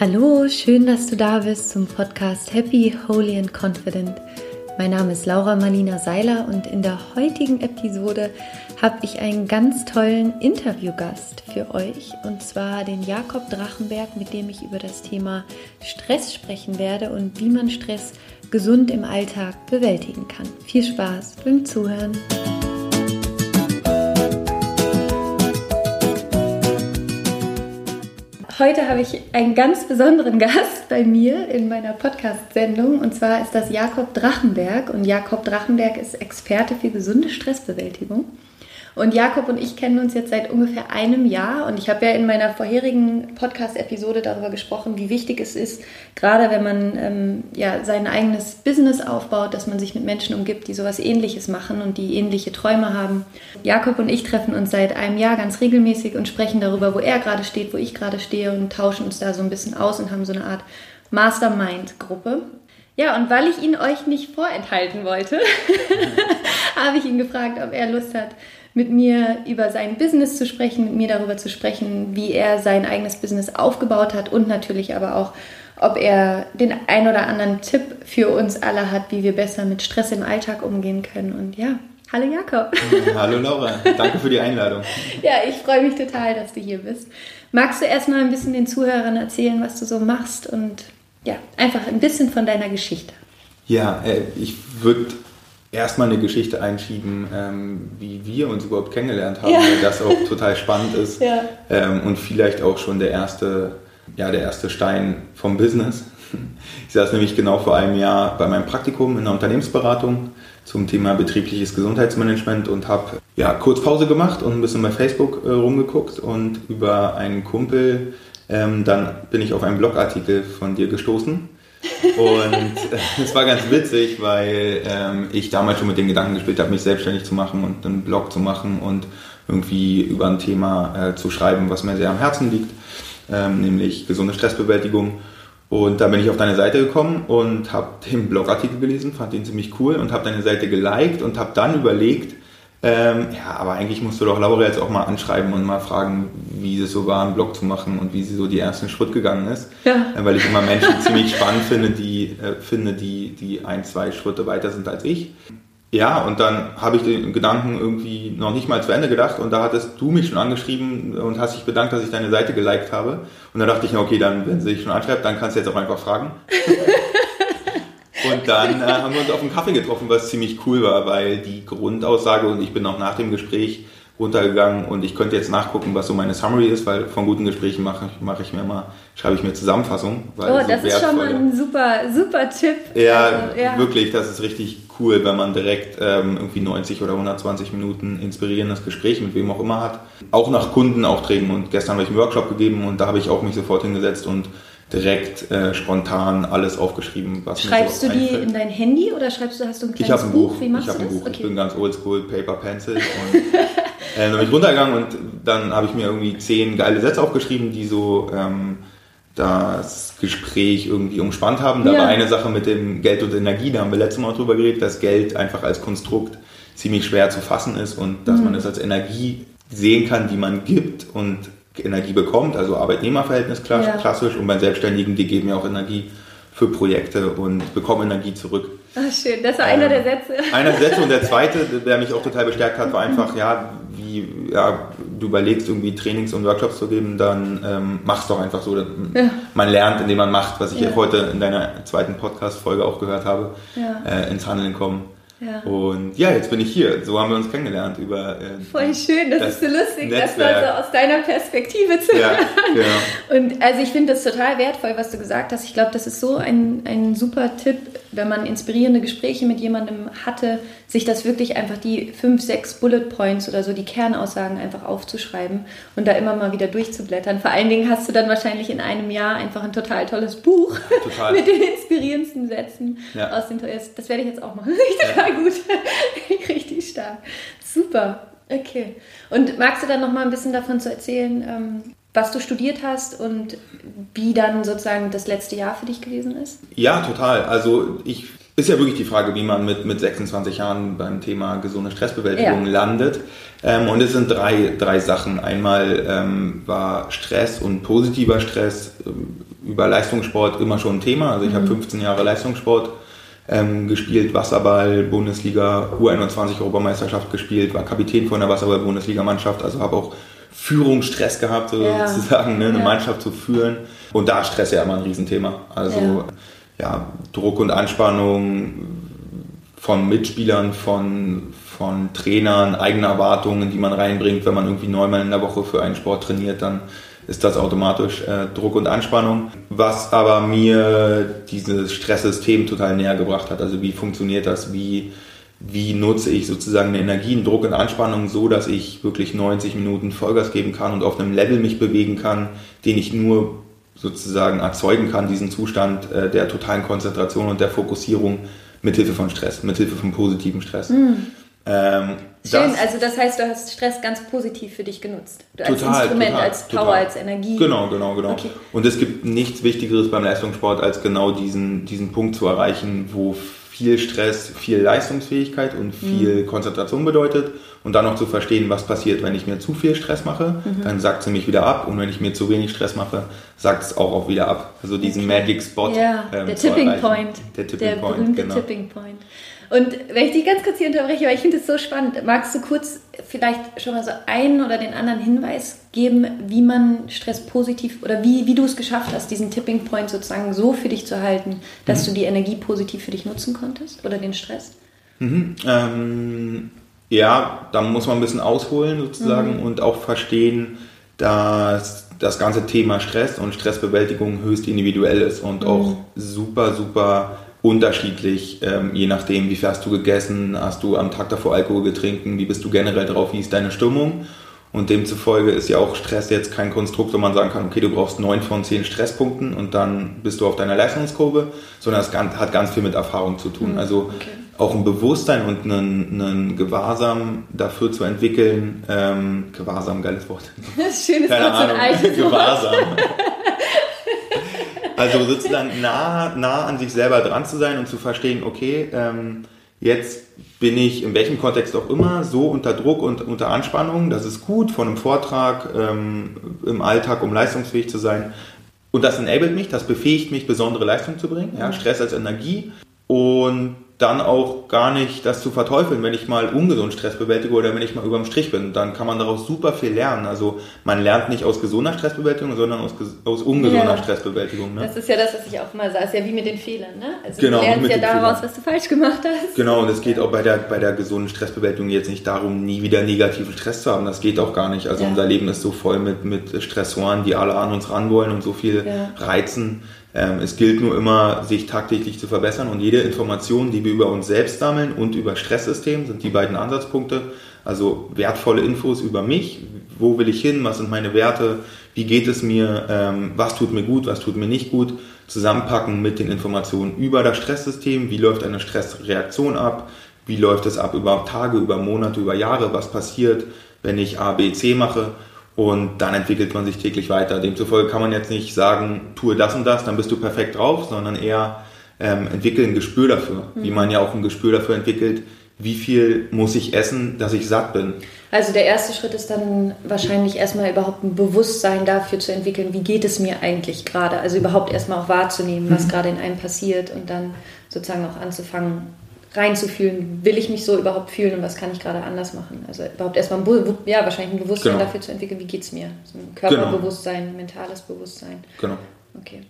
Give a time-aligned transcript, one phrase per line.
[0.00, 4.20] Hallo, schön, dass du da bist zum Podcast Happy, Holy and Confident.
[4.76, 8.30] Mein Name ist Laura Marlina Seiler und in der heutigen Episode
[8.82, 14.50] habe ich einen ganz tollen Interviewgast für euch und zwar den Jakob Drachenberg, mit dem
[14.50, 15.44] ich über das Thema
[15.80, 18.14] Stress sprechen werde und wie man Stress
[18.50, 20.48] gesund im Alltag bewältigen kann.
[20.66, 22.18] Viel Spaß beim Zuhören.
[28.60, 33.52] Heute habe ich einen ganz besonderen Gast bei mir in meiner Podcast-Sendung und zwar ist
[33.52, 38.26] das Jakob Drachenberg und Jakob Drachenberg ist Experte für gesunde Stressbewältigung.
[38.94, 42.12] Und Jakob und ich kennen uns jetzt seit ungefähr einem Jahr und ich habe ja
[42.12, 45.82] in meiner vorherigen Podcast-Episode darüber gesprochen, wie wichtig es ist,
[46.14, 50.68] gerade wenn man ähm, ja sein eigenes Business aufbaut, dass man sich mit Menschen umgibt,
[50.68, 53.26] die sowas Ähnliches machen und die ähnliche Träume haben.
[53.64, 57.18] Jakob und ich treffen uns seit einem Jahr ganz regelmäßig und sprechen darüber, wo er
[57.18, 60.12] gerade steht, wo ich gerade stehe und tauschen uns da so ein bisschen aus und
[60.12, 60.60] haben so eine Art
[61.10, 62.42] Mastermind-Gruppe.
[62.96, 65.40] Ja, und weil ich ihn euch nicht vorenthalten wollte,
[66.76, 68.28] habe ich ihn gefragt, ob er Lust hat,
[68.74, 72.84] mit mir über sein Business zu sprechen, mit mir darüber zu sprechen, wie er sein
[72.84, 75.32] eigenes Business aufgebaut hat und natürlich aber auch,
[75.76, 79.82] ob er den ein oder anderen Tipp für uns alle hat, wie wir besser mit
[79.82, 81.32] Stress im Alltag umgehen können.
[81.32, 81.78] Und ja,
[82.12, 82.72] hallo Jakob.
[83.14, 84.82] Hallo Laura, danke für die Einladung.
[85.22, 87.08] ja, ich freue mich total, dass du hier bist.
[87.52, 90.84] Magst du erstmal ein bisschen den Zuhörern erzählen, was du so machst und
[91.24, 93.12] ja, einfach ein bisschen von deiner Geschichte?
[93.66, 95.06] Ja, äh, ich würde
[95.74, 99.58] erstmal eine Geschichte einschieben, ähm, wie wir uns überhaupt kennengelernt haben, ja.
[99.58, 101.42] weil das auch total spannend ist ja.
[101.68, 103.72] ähm, und vielleicht auch schon der erste,
[104.16, 106.04] ja, der erste Stein vom Business.
[106.88, 110.30] Ich saß nämlich genau vor einem Jahr bei meinem Praktikum in einer Unternehmensberatung
[110.64, 115.42] zum Thema betriebliches Gesundheitsmanagement und habe ja, kurz Pause gemacht und ein bisschen bei Facebook
[115.44, 118.14] äh, rumgeguckt und über einen Kumpel
[118.48, 121.48] ähm, dann bin ich auf einen Blogartikel von dir gestoßen
[122.16, 122.74] und
[123.22, 126.82] es war ganz witzig, weil ähm, ich damals schon mit den Gedanken gespielt habe, mich
[126.82, 129.06] selbstständig zu machen und einen Blog zu machen und
[129.48, 132.70] irgendwie über ein Thema äh, zu schreiben, was mir sehr am Herzen liegt,
[133.30, 135.20] ähm, nämlich gesunde Stressbewältigung.
[135.68, 139.44] Und da bin ich auf deine Seite gekommen und habe den Blogartikel gelesen, fand den
[139.44, 142.34] ziemlich cool und habe deine Seite geliked und habe dann überlegt,
[142.84, 146.28] ähm, ja, aber eigentlich musst du doch Laura jetzt auch mal anschreiben und mal fragen,
[146.50, 149.12] wie es so war, einen Blog zu machen und wie sie so die ersten Schritt
[149.12, 149.72] gegangen ist.
[149.84, 150.12] Ja.
[150.14, 154.12] Äh, weil ich immer Menschen ziemlich spannend finde, die äh, finde, die, die ein, zwei
[154.12, 155.32] Schritte weiter sind als ich.
[155.92, 159.50] Ja, und dann habe ich den Gedanken irgendwie noch nicht mal zu Ende gedacht und
[159.50, 162.92] da hattest du mich schon angeschrieben und hast dich bedankt, dass ich deine Seite geliked
[162.92, 163.20] habe.
[163.54, 165.68] Und da dachte ich, okay, dann, wenn sie dich schon anschreibt, dann kannst du jetzt
[165.68, 166.32] auch einfach fragen.
[168.32, 171.38] Und dann äh, haben wir uns auf einen Kaffee getroffen, was ziemlich cool war, weil
[171.38, 173.84] die Grundaussage und ich bin auch nach dem Gespräch
[174.18, 177.82] runtergegangen und ich könnte jetzt nachgucken, was so meine Summary ist, weil von guten Gesprächen
[177.82, 180.22] mache mache ich mir immer, schreibe ich mir Zusammenfassung.
[180.38, 182.76] oh, das so ist schon mal ein super, super Tipp.
[182.94, 187.14] Ja, also, ja, wirklich, das ist richtig cool, wenn man direkt ähm, irgendwie 90 oder
[187.14, 189.98] 120 Minuten inspirierendes Gespräch mit wem auch immer hat.
[190.30, 193.42] Auch nach Kundenaufträgen und gestern habe ich einen Workshop gegeben und da habe ich auch
[193.42, 194.48] mich sofort hingesetzt und
[194.94, 199.60] direkt äh, spontan alles aufgeschrieben, was Schreibst mir du die in dein Handy oder schreibst
[199.60, 200.52] du, hast du ein kleines ich ein Buch?
[200.52, 200.60] Buch?
[200.60, 201.22] Wie machst ich habe ein Buch.
[201.22, 201.30] Okay.
[201.32, 202.96] Ich bin ganz oldschool, Paper, Pencil.
[204.16, 205.06] Und äh, dann bin ich runtergegangen und
[205.44, 208.78] dann habe ich mir irgendwie zehn geile Sätze aufgeschrieben, die so ähm,
[209.34, 211.84] das Gespräch irgendwie umspannt haben.
[211.84, 211.98] Da ja.
[211.98, 214.82] war eine Sache mit dem Geld und Energie, da haben wir letztes Mal drüber geredet,
[214.82, 216.38] dass Geld einfach als Konstrukt
[216.76, 218.44] ziemlich schwer zu fassen ist und dass mhm.
[218.44, 221.38] man es als Energie sehen kann, die man gibt und
[221.78, 224.40] Energie bekommt, also Arbeitnehmerverhältnis klassisch ja.
[224.40, 226.10] und bei Selbstständigen, die geben ja auch Energie
[226.52, 228.70] für Projekte und bekommen Energie zurück.
[228.94, 230.34] Ach, schön, das war einer der Sätze.
[230.52, 233.70] Einer der Sätze und der zweite, der mich auch total bestärkt hat, war einfach, ja,
[233.90, 238.62] wie ja, du überlegst, irgendwie Trainings und Workshops zu geben, dann ähm, mach's doch einfach
[238.62, 238.76] so.
[238.76, 238.84] Ja.
[239.54, 240.94] Man lernt, indem man macht, was ich ja.
[240.94, 243.56] heute in deiner zweiten Podcast-Folge auch gehört habe,
[244.06, 245.06] äh, ins Handeln kommen.
[245.44, 245.60] Ja.
[245.70, 247.04] Und ja, jetzt bin ich hier.
[247.04, 248.40] So haben wir uns kennengelernt über.
[248.40, 250.36] Äh, Voll schön, das, das, ist so lustig, Netzwerk.
[250.36, 252.38] das mal so aus deiner Perspektive zu ja, hören.
[252.76, 253.36] Ja.
[253.36, 255.64] Und also ich finde das total wertvoll, was du gesagt hast.
[255.64, 257.78] Ich glaube, das ist so ein, ein super Tipp,
[258.12, 263.08] wenn man inspirierende Gespräche mit jemandem hatte, sich das wirklich einfach die fünf, sechs Bullet
[263.08, 265.64] Points oder so, die Kernaussagen einfach aufzuschreiben
[265.96, 267.40] und da immer mal wieder durchzublättern.
[267.40, 270.78] Vor allen Dingen hast du dann wahrscheinlich in einem Jahr einfach ein total tolles Buch
[271.02, 271.32] total.
[271.34, 273.30] mit den inspirierendsten Sätzen ja.
[273.32, 273.60] aus den
[273.96, 274.72] Das werde ich jetzt auch machen.
[275.14, 275.52] total gut.
[276.48, 277.18] Richtig stark.
[277.64, 278.28] Super.
[278.48, 278.96] Okay.
[279.30, 282.78] Und magst du dann noch mal ein bisschen davon zu erzählen, ähm, was du studiert
[282.82, 283.56] hast und
[284.14, 286.60] wie dann sozusagen das letzte Jahr für dich gewesen ist?
[286.76, 287.44] Ja, total.
[287.44, 288.26] Also ich
[288.56, 292.66] ist ja wirklich die Frage, wie man mit, mit 26 Jahren beim Thema gesunde Stressbewältigung
[292.66, 292.72] ja.
[292.72, 293.20] landet.
[293.64, 295.40] Ähm, und es sind drei, drei Sachen.
[295.40, 301.32] Einmal ähm, war Stress und positiver Stress ähm, über Leistungssport immer schon ein Thema.
[301.32, 301.56] Also ich mhm.
[301.56, 302.90] habe 15 Jahre Leistungssport
[303.48, 310.14] ähm, gespielt, Wasserball, Bundesliga, U21 Europameisterschaft gespielt, war Kapitän von der Wasserball-Bundesligamannschaft, also habe auch
[310.52, 312.58] Führungsstress gehabt, sozusagen, ja.
[312.58, 312.84] ne, eine ja.
[312.84, 313.78] Mannschaft zu führen.
[314.12, 315.62] Und da Stress ja immer ein Riesenthema.
[315.74, 316.24] Also ja
[316.78, 318.74] ja, Druck und Anspannung
[319.76, 325.30] von Mitspielern, von, von Trainern, eigene Erwartungen, die man reinbringt, wenn man irgendwie neunmal in
[325.30, 326.80] der Woche für einen Sport trainiert, dann
[327.26, 329.50] ist das automatisch äh, Druck und Anspannung.
[329.70, 333.60] Was aber mir dieses Stresssystem total näher gebracht hat.
[333.60, 334.72] Also wie funktioniert das?
[334.72, 335.12] Wie,
[335.60, 339.74] wie nutze ich sozusagen eine Energie, einen Druck und Anspannung so, dass ich wirklich 90
[339.74, 342.48] Minuten Vollgas geben kann und auf einem Level mich bewegen kann,
[342.84, 343.62] den ich nur
[343.96, 348.40] sozusagen erzeugen kann, diesen Zustand äh, der totalen Konzentration und der Fokussierung
[348.82, 350.90] mithilfe von Stress, mithilfe von positivem Stress.
[350.90, 351.26] Mhm.
[351.64, 352.16] Ähm,
[352.46, 355.44] Schön, das, also das heißt, du hast Stress ganz positiv für dich genutzt.
[355.56, 357.04] Total, als Instrument, total, als Power, total.
[357.04, 357.56] als Energie.
[357.56, 358.32] Genau, genau, genau.
[358.32, 358.50] Okay.
[358.72, 363.34] Und es gibt nichts Wichtigeres beim Leistungssport, als genau diesen, diesen Punkt zu erreichen, wo
[363.74, 366.46] viel Stress, viel Leistungsfähigkeit und viel mhm.
[366.46, 370.24] Konzentration bedeutet und dann noch zu verstehen, was passiert, wenn ich mir zu viel Stress
[370.24, 370.84] mache, mhm.
[370.84, 373.24] dann sagt sie mich wieder ab und wenn ich mir zu wenig Stress mache,
[373.56, 374.74] sagt es auch, auch wieder ab.
[374.82, 375.90] Also diesen Magic Spot.
[375.90, 377.02] Ja, ähm, der Tipping erreichen.
[377.02, 377.40] Point.
[377.56, 378.54] Der Tipping der Point, berühmte genau.
[378.54, 379.20] Tipping Point.
[379.74, 382.54] Und wenn ich dich ganz kurz hier unterbreche, weil ich finde es so spannend, magst
[382.54, 387.44] du kurz vielleicht schon mal so einen oder den anderen Hinweis geben, wie man Stress
[387.44, 391.08] positiv oder wie, wie du es geschafft hast, diesen Tipping Point sozusagen so für dich
[391.08, 391.56] zu halten,
[391.86, 392.06] dass mhm.
[392.06, 394.76] du die Energie positiv für dich nutzen konntest oder den Stress?
[395.18, 395.56] Mhm.
[395.66, 396.70] Ähm,
[397.08, 399.62] ja, da muss man ein bisschen ausholen sozusagen mhm.
[399.64, 400.78] und auch verstehen,
[401.16, 405.68] dass das ganze Thema Stress und Stressbewältigung höchst individuell ist und mhm.
[405.68, 411.10] auch super, super unterschiedlich, ähm, je nachdem, wie viel hast du gegessen, hast du am
[411.10, 414.26] Tag davor Alkohol getrunken, wie bist du generell drauf, wie ist deine Stimmung.
[414.70, 417.88] Und demzufolge ist ja auch Stress jetzt kein Konstrukt, wo man sagen kann, okay, du
[417.88, 422.52] brauchst neun von zehn Stresspunkten und dann bist du auf deiner Leistungskurve, sondern es hat
[422.52, 423.72] ganz viel mit Erfahrung zu tun.
[423.72, 423.78] Mhm.
[423.78, 424.32] Also okay.
[424.58, 428.84] auch ein Bewusstsein und einen, einen Gewahrsam dafür zu entwickeln.
[428.90, 430.42] Ähm, Gewahrsam, geiles Wort.
[430.76, 431.76] Schönes Keine Wort, Ahnung.
[432.02, 432.74] so ein Gewahrsam.
[434.96, 439.44] Also sozusagen nah, nah an sich selber dran zu sein und zu verstehen, okay, ähm,
[439.80, 440.24] jetzt
[440.60, 444.08] bin ich in welchem Kontext auch immer so unter Druck und unter Anspannung.
[444.08, 448.32] Das ist gut von einem Vortrag ähm, im Alltag, um leistungsfähig zu sein.
[448.92, 451.56] Und das enabled mich, das befähigt mich, besondere Leistung zu bringen.
[451.58, 452.72] Ja, Stress als Energie.
[453.08, 457.74] Und dann auch gar nicht das zu verteufeln, wenn ich mal ungesund Stress bewältige oder
[457.76, 458.72] wenn ich mal über dem Strich bin.
[458.72, 460.26] Dann kann man daraus super viel lernen.
[460.26, 462.92] Also man lernt nicht aus gesunder Stressbewältigung, sondern aus,
[463.24, 463.96] aus ungesunder ja.
[463.96, 464.74] Stressbewältigung.
[464.74, 464.82] Ne?
[464.82, 466.98] Das ist ja das, was ich auch mal sage, ist ja wie mit den Fehlern.
[466.98, 467.14] Ne?
[467.24, 469.54] Also genau, du lernst ja daraus, was du falsch gemacht hast.
[469.54, 472.82] Genau, und es geht auch bei der, bei der gesunden Stressbewältigung jetzt nicht darum, nie
[472.82, 474.06] wieder negativen Stress zu haben.
[474.06, 474.88] Das geht auch gar nicht.
[474.88, 475.08] Also ja.
[475.08, 478.42] unser Leben ist so voll mit, mit Stressoren, die alle an uns ran wollen und
[478.42, 479.12] so viel ja.
[479.24, 479.82] reizen
[480.14, 484.28] es gilt nur immer, sich tagtäglich zu verbessern und jede Information, die wir über uns
[484.28, 487.32] selbst sammeln und über Stresssystem, sind die beiden Ansatzpunkte.
[487.64, 489.58] Also wertvolle Infos über mich,
[489.98, 491.60] wo will ich hin, was sind meine Werte,
[491.94, 494.94] wie geht es mir, ähm, was tut mir gut, was tut mir nicht gut,
[495.26, 499.90] zusammenpacken mit den Informationen über das Stresssystem, wie läuft eine Stressreaktion ab,
[500.26, 503.44] wie läuft es ab über Tage, über Monate, über Jahre, was passiert,
[503.82, 505.12] wenn ich A, B, C mache
[505.56, 507.38] und dann entwickelt man sich täglich weiter.
[507.40, 510.88] Demzufolge kann man jetzt nicht sagen, tue das und das, dann bist du perfekt drauf,
[510.88, 511.62] sondern eher
[512.00, 513.62] ähm, entwickeln ein Gespür dafür, mhm.
[513.62, 515.22] wie man ja auch ein Gespür dafür entwickelt,
[515.58, 517.94] wie viel muss ich essen, dass ich satt bin.
[518.32, 522.80] Also der erste Schritt ist dann wahrscheinlich erstmal überhaupt ein Bewusstsein dafür zu entwickeln, wie
[522.80, 524.18] geht es mir eigentlich gerade.
[524.18, 525.88] Also überhaupt erstmal auch wahrzunehmen, was mhm.
[525.90, 527.34] gerade in einem passiert und dann
[527.68, 528.82] sozusagen auch anzufangen,
[529.34, 532.64] reinzufühlen, will ich mich so überhaupt fühlen und was kann ich gerade anders machen.
[532.68, 534.84] Also überhaupt erstmal ein, ja, wahrscheinlich ein Bewusstsein genau.
[534.84, 535.90] dafür zu entwickeln, wie geht es mir.
[536.04, 537.36] So ein Körperbewusstsein, genau.
[537.36, 538.44] mentales Bewusstsein.
[538.60, 538.76] Genau.
[539.20, 539.42] Okay.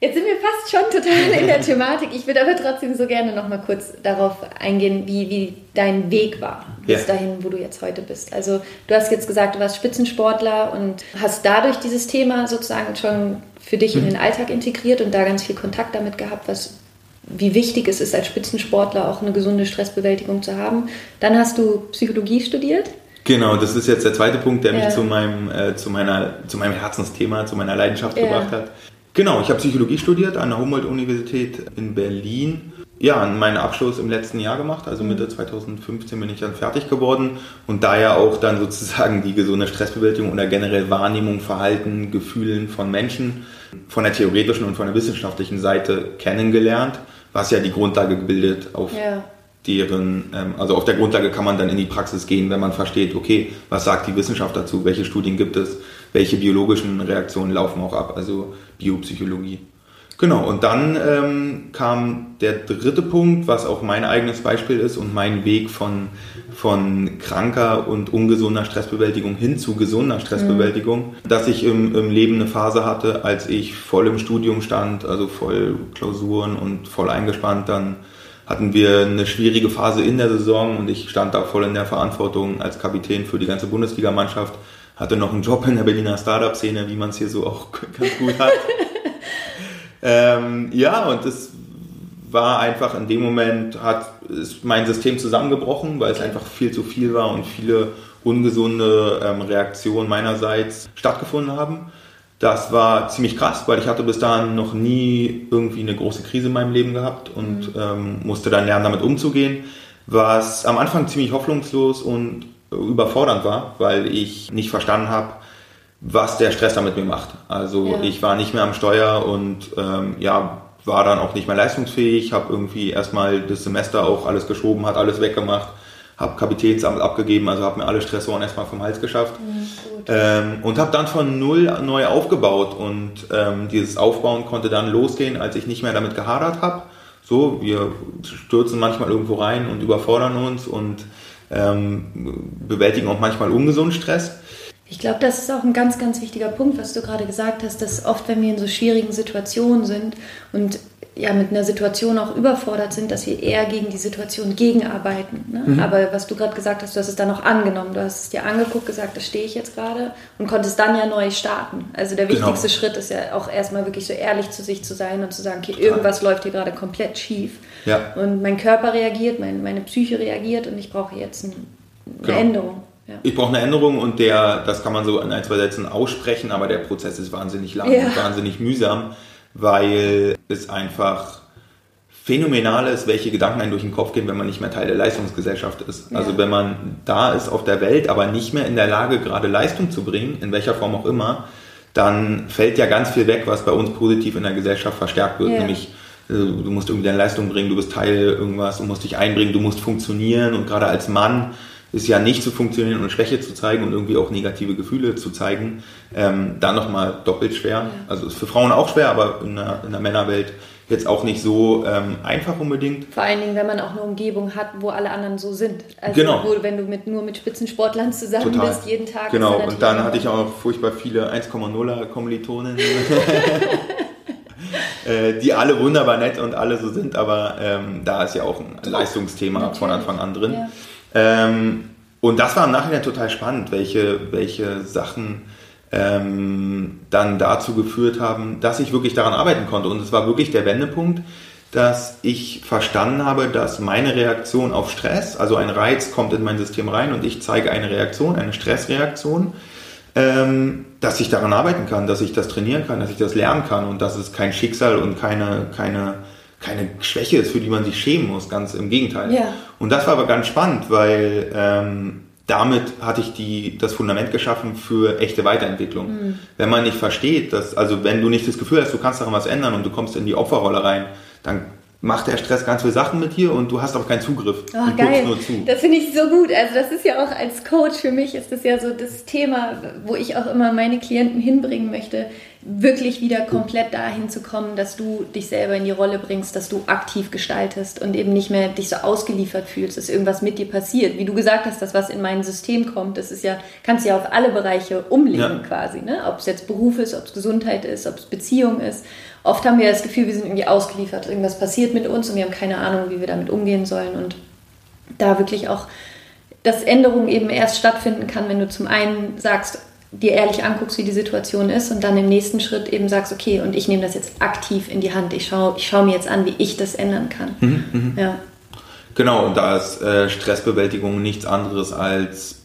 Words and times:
Jetzt 0.00 0.14
sind 0.14 0.24
wir 0.24 0.36
fast 0.36 0.70
schon 0.70 1.02
total 1.02 1.40
in 1.40 1.46
der 1.46 1.60
Thematik. 1.60 2.08
Ich 2.14 2.26
würde 2.26 2.40
aber 2.40 2.56
trotzdem 2.56 2.94
so 2.94 3.06
gerne 3.06 3.34
noch 3.34 3.48
mal 3.48 3.58
kurz 3.58 3.92
darauf 4.02 4.36
eingehen, 4.58 5.06
wie, 5.06 5.28
wie 5.28 5.54
dein 5.74 6.10
Weg 6.10 6.40
war 6.40 6.64
bis 6.86 7.06
ja. 7.06 7.14
dahin, 7.14 7.44
wo 7.44 7.50
du 7.50 7.58
jetzt 7.58 7.82
heute 7.82 8.00
bist. 8.00 8.32
Also 8.32 8.62
du 8.86 8.94
hast 8.94 9.10
jetzt 9.10 9.26
gesagt, 9.26 9.56
du 9.56 9.60
warst 9.60 9.76
Spitzensportler 9.76 10.72
und 10.72 11.04
hast 11.20 11.44
dadurch 11.44 11.76
dieses 11.76 12.06
Thema 12.06 12.48
sozusagen 12.48 12.96
schon 12.96 13.42
für 13.60 13.76
dich 13.76 13.94
mhm. 13.94 14.02
in 14.02 14.08
den 14.10 14.16
Alltag 14.16 14.48
integriert 14.48 15.02
und 15.02 15.12
da 15.12 15.24
ganz 15.24 15.42
viel 15.42 15.54
Kontakt 15.54 15.94
damit 15.94 16.16
gehabt, 16.16 16.48
was 16.48 16.74
wie 17.22 17.54
wichtig 17.54 17.88
es 17.88 18.00
ist, 18.00 18.14
als 18.14 18.26
Spitzensportler 18.26 19.08
auch 19.08 19.22
eine 19.22 19.32
gesunde 19.32 19.66
Stressbewältigung 19.66 20.42
zu 20.42 20.56
haben. 20.56 20.88
Dann 21.20 21.36
hast 21.36 21.58
du 21.58 21.82
Psychologie 21.92 22.40
studiert. 22.40 22.90
Genau, 23.24 23.56
das 23.56 23.76
ist 23.76 23.86
jetzt 23.86 24.04
der 24.04 24.14
zweite 24.14 24.38
Punkt, 24.38 24.64
der 24.64 24.72
mich 24.72 24.84
ja. 24.84 24.90
zu, 24.90 25.02
meinem, 25.02 25.50
äh, 25.50 25.76
zu, 25.76 25.90
meiner, 25.90 26.34
zu 26.46 26.56
meinem 26.56 26.72
Herzensthema, 26.72 27.46
zu 27.46 27.54
meiner 27.54 27.76
Leidenschaft 27.76 28.16
ja. 28.16 28.24
gebracht 28.24 28.50
hat. 28.50 28.70
Genau, 29.12 29.40
ich 29.40 29.48
habe 29.48 29.58
Psychologie 29.58 29.98
studiert 29.98 30.36
an 30.36 30.50
der 30.50 30.58
Humboldt-Universität 30.58 31.58
in 31.76 31.94
Berlin. 31.94 32.72
Ja, 32.98 33.24
meinen 33.26 33.56
Abschluss 33.56 33.98
im 33.98 34.10
letzten 34.10 34.40
Jahr 34.40 34.58
gemacht, 34.58 34.86
also 34.86 35.02
Mitte 35.04 35.26
2015 35.26 36.20
bin 36.20 36.28
ich 36.28 36.40
dann 36.40 36.54
fertig 36.54 36.90
geworden 36.90 37.38
und 37.66 37.82
daher 37.82 38.18
auch 38.18 38.38
dann 38.38 38.58
sozusagen 38.58 39.22
die 39.22 39.32
gesunde 39.32 39.66
Stressbewältigung 39.66 40.30
oder 40.30 40.46
generell 40.46 40.90
Wahrnehmung, 40.90 41.40
Verhalten, 41.40 42.10
Gefühlen 42.10 42.68
von 42.68 42.90
Menschen 42.90 43.46
von 43.88 44.04
der 44.04 44.12
theoretischen 44.12 44.66
und 44.66 44.76
von 44.76 44.86
der 44.86 44.94
wissenschaftlichen 44.94 45.58
Seite 45.58 46.10
kennengelernt 46.18 46.98
was 47.32 47.50
ja 47.50 47.60
die 47.60 47.72
Grundlage 47.72 48.16
bildet, 48.16 48.74
auf 48.74 48.92
ja. 48.92 49.24
deren, 49.66 50.30
ähm, 50.34 50.54
also 50.58 50.76
auf 50.76 50.84
der 50.84 50.94
Grundlage 50.94 51.30
kann 51.30 51.44
man 51.44 51.58
dann 51.58 51.68
in 51.68 51.76
die 51.76 51.86
Praxis 51.86 52.26
gehen, 52.26 52.50
wenn 52.50 52.60
man 52.60 52.72
versteht, 52.72 53.14
okay, 53.14 53.52
was 53.68 53.84
sagt 53.84 54.06
die 54.06 54.16
Wissenschaft 54.16 54.56
dazu, 54.56 54.84
welche 54.84 55.04
Studien 55.04 55.36
gibt 55.36 55.56
es, 55.56 55.78
welche 56.12 56.36
biologischen 56.36 57.00
Reaktionen 57.00 57.52
laufen 57.52 57.80
auch 57.82 57.92
ab, 57.92 58.14
also 58.16 58.54
Biopsychologie. 58.78 59.58
Genau, 60.20 60.46
und 60.46 60.62
dann 60.64 60.98
ähm, 61.02 61.70
kam 61.72 62.36
der 62.42 62.52
dritte 62.52 63.00
Punkt, 63.00 63.48
was 63.48 63.64
auch 63.64 63.80
mein 63.80 64.04
eigenes 64.04 64.42
Beispiel 64.42 64.78
ist 64.78 64.98
und 64.98 65.14
mein 65.14 65.46
Weg 65.46 65.70
von, 65.70 66.08
von 66.54 67.18
kranker 67.18 67.88
und 67.88 68.12
ungesunder 68.12 68.66
Stressbewältigung 68.66 69.34
hin 69.34 69.56
zu 69.56 69.76
gesunder 69.76 70.20
Stressbewältigung, 70.20 70.98
mhm. 70.98 71.28
dass 71.28 71.48
ich 71.48 71.64
im, 71.64 71.94
im 71.94 72.10
Leben 72.10 72.34
eine 72.34 72.46
Phase 72.46 72.84
hatte, 72.84 73.24
als 73.24 73.48
ich 73.48 73.74
voll 73.74 74.08
im 74.08 74.18
Studium 74.18 74.60
stand, 74.60 75.06
also 75.06 75.26
voll 75.26 75.76
Klausuren 75.94 76.56
und 76.56 76.86
voll 76.86 77.08
eingespannt, 77.08 77.70
dann 77.70 77.96
hatten 78.44 78.74
wir 78.74 79.06
eine 79.06 79.24
schwierige 79.24 79.70
Phase 79.70 80.02
in 80.02 80.18
der 80.18 80.28
Saison 80.28 80.76
und 80.76 80.90
ich 80.90 81.08
stand 81.08 81.32
da 81.32 81.44
voll 81.44 81.64
in 81.64 81.72
der 81.72 81.86
Verantwortung 81.86 82.60
als 82.60 82.78
Kapitän 82.78 83.24
für 83.24 83.38
die 83.38 83.46
ganze 83.46 83.68
Bundesligamannschaft, 83.68 84.52
hatte 84.96 85.16
noch 85.16 85.32
einen 85.32 85.40
Job 85.40 85.66
in 85.66 85.76
der 85.76 85.84
Berliner 85.84 86.18
Startup-Szene, 86.18 86.88
wie 86.88 86.96
man 86.96 87.08
es 87.08 87.16
hier 87.16 87.30
so 87.30 87.46
auch 87.46 87.68
ganz 87.98 88.18
gut 88.18 88.38
hat. 88.38 88.52
Ähm, 90.02 90.70
ja, 90.72 91.06
und 91.06 91.24
das 91.24 91.50
war 92.30 92.60
einfach 92.60 92.94
in 92.94 93.08
dem 93.08 93.22
Moment, 93.22 93.82
hat 93.82 94.06
ist 94.30 94.64
mein 94.64 94.86
System 94.86 95.18
zusammengebrochen, 95.18 95.98
weil 96.00 96.12
es 96.12 96.20
einfach 96.20 96.42
viel 96.42 96.70
zu 96.70 96.82
viel 96.82 97.14
war 97.14 97.30
und 97.30 97.44
viele 97.44 97.88
ungesunde 98.22 99.20
ähm, 99.24 99.42
Reaktionen 99.42 100.08
meinerseits 100.08 100.88
stattgefunden 100.94 101.56
haben. 101.56 101.90
Das 102.38 102.72
war 102.72 103.08
ziemlich 103.08 103.36
krass, 103.36 103.64
weil 103.66 103.78
ich 103.78 103.86
hatte 103.86 104.02
bis 104.02 104.18
dahin 104.18 104.54
noch 104.54 104.72
nie 104.72 105.46
irgendwie 105.50 105.80
eine 105.80 105.94
große 105.94 106.22
Krise 106.22 106.46
in 106.46 106.52
meinem 106.52 106.72
Leben 106.72 106.94
gehabt 106.94 107.30
und 107.34 107.74
mhm. 107.74 107.80
ähm, 107.80 108.16
musste 108.24 108.50
dann 108.50 108.66
lernen, 108.66 108.84
damit 108.84 109.02
umzugehen, 109.02 109.64
was 110.06 110.64
am 110.64 110.78
Anfang 110.78 111.06
ziemlich 111.08 111.32
hoffnungslos 111.32 112.02
und 112.02 112.46
überfordernd 112.70 113.44
war, 113.44 113.74
weil 113.78 114.06
ich 114.06 114.50
nicht 114.52 114.70
verstanden 114.70 115.08
habe, 115.08 115.32
was 116.00 116.38
der 116.38 116.50
Stress 116.50 116.74
damit 116.74 116.96
mir 116.96 117.04
macht. 117.04 117.30
Also 117.48 117.86
ja. 117.86 118.00
ich 118.02 118.22
war 118.22 118.34
nicht 118.34 118.54
mehr 118.54 118.62
am 118.62 118.74
Steuer 118.74 119.26
und 119.26 119.70
ähm, 119.76 120.16
ja, 120.18 120.62
war 120.84 121.04
dann 121.04 121.18
auch 121.18 121.34
nicht 121.34 121.46
mehr 121.46 121.56
leistungsfähig, 121.56 122.32
habe 122.32 122.52
irgendwie 122.52 122.90
erstmal 122.90 123.42
das 123.42 123.64
Semester 123.64 124.06
auch 124.06 124.26
alles 124.26 124.46
geschoben, 124.46 124.86
hat 124.86 124.96
alles 124.96 125.20
weggemacht, 125.20 125.68
habe 126.16 126.36
Kapitänsamt 126.36 127.00
abgegeben, 127.00 127.48
also 127.48 127.64
habe 127.64 127.80
mir 127.80 127.86
alle 127.86 128.00
Stressoren 128.00 128.40
erstmal 128.40 128.66
vom 128.66 128.82
Hals 128.82 129.00
geschafft 129.00 129.34
mhm, 129.38 129.66
ähm, 130.06 130.58
und 130.62 130.78
habe 130.78 130.90
dann 130.90 131.06
von 131.06 131.38
null 131.38 131.70
neu 131.82 132.06
aufgebaut 132.06 132.74
und 132.74 133.26
ähm, 133.30 133.68
dieses 133.68 133.98
Aufbauen 133.98 134.46
konnte 134.46 134.70
dann 134.70 134.90
losgehen, 134.90 135.40
als 135.40 135.54
ich 135.56 135.66
nicht 135.66 135.82
mehr 135.82 135.92
damit 135.92 136.14
gehadert 136.14 136.62
habe. 136.62 136.82
So, 137.22 137.60
wir 137.60 137.92
stürzen 138.22 138.80
manchmal 138.80 139.10
irgendwo 139.10 139.34
rein 139.34 139.68
und 139.68 139.82
überfordern 139.82 140.36
uns 140.36 140.66
und 140.66 141.04
ähm, 141.50 142.48
bewältigen 142.66 143.06
auch 143.08 143.20
manchmal 143.20 143.50
ungesunden 143.50 143.92
Stress. 143.92 144.38
Ich 144.90 144.98
glaube, 144.98 145.20
das 145.20 145.38
ist 145.38 145.50
auch 145.52 145.62
ein 145.62 145.72
ganz, 145.72 145.98
ganz 145.98 146.20
wichtiger 146.20 146.48
Punkt, 146.48 146.76
was 146.76 146.92
du 146.92 147.00
gerade 147.00 147.24
gesagt 147.24 147.62
hast, 147.62 147.80
dass 147.80 148.04
oft, 148.04 148.26
wenn 148.28 148.42
wir 148.42 148.50
in 148.50 148.58
so 148.58 148.66
schwierigen 148.66 149.12
Situationen 149.12 149.86
sind 149.86 150.16
und 150.52 150.80
ja 151.14 151.32
mit 151.32 151.50
einer 151.50 151.64
Situation 151.64 152.18
auch 152.18 152.34
überfordert 152.34 152.92
sind, 152.92 153.10
dass 153.10 153.26
wir 153.26 153.40
eher 153.42 153.66
gegen 153.66 153.90
die 153.90 153.98
Situation 153.98 154.56
gegenarbeiten. 154.56 155.44
Ne? 155.52 155.62
Mhm. 155.66 155.80
Aber 155.80 156.12
was 156.12 156.26
du 156.26 156.34
gerade 156.34 156.54
gesagt 156.54 156.82
hast, 156.82 156.96
du 156.96 157.00
hast 157.00 157.08
es 157.08 157.16
dann 157.16 157.30
auch 157.30 157.42
angenommen. 157.44 157.94
Du 157.94 158.02
hast 158.02 158.24
es 158.24 158.30
dir 158.30 158.44
angeguckt, 158.44 158.86
gesagt, 158.86 159.16
da 159.16 159.20
stehe 159.20 159.44
ich 159.44 159.54
jetzt 159.54 159.74
gerade 159.76 160.12
und 160.38 160.46
konntest 160.46 160.78
dann 160.78 160.96
ja 160.96 161.06
neu 161.06 161.30
starten. 161.30 161.84
Also 161.96 162.16
der 162.16 162.26
genau. 162.26 162.40
wichtigste 162.40 162.68
genau. 162.68 162.78
Schritt 162.78 162.96
ist 162.96 163.10
ja 163.10 163.34
auch 163.34 163.50
erstmal 163.50 163.84
wirklich 163.84 164.06
so 164.06 164.12
ehrlich 164.12 164.50
zu 164.50 164.62
sich 164.62 164.82
zu 164.82 164.94
sein 164.94 165.22
und 165.22 165.32
zu 165.32 165.42
sagen, 165.42 165.60
okay, 165.62 165.72
Total. 165.72 165.88
irgendwas 165.88 166.22
läuft 166.22 166.44
hier 166.44 166.52
gerade 166.52 166.72
komplett 166.72 167.18
schief. 167.18 167.58
Ja. 167.84 168.14
Und 168.14 168.42
mein 168.42 168.56
Körper 168.56 168.92
reagiert, 168.92 169.38
mein, 169.38 169.62
meine 169.62 169.82
Psyche 169.82 170.18
reagiert 170.18 170.66
und 170.66 170.78
ich 170.78 170.90
brauche 170.90 171.16
jetzt 171.16 171.44
eine 171.44 171.54
genau. 172.22 172.38
Änderung. 172.38 172.82
Ja. 173.10 173.16
Ich 173.24 173.34
brauche 173.34 173.48
eine 173.48 173.58
Änderung 173.58 173.98
und 173.98 174.20
der, 174.20 174.62
das 174.64 174.84
kann 174.84 174.92
man 174.92 175.04
so 175.04 175.20
in 175.20 175.32
ein, 175.32 175.42
zwei 175.42 175.56
Sätzen 175.56 175.86
aussprechen, 175.86 176.52
aber 176.52 176.68
der 176.68 176.78
Prozess 176.78 177.18
ist 177.18 177.32
wahnsinnig 177.32 177.74
lang 177.74 177.90
ja. 177.90 178.06
und 178.06 178.16
wahnsinnig 178.16 178.60
mühsam, 178.60 179.16
weil 179.52 180.36
es 180.48 180.70
einfach 180.70 181.40
phänomenal 182.22 182.86
ist, 182.86 183.08
welche 183.08 183.32
Gedanken 183.32 183.60
einem 183.60 183.72
durch 183.72 183.82
den 183.82 183.90
Kopf 183.90 184.12
gehen, 184.12 184.28
wenn 184.28 184.36
man 184.36 184.46
nicht 184.46 184.60
mehr 184.60 184.70
Teil 184.70 184.86
der 184.86 184.94
Leistungsgesellschaft 184.94 185.82
ist. 185.82 186.12
Ja. 186.12 186.18
Also 186.18 186.38
wenn 186.38 186.48
man 186.48 187.00
da 187.04 187.32
ist 187.32 187.48
auf 187.48 187.64
der 187.64 187.80
Welt, 187.80 188.08
aber 188.08 188.28
nicht 188.28 188.54
mehr 188.54 188.66
in 188.66 188.76
der 188.76 188.86
Lage, 188.86 189.18
gerade 189.18 189.48
Leistung 189.48 189.90
zu 189.90 190.04
bringen, 190.04 190.38
in 190.40 190.52
welcher 190.52 190.74
Form 190.74 190.94
auch 190.94 191.04
immer, 191.04 191.48
dann 191.94 192.48
fällt 192.48 192.78
ja 192.78 192.86
ganz 192.86 193.10
viel 193.10 193.26
weg, 193.26 193.42
was 193.46 193.64
bei 193.64 193.72
uns 193.72 193.90
positiv 193.90 194.36
in 194.36 194.44
der 194.44 194.52
Gesellschaft 194.52 194.96
verstärkt 194.96 195.40
wird, 195.40 195.50
nämlich 195.50 195.88
äh, 196.28 196.34
du 196.34 196.70
musst 196.70 196.88
irgendwie 196.88 197.06
deine 197.06 197.18
Leistung 197.18 197.48
bringen, 197.48 197.70
du 197.70 197.76
bist 197.76 197.90
Teil 197.90 198.14
irgendwas, 198.14 198.78
du 198.78 198.84
musst 198.84 199.02
dich 199.02 199.16
einbringen, 199.16 199.52
du 199.52 199.60
musst 199.60 199.80
funktionieren 199.80 200.54
und 200.54 200.68
gerade 200.68 200.86
als 200.86 201.08
Mann 201.08 201.54
ist 201.92 202.08
ja 202.08 202.18
nicht 202.18 202.42
zu 202.42 202.50
funktionieren 202.50 203.02
und 203.02 203.10
Schwäche 203.10 203.40
zu 203.40 203.54
zeigen 203.54 203.84
und 203.84 203.92
irgendwie 203.92 204.16
auch 204.16 204.30
negative 204.30 204.74
Gefühle 204.74 205.16
zu 205.16 205.30
zeigen, 205.30 205.82
ähm, 206.14 206.56
dann 206.60 206.74
nochmal 206.74 207.18
doppelt 207.24 207.54
schwer. 207.54 207.70
Ja. 207.78 207.90
Also 208.08 208.26
ist 208.26 208.38
für 208.38 208.46
Frauen 208.46 208.72
auch 208.72 208.92
schwer, 208.92 209.10
aber 209.10 209.40
in 209.44 209.56
der, 209.56 209.82
in 209.84 209.92
der 209.92 210.00
Männerwelt 210.00 210.52
jetzt 210.88 211.06
auch 211.06 211.22
nicht 211.22 211.40
so 211.40 211.84
ähm, 211.86 212.16
einfach 212.24 212.58
unbedingt. 212.58 213.14
Vor 213.14 213.22
allen 213.22 213.40
Dingen, 213.40 213.54
wenn 213.54 213.66
man 213.66 213.80
auch 213.80 213.92
eine 213.92 214.02
Umgebung 214.02 214.54
hat, 214.56 214.70
wo 214.80 214.90
alle 214.90 215.10
anderen 215.10 215.38
so 215.38 215.52
sind. 215.52 215.84
Also 216.00 216.20
genau. 216.20 216.42
Wo, 216.44 216.62
wenn 216.62 216.76
du 216.76 216.82
mit, 216.82 217.06
nur 217.06 217.22
mit 217.22 217.36
Spitzensportlern 217.36 218.12
zusammen 218.12 218.52
Total. 218.52 218.68
bist, 218.68 218.86
jeden 218.86 219.06
Tag. 219.06 219.30
Genau, 219.30 219.60
und 219.60 219.80
dann 219.80 220.02
hatte 220.02 220.18
ich 220.18 220.26
auch 220.26 220.52
furchtbar 220.52 220.92
viele 220.92 221.32
1,0er 221.32 222.06
Kommilitonen. 222.06 222.76
Äh, 225.06 225.40
die 225.40 225.54
alle 225.54 225.80
wunderbar 225.80 226.18
nett 226.18 226.38
und 226.38 226.54
alle 226.54 226.76
so 226.76 226.90
sind, 226.90 227.16
aber 227.16 227.56
ähm, 227.60 228.02
da 228.04 228.22
ist 228.22 228.34
ja 228.34 228.42
auch 228.42 228.60
ein 228.60 228.78
Leistungsthema 228.84 229.58
Natürlich. 229.58 229.78
von 229.78 229.90
Anfang 229.90 230.18
an 230.18 230.34
drin. 230.34 230.52
Ja. 230.52 230.68
Ähm, 231.14 231.90
und 232.20 232.38
das 232.38 232.56
war 232.56 232.66
im 232.66 232.72
Nachhinein 232.72 233.02
total 233.02 233.30
spannend, 233.30 233.72
welche, 233.72 234.32
welche 234.32 234.84
Sachen 234.84 235.42
ähm, 235.92 237.00
dann 237.10 237.38
dazu 237.38 237.74
geführt 237.74 238.20
haben, 238.20 238.60
dass 238.60 238.80
ich 238.80 238.92
wirklich 238.92 239.14
daran 239.14 239.32
arbeiten 239.32 239.66
konnte. 239.66 239.88
Und 239.88 240.00
es 240.00 240.12
war 240.12 240.26
wirklich 240.26 240.50
der 240.50 240.64
Wendepunkt, 240.64 241.22
dass 241.72 242.18
ich 242.22 242.62
verstanden 242.64 243.24
habe, 243.24 243.48
dass 243.48 243.78
meine 243.78 244.14
Reaktion 244.14 244.72
auf 244.72 244.90
Stress, 244.90 245.36
also 245.36 245.56
ein 245.56 245.70
Reiz 245.70 246.10
kommt 246.10 246.32
in 246.32 246.42
mein 246.42 246.58
System 246.58 246.88
rein 246.88 247.12
und 247.12 247.24
ich 247.24 247.42
zeige 247.42 247.70
eine 247.70 247.90
Reaktion, 247.90 248.36
eine 248.36 248.52
Stressreaktion, 248.52 249.52
ähm, 250.16 250.84
dass 250.98 251.20
ich 251.20 251.30
daran 251.30 251.52
arbeiten 251.52 251.86
kann, 251.88 252.08
dass 252.08 252.20
ich 252.20 252.32
das 252.32 252.48
trainieren 252.48 252.86
kann, 252.86 252.98
dass 252.98 253.10
ich 253.10 253.16
das 253.16 253.36
lernen 253.36 253.62
kann 253.68 253.86
und 253.86 254.02
dass 254.02 254.16
es 254.16 254.32
kein 254.32 254.52
Schicksal 254.52 254.98
und 254.98 255.20
keine, 255.20 255.68
keine 255.76 256.14
keine 256.60 256.88
Schwäche 257.00 257.38
ist, 257.38 257.52
für 257.52 257.60
die 257.60 257.70
man 257.70 257.84
sich 257.84 257.98
schämen 257.98 258.28
muss, 258.28 258.48
ganz 258.48 258.74
im 258.74 258.90
Gegenteil. 258.90 259.32
Ja. 259.32 259.54
Und 259.78 259.90
das 259.90 260.06
war 260.06 260.12
aber 260.12 260.26
ganz 260.26 260.46
spannend, 260.46 260.90
weil 260.90 261.50
ähm, 261.54 262.20
damit 262.46 262.82
hatte 263.00 263.22
ich 263.22 263.32
die, 263.32 263.78
das 263.78 263.94
Fundament 263.94 264.30
geschaffen 264.30 264.74
für 264.74 265.20
echte 265.20 265.44
Weiterentwicklung. 265.44 266.08
Mhm. 266.08 266.38
Wenn 266.58 266.68
man 266.68 266.84
nicht 266.84 266.96
versteht, 266.96 267.52
dass, 267.52 267.76
also 267.76 268.04
wenn 268.04 268.20
du 268.20 268.28
nicht 268.28 268.46
das 268.46 268.58
Gefühl 268.58 268.82
hast, 268.82 268.92
du 268.92 268.98
kannst 268.98 269.20
daran 269.20 269.32
was 269.32 269.46
ändern 269.46 269.74
und 269.74 269.84
du 269.86 269.90
kommst 269.90 270.16
in 270.16 270.26
die 270.26 270.34
Opferrolle 270.34 270.84
rein, 270.84 271.06
dann 271.42 271.62
macht 272.02 272.26
der 272.26 272.38
Stress 272.38 272.64
ganz 272.64 272.82
viele 272.82 272.92
Sachen 272.92 273.20
mit 273.20 273.36
dir 273.36 273.52
und 273.52 273.70
du 273.70 273.80
hast 273.80 273.94
auch 273.94 274.08
keinen 274.08 274.22
Zugriff. 274.22 274.64
Oh, 274.74 274.96
geil. 274.96 275.24
Nur 275.24 275.40
zu. 275.40 275.62
Das 275.66 275.80
finde 275.80 275.98
ich 275.98 276.14
so 276.14 276.28
gut. 276.28 276.50
Also 276.52 276.74
das 276.74 276.90
ist 276.90 277.04
ja 277.04 277.22
auch 277.22 277.30
als 277.30 277.64
Coach 277.64 277.98
für 277.98 278.10
mich 278.10 278.34
ist 278.34 278.50
das 278.50 278.64
ja 278.64 278.78
so 278.78 278.90
das 278.90 279.24
Thema, 279.26 279.82
wo 280.06 280.16
ich 280.16 280.36
auch 280.36 280.46
immer 280.46 280.72
meine 280.72 280.98
Klienten 280.98 281.40
hinbringen 281.40 281.90
möchte, 281.90 282.26
wirklich 282.62 283.22
wieder 283.22 283.40
komplett 283.40 283.94
dahin 283.94 284.28
zu 284.28 284.42
kommen, 284.42 284.76
dass 284.76 284.94
du 284.96 285.24
dich 285.34 285.48
selber 285.48 285.76
in 285.76 285.84
die 285.84 285.90
Rolle 285.92 286.18
bringst, 286.18 286.54
dass 286.54 286.68
du 286.68 286.82
aktiv 286.86 287.30
gestaltest 287.30 288.02
und 288.02 288.14
eben 288.14 288.34
nicht 288.34 288.50
mehr 288.50 288.68
dich 288.68 288.90
so 288.90 288.96
ausgeliefert 288.96 289.66
fühlst, 289.66 289.96
dass 289.96 290.10
irgendwas 290.10 290.42
mit 290.42 290.58
dir 290.58 290.70
passiert. 290.70 291.16
Wie 291.16 291.24
du 291.24 291.32
gesagt 291.32 291.64
hast, 291.64 291.80
das, 291.80 291.94
was 291.94 292.10
in 292.10 292.20
mein 292.20 292.42
System 292.42 292.92
kommt, 292.92 293.16
das 293.16 293.32
ist 293.32 293.44
ja, 293.44 293.58
kannst 293.82 294.04
du 294.04 294.10
ja 294.10 294.16
auf 294.18 294.30
alle 294.32 294.50
Bereiche 294.50 295.02
umlegen 295.08 295.62
ja. 295.62 295.66
quasi. 295.66 296.02
Ne? 296.02 296.20
Ob 296.28 296.40
es 296.40 296.46
jetzt 296.46 296.66
Beruf 296.66 296.98
ist, 296.98 297.14
ob 297.14 297.24
es 297.24 297.32
Gesundheit 297.32 297.86
ist, 297.86 298.06
ob 298.06 298.18
es 298.18 298.26
Beziehung 298.26 298.80
ist. 298.80 299.06
Oft 299.42 299.64
haben 299.64 299.78
wir 299.78 299.90
das 299.90 300.02
Gefühl, 300.02 300.26
wir 300.26 300.34
sind 300.34 300.44
irgendwie 300.44 300.66
ausgeliefert. 300.66 301.28
Irgendwas 301.28 301.58
passiert 301.58 301.94
mit 301.94 302.06
uns 302.06 302.28
und 302.28 302.36
wir 302.36 302.44
haben 302.44 302.50
keine 302.50 302.76
Ahnung, 302.76 303.08
wie 303.08 303.20
wir 303.20 303.26
damit 303.26 303.48
umgehen 303.48 303.86
sollen. 303.86 304.14
Und 304.16 304.36
da 305.16 305.38
wirklich 305.38 305.70
auch, 305.70 305.86
dass 306.62 306.82
Änderung 306.82 307.28
eben 307.28 307.48
erst 307.48 307.78
stattfinden 307.78 308.26
kann, 308.26 308.50
wenn 308.50 308.60
du 308.60 308.68
zum 308.68 308.86
einen 308.86 309.38
sagst, 309.38 309.78
dir 310.12 310.32
ehrlich 310.32 310.64
anguckst, 310.64 310.98
wie 310.98 311.04
die 311.04 311.12
Situation 311.12 311.70
ist 311.70 311.90
und 311.92 312.02
dann 312.02 312.16
im 312.16 312.28
nächsten 312.28 312.60
Schritt 312.60 312.88
eben 312.88 313.08
sagst, 313.08 313.32
okay, 313.32 313.60
und 313.60 313.76
ich 313.76 313.86
nehme 313.86 314.02
das 314.02 314.14
jetzt 314.14 314.42
aktiv 314.42 314.90
in 314.90 315.00
die 315.00 315.14
Hand. 315.14 315.32
Ich 315.32 315.46
schaue 315.46 315.74
ich 315.76 315.86
schau 315.86 316.04
mir 316.04 316.14
jetzt 316.14 316.28
an, 316.28 316.46
wie 316.46 316.54
ich 316.58 316.76
das 316.76 316.94
ändern 316.94 317.28
kann. 317.28 317.54
Mhm, 317.60 317.84
mh. 317.92 318.20
ja. 318.20 318.34
Genau, 319.14 319.46
und 319.46 319.56
da 319.56 319.76
ist 319.76 320.02
äh, 320.02 320.28
Stressbewältigung 320.28 321.20
nichts 321.22 321.46
anderes 321.46 321.92
als 321.92 322.60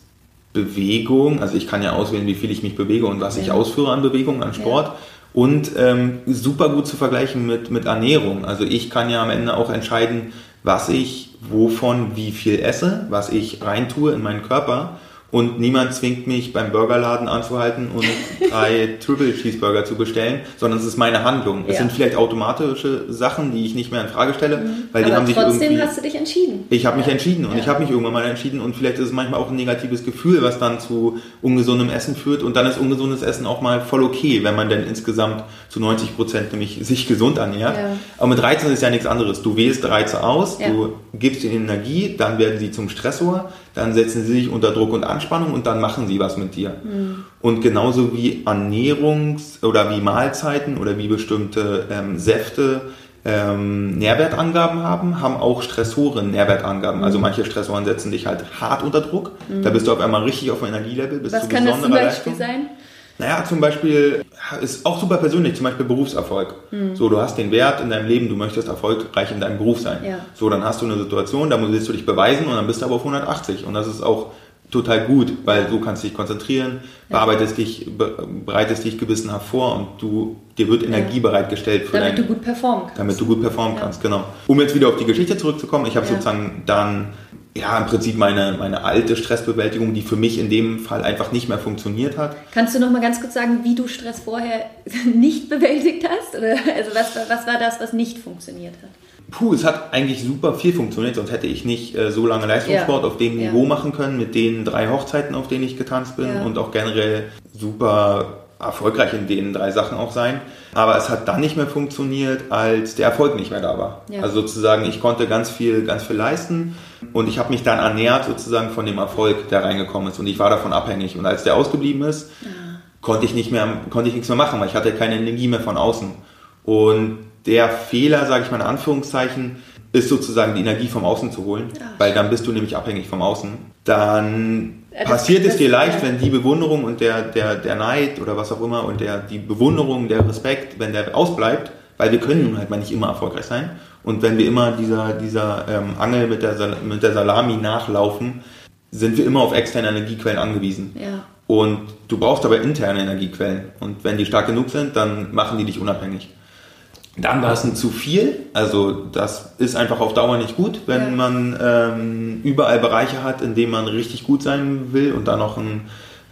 Bewegung. 0.53 1.41
Also 1.41 1.55
ich 1.55 1.67
kann 1.67 1.83
ja 1.83 1.93
auswählen, 1.93 2.25
wie 2.25 2.35
viel 2.35 2.49
ich 2.49 2.63
mich 2.63 2.75
bewege 2.75 3.05
und 3.05 3.19
was 3.19 3.35
ja. 3.35 3.43
ich 3.43 3.51
ausführe 3.51 3.91
an 3.91 4.01
Bewegung, 4.01 4.41
an 4.41 4.53
Sport. 4.53 4.87
Ja. 4.87 4.95
Und 5.33 5.71
ähm, 5.77 6.19
super 6.27 6.69
gut 6.69 6.87
zu 6.87 6.95
vergleichen 6.95 7.45
mit, 7.45 7.69
mit 7.69 7.85
Ernährung. 7.85 8.45
Also 8.45 8.63
ich 8.63 8.89
kann 8.89 9.09
ja 9.09 9.21
am 9.21 9.29
Ende 9.29 9.55
auch 9.55 9.69
entscheiden, 9.69 10.33
was 10.63 10.87
ich 10.89 11.35
wovon 11.41 12.15
wie 12.15 12.31
viel 12.31 12.59
esse, 12.59 13.05
was 13.09 13.29
ich 13.29 13.61
reintue 13.61 14.13
in 14.13 14.23
meinen 14.23 14.43
Körper 14.43 14.97
und 15.35 15.59
niemand 15.59 15.93
zwingt 15.93 16.27
mich 16.27 16.53
beim 16.53 16.71
Burgerladen 16.71 17.27
anzuhalten 17.27 17.89
und 17.93 18.05
drei 18.49 18.95
Triple 19.05 19.35
Cheeseburger 19.35 19.83
zu 19.83 19.95
bestellen, 19.95 20.39
sondern 20.55 20.79
es 20.79 20.85
ist 20.85 20.95
meine 20.95 21.25
Handlung. 21.25 21.65
Ja. 21.65 21.73
Es 21.73 21.77
sind 21.77 21.91
vielleicht 21.91 22.15
automatische 22.15 23.03
Sachen, 23.09 23.51
die 23.51 23.65
ich 23.65 23.75
nicht 23.75 23.91
mehr 23.91 23.99
in 23.99 24.07
Frage 24.07 24.33
stelle, 24.33 24.59
mhm. 24.59 24.69
weil 24.93 25.03
Aber 25.03 25.09
die 25.09 25.13
haben 25.17 25.27
sich 25.27 25.35
irgendwie... 25.35 25.59
trotzdem 25.59 25.81
hast 25.81 25.97
du 25.97 26.01
dich 26.03 26.15
entschieden. 26.15 26.63
Ich 26.69 26.85
habe 26.85 26.95
mich 26.95 27.09
entschieden 27.09 27.43
und 27.43 27.51
ja. 27.51 27.59
ich 27.59 27.67
habe 27.67 27.81
mich 27.81 27.89
irgendwann 27.89 28.13
mal 28.13 28.23
entschieden 28.23 28.61
und 28.61 28.77
vielleicht 28.77 28.97
ist 28.97 29.07
es 29.07 29.11
manchmal 29.11 29.41
auch 29.41 29.49
ein 29.49 29.57
negatives 29.57 30.05
Gefühl, 30.05 30.41
was 30.41 30.57
dann 30.57 30.79
zu 30.79 31.19
ungesundem 31.41 31.89
Essen 31.89 32.15
führt 32.15 32.41
und 32.41 32.55
dann 32.55 32.65
ist 32.65 32.77
ungesundes 32.77 33.21
Essen 33.21 33.45
auch 33.45 33.59
mal 33.59 33.81
voll 33.81 34.03
okay, 34.03 34.41
wenn 34.41 34.55
man 34.55 34.69
dann 34.69 34.87
insgesamt 34.87 35.43
zu 35.67 35.81
90 35.81 36.15
Prozent 36.15 36.53
nämlich 36.53 36.79
sich 36.81 37.09
gesund 37.09 37.39
ernährt. 37.39 37.75
Ja. 37.75 37.97
Aber 38.17 38.27
mit 38.27 38.41
Reizen 38.41 38.71
ist 38.71 38.81
ja 38.81 38.89
nichts 38.89 39.05
anderes. 39.05 39.41
Du 39.41 39.57
wählst 39.57 39.83
Reize 39.83 40.23
aus, 40.23 40.59
du 40.59 40.93
gibst 41.13 41.43
ihnen 41.43 41.65
Energie, 41.65 42.15
dann 42.17 42.37
werden 42.37 42.57
sie 42.57 42.71
zum 42.71 42.87
Stressor, 42.87 43.51
dann 43.75 43.93
setzen 43.93 44.25
sie 44.25 44.33
sich 44.33 44.49
unter 44.49 44.71
Druck 44.71 44.93
und 44.93 45.03
Anspannung 45.03 45.53
und 45.53 45.67
dann 45.67 45.79
machen 45.81 46.07
sie 46.07 46.19
was 46.19 46.37
mit 46.37 46.55
dir. 46.55 46.75
Mhm. 46.83 47.25
Und 47.41 47.61
genauso 47.61 48.13
wie 48.13 48.43
Ernährungs- 48.45 49.63
oder 49.63 49.91
wie 49.91 50.01
Mahlzeiten 50.01 50.77
oder 50.77 50.97
wie 50.97 51.07
bestimmte 51.07 51.85
ähm, 51.91 52.17
Säfte 52.17 52.81
ähm, 53.25 53.97
Nährwertangaben 53.97 54.83
haben, 54.83 55.19
haben 55.19 55.35
auch 55.35 55.61
Stressoren 55.61 56.31
Nährwertangaben. 56.31 57.03
Also 57.03 57.19
mhm. 57.19 57.25
Also 57.25 57.41
manche 57.41 57.45
Stressoren 57.45 57.85
setzen 57.85 58.11
dich 58.11 58.27
halt 58.27 58.43
hart 58.59 58.83
unter 58.83 59.01
Druck. 59.01 59.31
Mhm. 59.49 59.63
Da 59.63 59.69
bist 59.71 59.87
du 59.87 59.91
auf 59.91 59.99
einmal 59.99 60.23
richtig 60.23 60.51
auf 60.51 60.59
dem 60.59 60.69
Energielevel. 60.69 61.19
Bist 61.19 61.35
was 61.35 61.49
kann 61.49 61.65
das 61.65 61.81
zum 61.81 61.91
Beispiel 61.91 62.33
Leistung. 62.33 62.35
sein? 62.35 62.69
Naja, 63.17 63.45
zum 63.47 63.61
Beispiel 63.61 64.25
ist 64.61 64.85
auch 64.85 64.99
super 64.99 65.17
persönlich, 65.17 65.55
zum 65.55 65.63
Beispiel 65.63 65.85
Berufserfolg. 65.85 66.53
Mhm. 66.71 66.95
So, 66.95 67.07
du 67.07 67.17
hast 67.17 67.37
den 67.37 67.51
Wert 67.51 67.79
in 67.81 67.89
deinem 67.89 68.07
Leben, 68.07 68.27
du 68.27 68.35
möchtest 68.35 68.67
erfolgreich 68.67 69.31
in 69.31 69.39
deinem 69.39 69.57
Beruf 69.57 69.79
sein. 69.79 70.03
Ja. 70.03 70.17
So, 70.33 70.49
dann 70.49 70.63
hast 70.63 70.81
du 70.81 70.85
eine 70.85 70.97
Situation, 70.97 71.49
da 71.49 71.61
willst 71.61 71.87
du 71.87 71.93
dich 71.93 72.05
beweisen 72.05 72.45
und 72.47 72.55
dann 72.55 72.67
bist 72.67 72.81
du 72.81 72.85
aber 72.85 72.95
auf 72.95 73.01
180. 73.01 73.65
Und 73.65 73.73
das 73.73 73.87
ist 73.87 74.01
auch 74.01 74.31
total 74.71 75.05
gut, 75.05 75.31
weil 75.45 75.65
du 75.65 75.79
kannst 75.79 76.03
dich 76.03 76.13
konzentrieren, 76.13 76.81
ja. 77.09 77.17
bearbeitest 77.17 77.57
dich, 77.57 77.89
bereitest 78.45 78.83
dich 78.83 78.97
gewissenhaft 78.97 79.47
vor 79.47 79.75
und 79.75 80.01
du, 80.01 80.35
dir 80.57 80.67
wird 80.67 80.83
Energie 80.83 81.17
ja. 81.17 81.21
bereitgestellt 81.21 81.85
für 81.85 81.97
damit 81.97 82.09
dein, 82.09 82.15
du 82.17 82.23
gut 82.33 82.41
performen 82.41 82.85
kannst. 82.85 82.99
Damit 82.99 83.19
du 83.19 83.25
gut 83.25 83.41
performen 83.41 83.77
kannst, 83.77 84.01
genau. 84.01 84.25
Um 84.47 84.59
jetzt 84.59 84.75
wieder 84.75 84.89
auf 84.89 84.97
die 84.97 85.05
Geschichte 85.05 85.37
zurückzukommen, 85.37 85.85
ich 85.85 85.95
habe 85.95 86.05
sozusagen 86.05 86.63
dann 86.65 87.13
ja, 87.57 87.77
im 87.77 87.85
Prinzip 87.85 88.17
meine, 88.17 88.55
meine 88.59 88.83
alte 88.83 89.15
Stressbewältigung, 89.15 89.93
die 89.93 90.01
für 90.01 90.17
mich 90.17 90.39
in 90.39 90.49
dem 90.49 90.79
Fall 90.79 91.03
einfach 91.03 91.31
nicht 91.31 91.47
mehr 91.47 91.57
funktioniert 91.57 92.17
hat. 92.17 92.35
Kannst 92.51 92.75
du 92.75 92.79
noch 92.79 92.91
mal 92.91 93.01
ganz 93.01 93.21
kurz 93.21 93.33
sagen, 93.33 93.59
wie 93.63 93.75
du 93.75 93.87
Stress 93.87 94.19
vorher 94.19 94.69
nicht 95.15 95.49
bewältigt 95.49 96.05
hast? 96.07 96.37
Oder, 96.37 96.51
also 96.75 96.91
was, 96.93 97.15
was 97.29 97.47
war 97.47 97.57
das, 97.57 97.79
was 97.79 97.93
nicht 97.93 98.17
funktioniert 98.17 98.73
hat? 98.81 98.89
Puh, 99.31 99.53
es 99.53 99.63
hat 99.63 99.93
eigentlich 99.93 100.23
super 100.23 100.53
viel 100.53 100.73
funktioniert, 100.73 101.15
sonst 101.15 101.31
hätte 101.31 101.47
ich 101.47 101.65
nicht 101.65 101.95
äh, 101.95 102.11
so 102.11 102.27
lange 102.27 102.45
Leistungssport 102.45 103.03
ja. 103.03 103.07
auf 103.07 103.17
dem 103.17 103.37
Niveau 103.37 103.63
ja. 103.63 103.67
machen 103.67 103.91
können, 103.91 104.17
mit 104.17 104.35
den 104.35 104.65
drei 104.65 104.89
Hochzeiten, 104.89 105.33
auf 105.33 105.47
denen 105.47 105.63
ich 105.63 105.77
getanzt 105.77 106.17
bin 106.17 106.27
ja. 106.27 106.43
und 106.43 106.57
auch 106.57 106.71
generell 106.71 107.31
super 107.57 108.44
erfolgreich 108.59 109.13
in 109.13 109.27
den 109.27 109.53
drei 109.53 109.71
Sachen 109.71 109.97
auch 109.97 110.11
sein. 110.11 110.41
Aber 110.73 110.97
es 110.97 111.09
hat 111.09 111.27
dann 111.27 111.41
nicht 111.41 111.57
mehr 111.57 111.67
funktioniert, 111.67 112.51
als 112.51 112.95
der 112.95 113.07
Erfolg 113.07 113.35
nicht 113.35 113.51
mehr 113.51 113.61
da 113.61 113.77
war. 113.77 114.01
Ja. 114.09 114.21
Also 114.21 114.41
sozusagen, 114.41 114.85
ich 114.85 115.01
konnte 115.01 115.27
ganz 115.27 115.49
viel, 115.49 115.85
ganz 115.85 116.03
viel 116.03 116.15
leisten 116.15 116.77
und 117.13 117.27
ich 117.27 117.37
habe 117.37 117.49
mich 117.49 117.63
dann 117.63 117.79
ernährt 117.79 118.25
sozusagen 118.25 118.69
von 118.69 118.85
dem 118.85 118.97
Erfolg, 118.97 119.49
der 119.49 119.63
reingekommen 119.63 120.09
ist 120.11 120.19
und 120.19 120.27
ich 120.27 120.39
war 120.39 120.49
davon 120.49 120.73
abhängig. 120.73 121.17
Und 121.17 121.25
als 121.25 121.43
der 121.43 121.55
ausgeblieben 121.55 122.03
ist, 122.03 122.31
ja. 122.41 122.49
konnte 123.01 123.25
ich 123.25 123.33
nicht 123.33 123.51
mehr, 123.51 123.67
konnte 123.89 124.09
ich 124.09 124.15
nichts 124.15 124.29
mehr 124.29 124.37
machen, 124.37 124.59
weil 124.59 124.67
ich 124.67 124.75
hatte 124.75 124.93
keine 124.93 125.17
Energie 125.17 125.47
mehr 125.47 125.61
von 125.61 125.77
außen. 125.77 126.13
Und 126.63 127.19
der 127.45 127.69
Fehler, 127.69 128.25
sage 128.25 128.43
ich 128.45 128.51
mal 128.51 128.57
in 128.57 128.63
Anführungszeichen, 128.63 129.57
ist 129.91 130.09
sozusagen 130.09 130.55
die 130.55 130.61
Energie 130.61 130.87
vom 130.87 131.05
Außen 131.05 131.31
zu 131.31 131.45
holen, 131.45 131.69
Ach. 131.79 131.99
weil 131.99 132.13
dann 132.13 132.29
bist 132.29 132.45
du 132.47 132.51
nämlich 132.51 132.75
abhängig 132.75 133.07
vom 133.07 133.21
Außen. 133.21 133.57
Dann 133.85 134.84
passiert 135.03 135.45
es 135.45 135.57
dir 135.57 135.69
leicht, 135.69 136.01
wenn 136.01 136.17
die 136.17 136.29
Bewunderung 136.29 136.83
und 136.83 137.01
der, 137.01 137.23
der, 137.23 137.55
der 137.55 137.75
Neid 137.75 138.21
oder 138.21 138.37
was 138.37 138.51
auch 138.51 138.61
immer 138.61 138.85
und 138.85 139.01
der, 139.01 139.17
die 139.17 139.39
Bewunderung, 139.39 140.07
der 140.07 140.27
Respekt, 140.27 140.79
wenn 140.79 140.93
der 140.93 141.15
ausbleibt, 141.15 141.71
weil 141.97 142.11
wir 142.11 142.19
können 142.19 142.43
nun 142.43 142.57
halt 142.57 142.69
mal 142.69 142.77
nicht 142.77 142.91
immer 142.91 143.07
erfolgreich 143.07 143.45
sein. 143.45 143.71
Und 144.03 144.21
wenn 144.21 144.37
wir 144.37 144.47
immer 144.47 144.71
dieser, 144.71 145.13
dieser 145.13 145.65
ähm, 145.67 145.95
Angel 145.99 146.27
mit 146.27 146.43
der, 146.43 146.55
mit 146.87 147.03
der 147.03 147.13
Salami 147.13 147.57
nachlaufen, 147.57 148.43
sind 148.91 149.17
wir 149.17 149.25
immer 149.25 149.41
auf 149.41 149.53
externe 149.53 149.89
Energiequellen 149.89 150.37
angewiesen. 150.37 150.95
Ja. 150.99 151.25
Und 151.47 151.81
du 152.07 152.17
brauchst 152.17 152.45
aber 152.45 152.61
interne 152.61 153.01
Energiequellen. 153.01 153.71
Und 153.79 154.03
wenn 154.03 154.17
die 154.17 154.25
stark 154.25 154.47
genug 154.47 154.69
sind, 154.69 154.95
dann 154.95 155.33
machen 155.33 155.57
die 155.57 155.65
dich 155.65 155.79
unabhängig. 155.79 156.29
Dann 157.17 157.41
war 157.41 157.53
es 157.53 157.63
ein 157.63 157.75
zu 157.75 157.89
viel. 157.89 158.39
Also 158.53 158.91
das 158.91 159.53
ist 159.57 159.75
einfach 159.75 159.99
auf 159.99 160.13
Dauer 160.13 160.37
nicht 160.37 160.57
gut, 160.57 160.81
wenn 160.85 161.01
ja. 161.01 161.09
man 161.09 161.59
ähm, 161.61 162.41
überall 162.43 162.79
Bereiche 162.79 163.23
hat, 163.23 163.41
in 163.41 163.55
denen 163.55 163.71
man 163.71 163.87
richtig 163.87 164.25
gut 164.25 164.43
sein 164.43 164.91
will 164.91 165.13
und 165.13 165.27
dann 165.27 165.39
noch 165.39 165.57
ein 165.57 165.81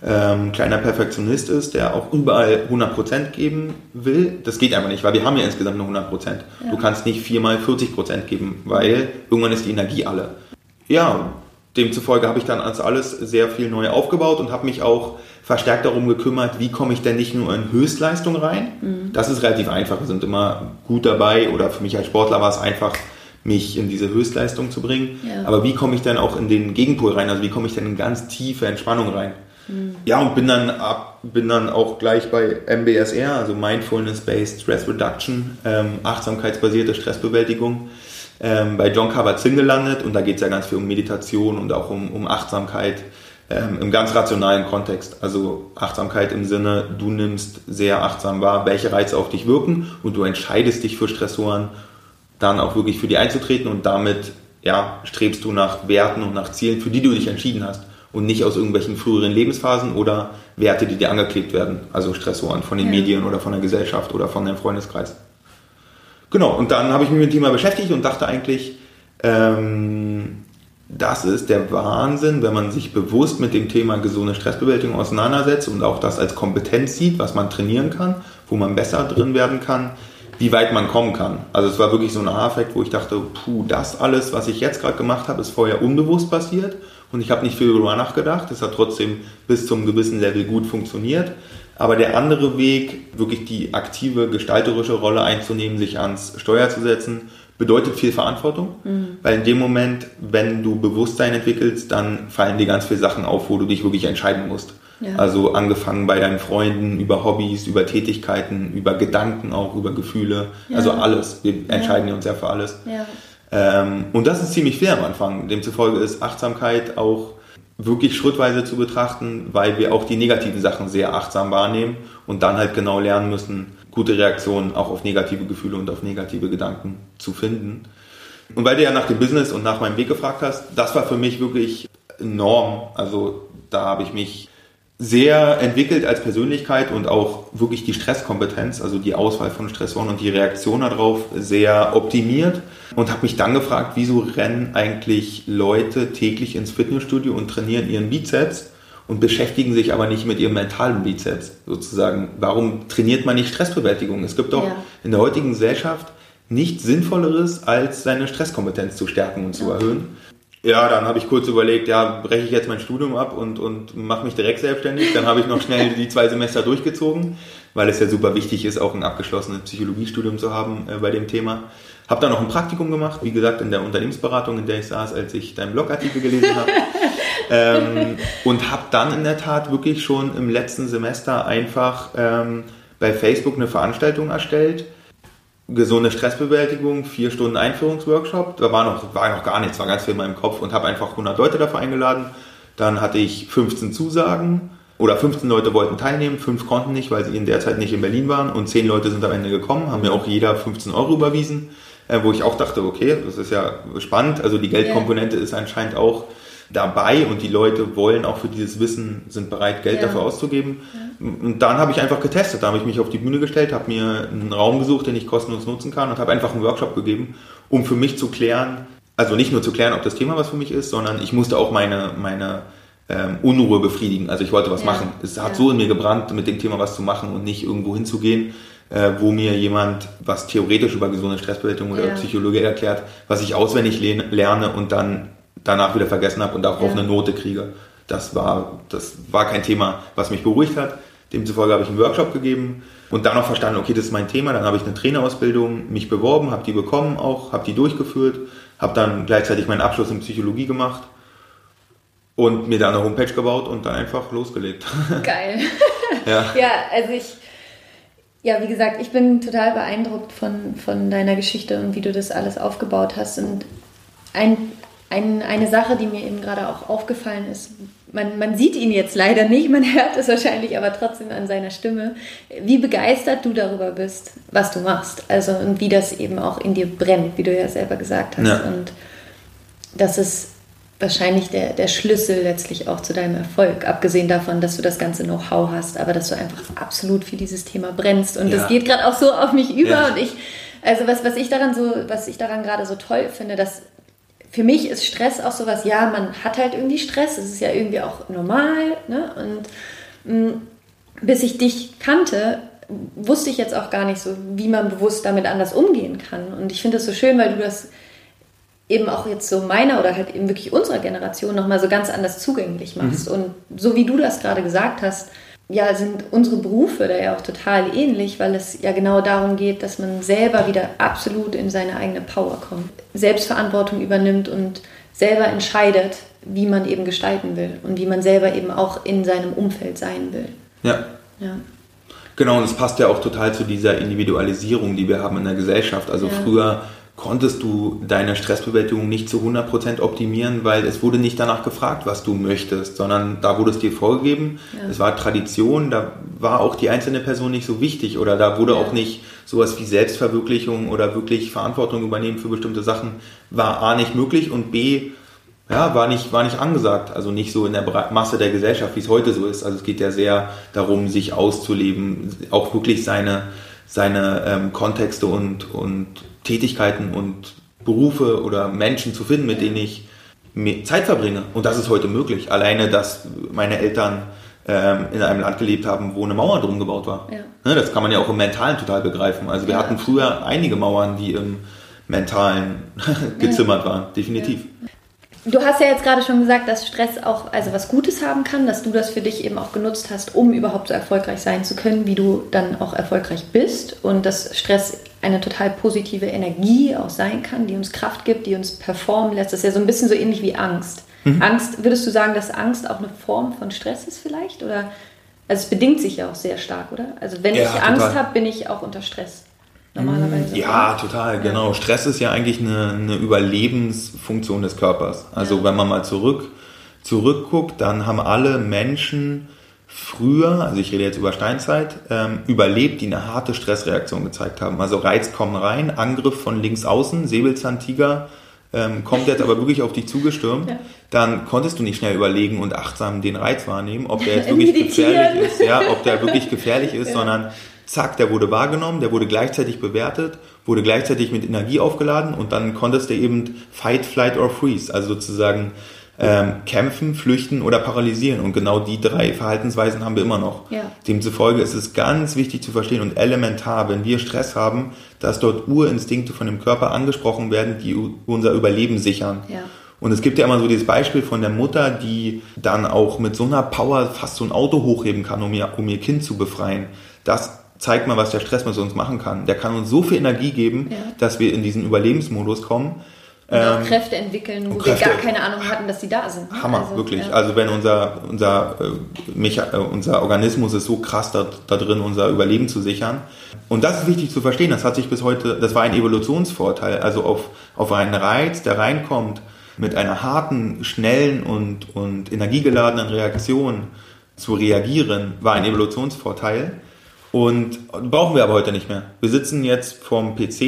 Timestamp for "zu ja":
159.54-159.76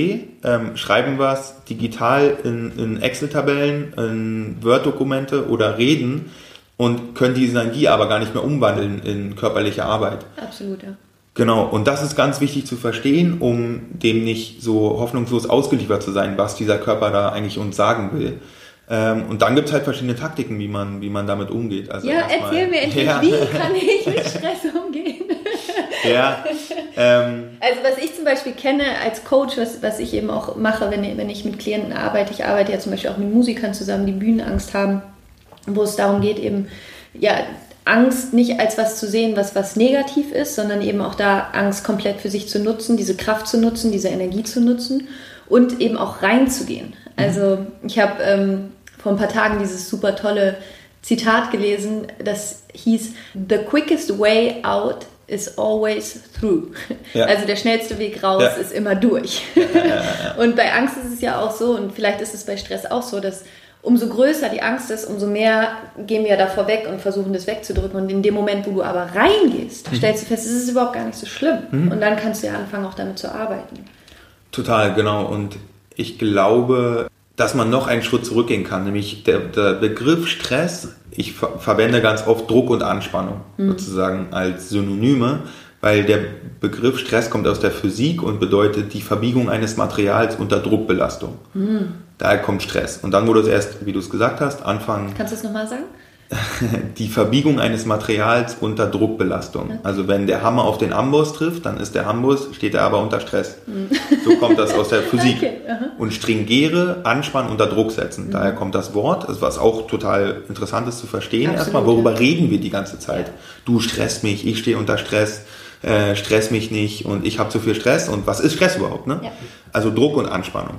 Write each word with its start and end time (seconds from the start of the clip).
ähm, 0.43 0.75
schreiben 0.75 1.19
was 1.19 1.63
digital 1.65 2.39
in, 2.43 2.71
in 2.75 3.01
Excel-Tabellen, 3.04 3.93
in 3.95 4.58
Word-Dokumente 4.63 5.47
oder 5.47 5.78
reden 5.78 6.32
und 6.75 7.13
können 7.13 7.36
diese 7.36 7.51
Energie 7.51 7.88
aber 7.88 8.10
gar 8.10 8.17
nicht 8.17 8.34
mehr 8.34 8.43
umwandeln 8.43 8.99
in 9.04 9.36
körperliche 9.36 9.86
Arbeit. 9.86 10.25
Absolut, 10.41 10.82
ja. 10.82 10.89
Genau, 11.36 11.65
und 11.65 11.86
das 11.86 12.01
ist 12.01 12.15
ganz 12.15 12.41
wichtig 12.41 12.65
zu 12.65 12.78
verstehen, 12.78 13.38
um 13.41 13.82
dem 13.89 14.23
nicht 14.23 14.63
so 14.63 14.97
hoffnungslos 14.97 15.47
ausgeliefert 15.47 16.01
zu 16.01 16.13
sein, 16.13 16.36
was 16.36 16.56
dieser 16.56 16.80
Körper 16.80 17.12
da 17.12 17.30
eigentlich 17.30 17.60
uns 17.60 17.75
sagen 17.75 18.10
will. 18.17 18.39
Ähm, 18.89 19.25
und 19.30 19.43
dann 19.43 19.54
gibt 19.54 19.67
es 19.67 19.73
halt 19.73 19.84
verschiedene 19.84 20.15
Taktiken, 20.15 20.58
wie 20.58 20.67
man, 20.67 21.01
wie 21.01 21.10
man 21.10 21.28
damit 21.28 21.51
umgeht. 21.51 21.91
Also 21.91 22.08
ja, 22.08 22.21
erzähl 22.28 22.67
mir 22.69 22.82
endlich, 22.82 23.06
ja. 23.06 23.21
wie 23.21 23.32
kann 23.56 23.75
ich 23.75 24.06
mit 24.08 24.19
Stress 24.25 24.73
umgehen? 24.73 25.25
Ja. 26.08 26.44
Ähm, 26.98 27.58
also 27.60 27.82
was 27.84 27.98
ich 27.98 28.15
zum 28.15 28.24
Beispiel 28.24 28.54
kenne 28.54 28.84
als 29.04 29.26
Coach, 29.26 29.58
was, 29.58 29.84
was 29.84 30.00
ich 30.00 30.13
eben 30.13 30.30
auch 30.30 30.56
mache, 30.56 30.89
wenn, 30.91 31.18
wenn 31.18 31.30
ich 31.30 31.44
mit 31.44 31.60
Klienten 31.60 31.91
arbeite, 31.91 32.32
ich 32.32 32.46
arbeite 32.46 32.72
ja 32.72 32.80
zum 32.80 32.91
Beispiel 32.91 33.10
auch 33.10 33.18
mit 33.18 33.34
Musikern 33.34 33.74
zusammen, 33.74 34.06
die 34.06 34.13
Bühnenangst 34.13 34.74
haben, 34.74 35.02
wo 35.68 35.84
es 35.84 35.96
darum 35.96 36.22
geht, 36.22 36.39
eben 36.39 36.70
ja, 37.13 37.36
Angst 37.86 38.34
nicht 38.34 38.60
als 38.60 38.78
was 38.78 39.00
zu 39.00 39.08
sehen, 39.08 39.36
was 39.36 39.56
was 39.56 39.76
negativ 39.76 40.32
ist, 40.32 40.56
sondern 40.56 40.82
eben 40.82 41.02
auch 41.02 41.15
da 41.15 41.50
Angst 41.54 41.84
komplett 41.84 42.20
für 42.20 42.30
sich 42.30 42.50
zu 42.50 42.60
nutzen, 42.60 42.98
diese 42.98 43.15
Kraft 43.15 43.48
zu 43.48 43.60
nutzen, 43.60 43.91
diese 43.91 44.08
Energie 44.08 44.44
zu 44.44 44.62
nutzen 44.62 45.08
und 45.48 45.80
eben 45.82 45.98
auch 45.98 46.24
reinzugehen. 46.24 46.94
Also 47.15 47.60
ich 47.88 48.00
habe 48.00 48.24
ähm, 48.24 48.72
vor 48.98 49.12
ein 49.12 49.18
paar 49.18 49.30
Tagen 49.30 49.60
dieses 49.60 49.88
super 49.89 50.15
tolle 50.15 50.58
Zitat 51.02 51.52
gelesen, 51.52 52.08
das 52.24 52.63
hieß 52.74 53.13
The 53.50 53.58
quickest 53.58 54.18
way 54.18 54.63
out 54.63 55.06
is 55.28 55.58
always 55.58 56.22
through. 56.40 56.68
Ja. 57.14 57.26
Also 57.26 57.46
der 57.46 57.56
schnellste 57.56 57.98
Weg 57.98 58.24
raus 58.24 58.44
ja. 58.44 58.50
ist 58.62 58.72
immer 58.72 58.96
durch. 58.96 59.44
Ja, 59.56 60.36
und 60.38 60.56
bei 60.56 60.72
Angst 60.74 60.98
ist 60.98 61.14
es 61.14 61.22
ja 61.22 61.40
auch 61.40 61.52
so, 61.52 61.76
und 61.76 61.94
vielleicht 61.94 62.22
ist 62.22 62.34
es 62.34 62.46
bei 62.46 62.58
Stress 62.58 62.86
auch 62.86 63.04
so, 63.04 63.20
dass 63.20 63.44
umso 63.82 64.08
größer 64.08 64.50
die 64.50 64.62
Angst 64.62 64.90
ist, 64.92 65.06
umso 65.06 65.28
mehr 65.28 65.70
gehen 66.06 66.26
wir 66.26 66.38
davor 66.38 66.68
weg 66.68 66.88
und 66.90 67.00
versuchen 67.00 67.34
das 67.34 67.48
wegzudrücken. 67.48 68.00
Und 68.00 68.10
in 68.10 68.22
dem 68.22 68.34
Moment, 68.34 68.66
wo 68.66 68.72
du 68.72 68.84
aber 68.84 69.10
reingehst, 69.16 69.92
mhm. 69.92 69.96
stellst 69.96 70.24
du 70.24 70.28
fest, 70.28 70.46
es 70.46 70.52
ist 70.52 70.70
überhaupt 70.70 70.94
gar 70.94 71.06
nicht 71.06 71.18
so 71.18 71.26
schlimm. 71.26 71.60
Mhm. 71.72 71.92
Und 71.92 72.02
dann 72.02 72.18
kannst 72.18 72.44
du 72.44 72.48
ja 72.48 72.56
anfangen, 72.56 72.86
auch 72.86 72.96
damit 72.96 73.20
zu 73.20 73.32
arbeiten. 73.32 73.86
Total, 74.52 74.94
genau. 74.94 75.26
Und 75.26 75.58
ich 75.96 76.18
glaube, 76.18 77.08
dass 77.36 77.54
man 77.54 77.69
noch 77.69 77.88
einen 77.88 78.02
Schritt 78.02 78.26
zurückgehen 78.26 78.63
kann, 78.63 78.86
nämlich 78.86 79.24
der, 79.24 79.39
der 79.39 79.74
Begriff 79.74 80.28
Stress, 80.28 80.95
ich 81.12 81.34
ver 81.34 81.60
verwende 81.60 82.02
ganz 82.02 82.26
oft 82.28 82.50
Druck 82.50 82.69
und 82.69 82.84
Anspannung 82.84 83.41
mhm. 83.58 83.69
sozusagen 83.69 84.28
als 84.32 84.69
Synonyme, 84.69 85.41
weil 85.82 86.04
der 86.04 86.19
Begriff 86.62 86.98
Stress 87.00 87.30
kommt 87.30 87.48
aus 87.48 87.60
der 87.60 87.71
Physik 87.71 88.24
und 88.24 88.39
bedeutet 88.39 88.93
die 88.93 89.02
Verbiegung 89.02 89.50
eines 89.50 89.78
Materials 89.78 90.36
unter 90.36 90.60
Druckbelastung. 90.60 91.38
Mhm. 91.54 91.93
Daher 92.17 92.39
kommt 92.39 92.63
Stress. 92.63 93.00
Und 93.04 93.12
dann 93.12 93.28
wurde 93.28 93.41
es 93.41 93.48
erst, 93.48 93.86
wie 93.86 93.91
du 93.91 94.00
es 94.00 94.10
gesagt 94.10 94.39
hast, 94.39 94.63
anfangen. 94.63 95.13
Kannst 95.17 95.34
du 95.34 95.38
es 95.38 95.43
nochmal 95.43 95.67
sagen? 95.67 95.84
die 96.98 97.08
Verbiegung 97.08 97.60
eines 97.60 97.86
Materials 97.86 98.58
unter 98.60 98.88
Druckbelastung. 98.88 99.65
Okay. 99.65 99.80
Also 99.84 100.08
wenn 100.08 100.28
der 100.28 100.43
Hammer 100.43 100.63
auf 100.63 100.78
den 100.78 100.93
Amboss 100.93 101.34
trifft, 101.34 101.65
dann 101.65 101.78
ist 101.78 101.95
der 101.95 102.08
Amboss, 102.08 102.50
steht 102.54 102.74
er 102.74 102.84
aber 102.84 103.00
unter 103.02 103.19
Stress. 103.19 103.58
Mhm. 103.65 103.89
So 104.24 104.36
kommt 104.38 104.58
das 104.60 104.74
aus 104.74 104.89
der 104.89 105.02
Physik. 105.04 105.38
Okay. 105.38 105.52
Und 105.98 106.13
stringere, 106.13 106.98
anspannen, 107.04 107.52
unter 107.52 107.67
Druck 107.67 107.91
setzen. 107.91 108.28
Mhm. 108.28 108.32
Daher 108.32 108.52
kommt 108.54 108.76
das 108.76 108.93
Wort, 108.93 109.26
was 109.41 109.58
auch 109.58 109.88
total 109.88 110.43
interessant 110.48 110.88
ist 110.88 111.00
zu 111.00 111.08
verstehen. 111.08 111.52
Absolut, 111.52 111.60
Erstmal, 111.60 111.86
worüber 111.86 112.12
ja. 112.12 112.17
reden 112.17 112.50
wir 112.50 112.60
die 112.60 112.69
ganze 112.69 113.00
Zeit? 113.00 113.32
Du 113.65 113.80
stresst 113.80 114.24
mich, 114.24 114.45
ich 114.48 114.60
stehe 114.60 114.78
unter 114.78 114.98
Stress, 114.98 115.41
äh, 115.82 116.15
stress 116.15 116.52
mich 116.52 116.71
nicht 116.71 117.06
und 117.06 117.26
ich 117.26 117.39
habe 117.39 117.50
zu 117.50 117.60
viel 117.60 117.76
Stress. 117.76 118.10
Und 118.10 118.28
was 118.28 118.39
ist 118.39 118.54
Stress 118.54 118.76
überhaupt? 118.76 119.08
Ne? 119.08 119.19
Ja. 119.24 119.32
Also 119.71 119.93
Druck 119.93 120.17
und 120.17 120.28
Anspannung. 120.28 120.78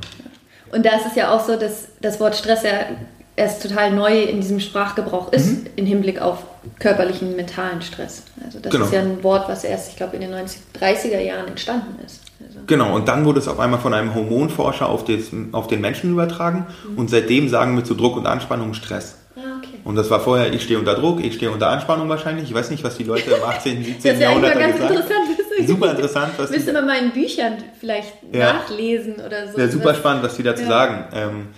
Und 0.72 0.84
da 0.84 0.96
ist 0.96 1.06
es 1.06 1.14
ja 1.14 1.34
auch 1.34 1.44
so, 1.44 1.56
dass 1.56 1.88
das 2.00 2.18
Wort 2.20 2.34
Stress 2.36 2.62
ja 2.62 2.72
erst 3.36 3.62
total 3.62 3.92
neu 3.92 4.22
in 4.22 4.40
diesem 4.40 4.60
Sprachgebrauch 4.60 5.32
ist, 5.32 5.46
mhm. 5.46 5.66
im 5.76 5.86
Hinblick 5.86 6.20
auf 6.20 6.38
körperlichen, 6.78 7.36
mentalen 7.36 7.82
Stress. 7.82 8.24
Also 8.44 8.58
das 8.58 8.72
genau. 8.72 8.86
ist 8.86 8.92
ja 8.92 9.00
ein 9.00 9.22
Wort, 9.22 9.48
was 9.48 9.62
erst, 9.62 9.90
ich 9.90 9.96
glaube, 9.96 10.16
in 10.16 10.22
den 10.22 10.30
90, 10.30 10.60
30er 10.80 11.20
Jahren 11.20 11.46
entstanden 11.48 11.98
ist. 12.04 12.22
Also 12.40 12.60
genau, 12.66 12.94
und 12.94 13.08
dann 13.08 13.24
wurde 13.24 13.38
es 13.38 13.48
auf 13.48 13.60
einmal 13.60 13.78
von 13.78 13.94
einem 13.94 14.14
Hormonforscher 14.14 14.88
auf, 14.88 15.04
des, 15.04 15.30
auf 15.52 15.66
den 15.68 15.80
Menschen 15.80 16.10
übertragen 16.10 16.66
mhm. 16.88 16.98
und 16.98 17.10
seitdem 17.10 17.48
sagen 17.48 17.76
wir 17.76 17.84
zu 17.84 17.94
Druck 17.94 18.16
und 18.16 18.26
Anspannung 18.26 18.74
Stress. 18.74 19.16
Ah, 19.36 19.58
okay. 19.58 19.78
Und 19.84 19.96
das 19.96 20.10
war 20.10 20.20
vorher, 20.20 20.52
ich 20.52 20.62
stehe 20.62 20.78
unter 20.78 20.94
Druck, 20.94 21.22
ich 21.22 21.34
stehe 21.34 21.50
unter 21.50 21.68
Anspannung 21.68 22.08
wahrscheinlich. 22.08 22.48
Ich 22.48 22.54
weiß 22.54 22.70
nicht, 22.70 22.82
was 22.84 22.96
die 22.96 23.04
Leute 23.04 23.30
im 23.30 23.42
18., 23.42 23.84
17. 23.84 24.20
Jahrhundert 24.20 24.54
gesagt 24.54 24.90
haben. 24.90 25.66
Super 25.66 25.90
interessant. 25.90 26.32
Was 26.36 26.50
Müsste 26.50 26.72
man 26.72 26.86
mal 26.86 26.98
in 26.98 27.10
Büchern 27.10 27.54
vielleicht 27.80 28.12
ja. 28.32 28.54
nachlesen 28.54 29.14
oder 29.14 29.50
so. 29.50 29.58
Ja, 29.58 29.68
super 29.68 29.94
spannend, 29.94 30.22
was 30.22 30.36
die 30.36 30.42
dazu 30.42 30.62
ja. 30.62 30.68
sagen. 30.68 31.04
Ähm, 31.12 31.48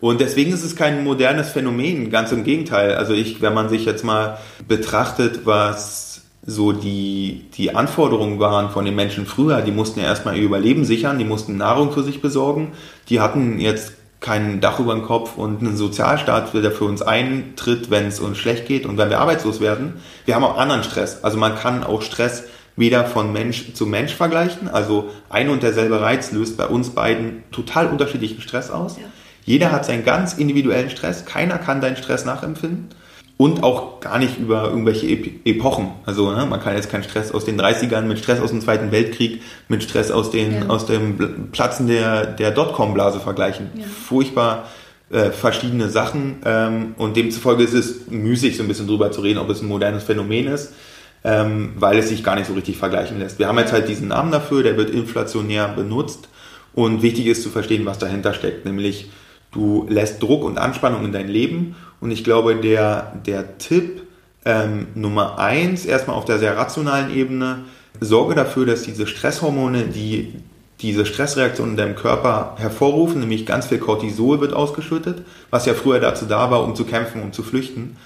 und 0.00 0.20
deswegen 0.20 0.52
ist 0.52 0.64
es 0.64 0.76
kein 0.76 1.02
modernes 1.02 1.50
Phänomen, 1.50 2.10
ganz 2.10 2.30
im 2.30 2.44
Gegenteil. 2.44 2.94
Also 2.94 3.14
ich, 3.14 3.42
wenn 3.42 3.54
man 3.54 3.68
sich 3.68 3.84
jetzt 3.84 4.04
mal 4.04 4.38
betrachtet, 4.66 5.40
was 5.44 6.22
so 6.46 6.72
die, 6.72 7.46
die 7.56 7.74
Anforderungen 7.74 8.38
waren 8.38 8.70
von 8.70 8.84
den 8.84 8.94
Menschen 8.94 9.26
früher, 9.26 9.60
die 9.60 9.72
mussten 9.72 10.00
ja 10.00 10.06
erstmal 10.06 10.36
ihr 10.36 10.44
Überleben 10.44 10.84
sichern, 10.84 11.18
die 11.18 11.24
mussten 11.24 11.56
Nahrung 11.56 11.92
für 11.92 12.02
sich 12.02 12.22
besorgen, 12.22 12.72
die 13.08 13.20
hatten 13.20 13.58
jetzt 13.58 13.92
kein 14.20 14.60
Dach 14.60 14.80
über 14.80 14.94
dem 14.94 15.02
Kopf 15.02 15.36
und 15.36 15.60
einen 15.60 15.76
Sozialstaat, 15.76 16.52
der 16.54 16.72
für 16.72 16.84
uns 16.84 17.02
eintritt, 17.02 17.90
wenn 17.90 18.06
es 18.06 18.18
uns 18.18 18.38
schlecht 18.38 18.66
geht 18.66 18.86
und 18.86 18.98
wenn 18.98 19.10
wir 19.10 19.20
arbeitslos 19.20 19.60
werden. 19.60 19.94
Wir 20.24 20.34
haben 20.34 20.44
auch 20.44 20.58
anderen 20.58 20.82
Stress. 20.82 21.22
Also 21.22 21.38
man 21.38 21.54
kann 21.54 21.84
auch 21.84 22.02
Stress 22.02 22.44
weder 22.76 23.04
von 23.04 23.32
Mensch 23.32 23.74
zu 23.74 23.86
Mensch 23.86 24.14
vergleichen. 24.14 24.68
Also 24.68 25.10
ein 25.28 25.50
und 25.50 25.62
derselbe 25.62 26.00
Reiz 26.00 26.32
löst 26.32 26.56
bei 26.56 26.66
uns 26.66 26.90
beiden 26.90 27.44
total 27.52 27.88
unterschiedlichen 27.88 28.40
Stress 28.40 28.70
aus. 28.70 28.96
Ja. 28.96 29.04
Jeder 29.48 29.72
hat 29.72 29.86
seinen 29.86 30.04
ganz 30.04 30.34
individuellen 30.34 30.90
Stress. 30.90 31.24
Keiner 31.24 31.56
kann 31.56 31.80
deinen 31.80 31.96
Stress 31.96 32.26
nachempfinden. 32.26 32.88
Und 33.38 33.62
auch 33.62 34.00
gar 34.00 34.18
nicht 34.18 34.38
über 34.38 34.64
irgendwelche 34.64 35.06
Epochen. 35.06 35.92
Also 36.04 36.30
ne, 36.32 36.44
man 36.44 36.60
kann 36.60 36.74
jetzt 36.74 36.90
keinen 36.90 37.04
Stress 37.04 37.32
aus 37.32 37.46
den 37.46 37.58
30ern 37.58 38.02
mit 38.02 38.18
Stress 38.18 38.40
aus 38.40 38.50
dem 38.50 38.60
Zweiten 38.60 38.92
Weltkrieg, 38.92 39.40
mit 39.68 39.82
Stress 39.82 40.10
aus, 40.10 40.30
den, 40.30 40.52
ja. 40.52 40.66
aus 40.66 40.84
dem 40.84 41.50
Platzen 41.50 41.86
der, 41.86 42.26
der 42.26 42.50
Dotcom-Blase 42.50 43.20
vergleichen. 43.20 43.70
Ja. 43.74 43.84
Furchtbar 43.86 44.66
äh, 45.08 45.30
verschiedene 45.30 45.88
Sachen. 45.88 46.42
Ähm, 46.44 46.94
und 46.98 47.16
demzufolge 47.16 47.62
ist 47.62 47.72
es 47.72 48.08
müßig, 48.10 48.58
so 48.58 48.64
ein 48.64 48.68
bisschen 48.68 48.86
drüber 48.86 49.12
zu 49.12 49.22
reden, 49.22 49.38
ob 49.38 49.48
es 49.48 49.62
ein 49.62 49.68
modernes 49.68 50.02
Phänomen 50.02 50.46
ist, 50.48 50.74
ähm, 51.24 51.72
weil 51.76 51.96
es 51.96 52.10
sich 52.10 52.22
gar 52.22 52.34
nicht 52.34 52.48
so 52.48 52.52
richtig 52.52 52.76
vergleichen 52.76 53.18
lässt. 53.18 53.38
Wir 53.38 53.48
haben 53.48 53.58
jetzt 53.58 53.72
halt 53.72 53.88
diesen 53.88 54.08
Namen 54.08 54.30
dafür, 54.30 54.62
der 54.62 54.76
wird 54.76 54.90
inflationär 54.90 55.68
benutzt. 55.68 56.28
Und 56.74 57.00
wichtig 57.00 57.26
ist 57.26 57.42
zu 57.42 57.48
verstehen, 57.48 57.86
was 57.86 57.98
dahinter 57.98 58.34
steckt, 58.34 58.66
nämlich 58.66 59.08
Du 59.58 59.86
lässt 59.88 60.22
Druck 60.22 60.44
und 60.44 60.56
Anspannung 60.56 61.04
in 61.04 61.10
dein 61.10 61.26
Leben. 61.26 61.74
Und 62.00 62.12
ich 62.12 62.22
glaube, 62.22 62.54
der, 62.54 63.12
der 63.26 63.58
Tipp 63.58 64.02
ähm, 64.44 64.86
Nummer 64.94 65.36
eins, 65.40 65.84
erstmal 65.84 66.16
auf 66.16 66.24
der 66.24 66.38
sehr 66.38 66.56
rationalen 66.56 67.12
Ebene, 67.12 67.64
sorge 67.98 68.36
dafür, 68.36 68.66
dass 68.66 68.82
diese 68.82 69.08
Stresshormone, 69.08 69.86
die 69.86 70.34
diese 70.80 71.04
Stressreaktion 71.04 71.70
in 71.70 71.76
deinem 71.76 71.96
Körper 71.96 72.54
hervorrufen, 72.56 73.18
nämlich 73.18 73.46
ganz 73.46 73.66
viel 73.66 73.78
Cortisol 73.78 74.40
wird 74.40 74.52
ausgeschüttet, 74.52 75.22
was 75.50 75.66
ja 75.66 75.74
früher 75.74 75.98
dazu 75.98 76.26
da 76.26 76.52
war, 76.52 76.62
um 76.62 76.76
zu 76.76 76.84
kämpfen, 76.84 77.20
um 77.20 77.32
zu 77.32 77.42
flüchten. 77.42 77.96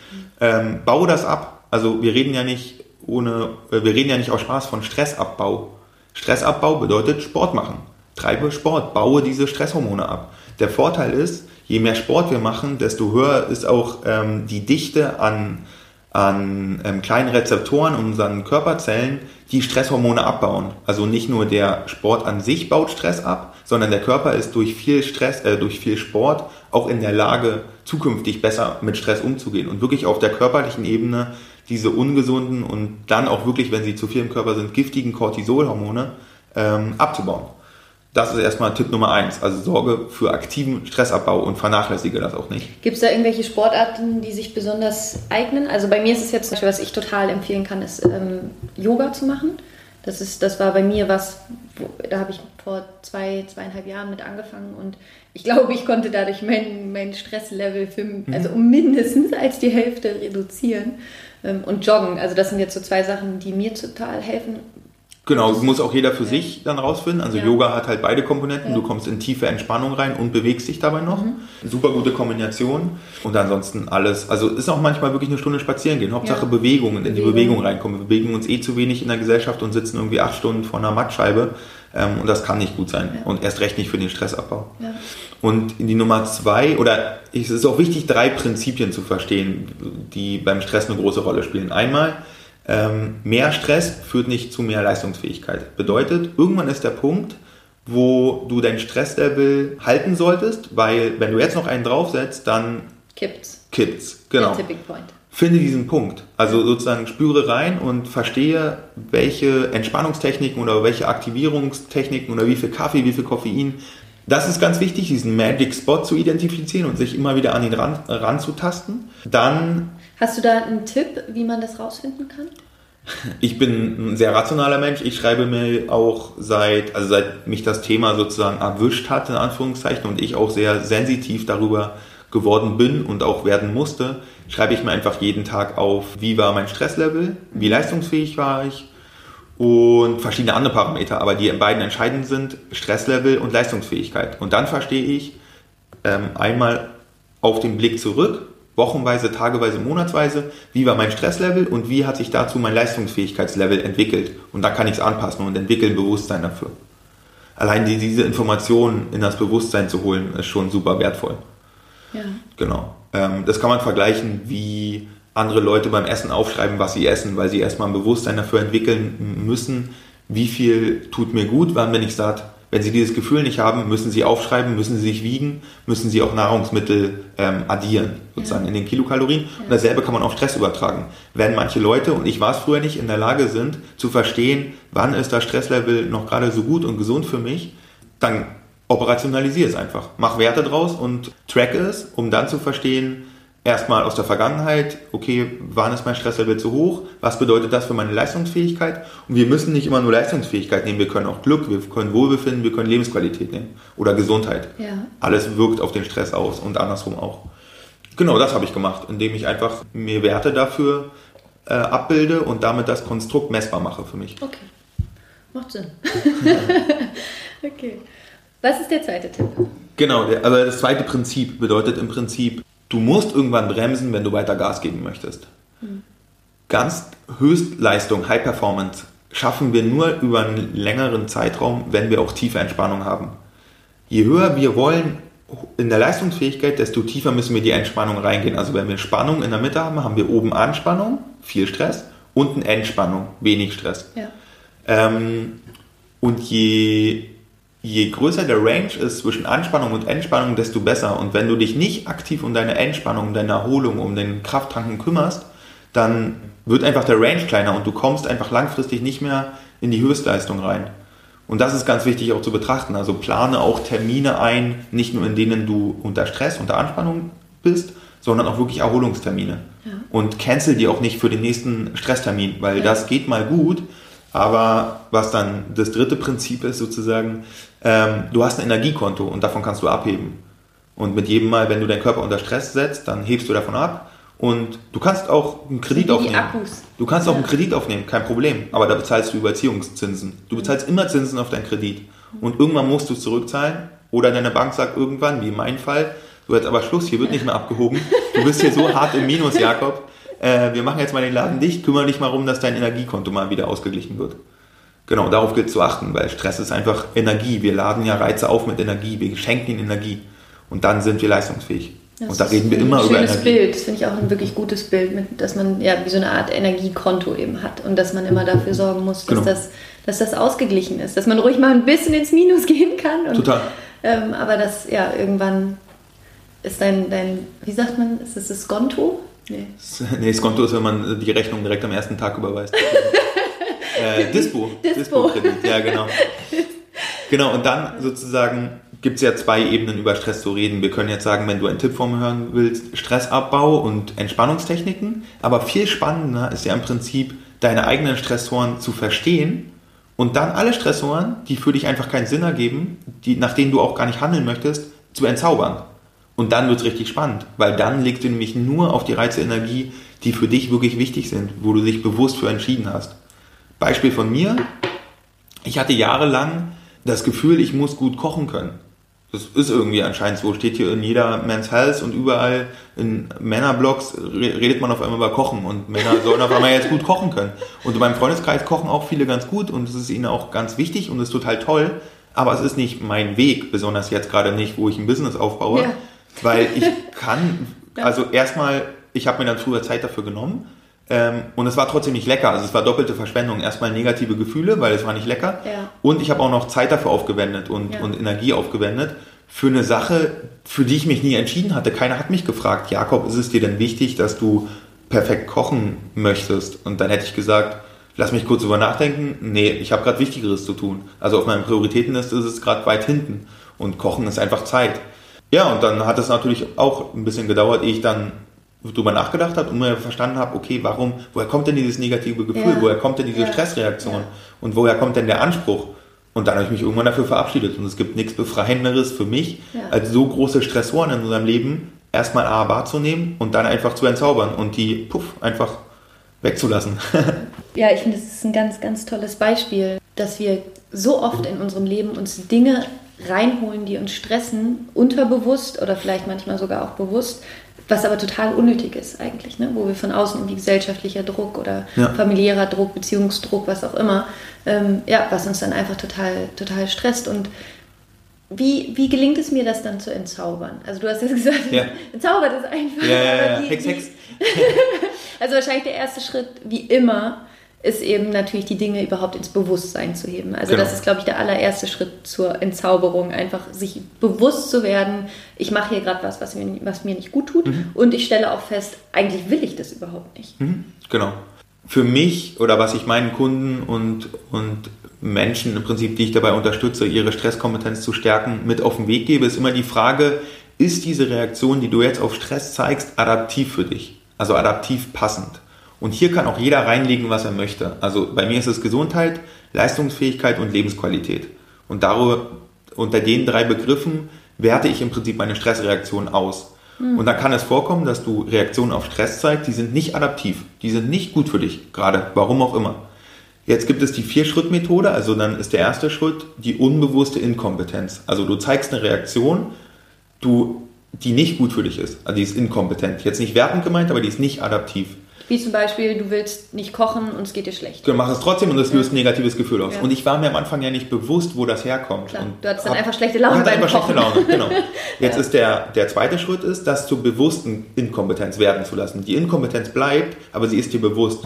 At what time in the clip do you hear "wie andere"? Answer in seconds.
164.44-165.60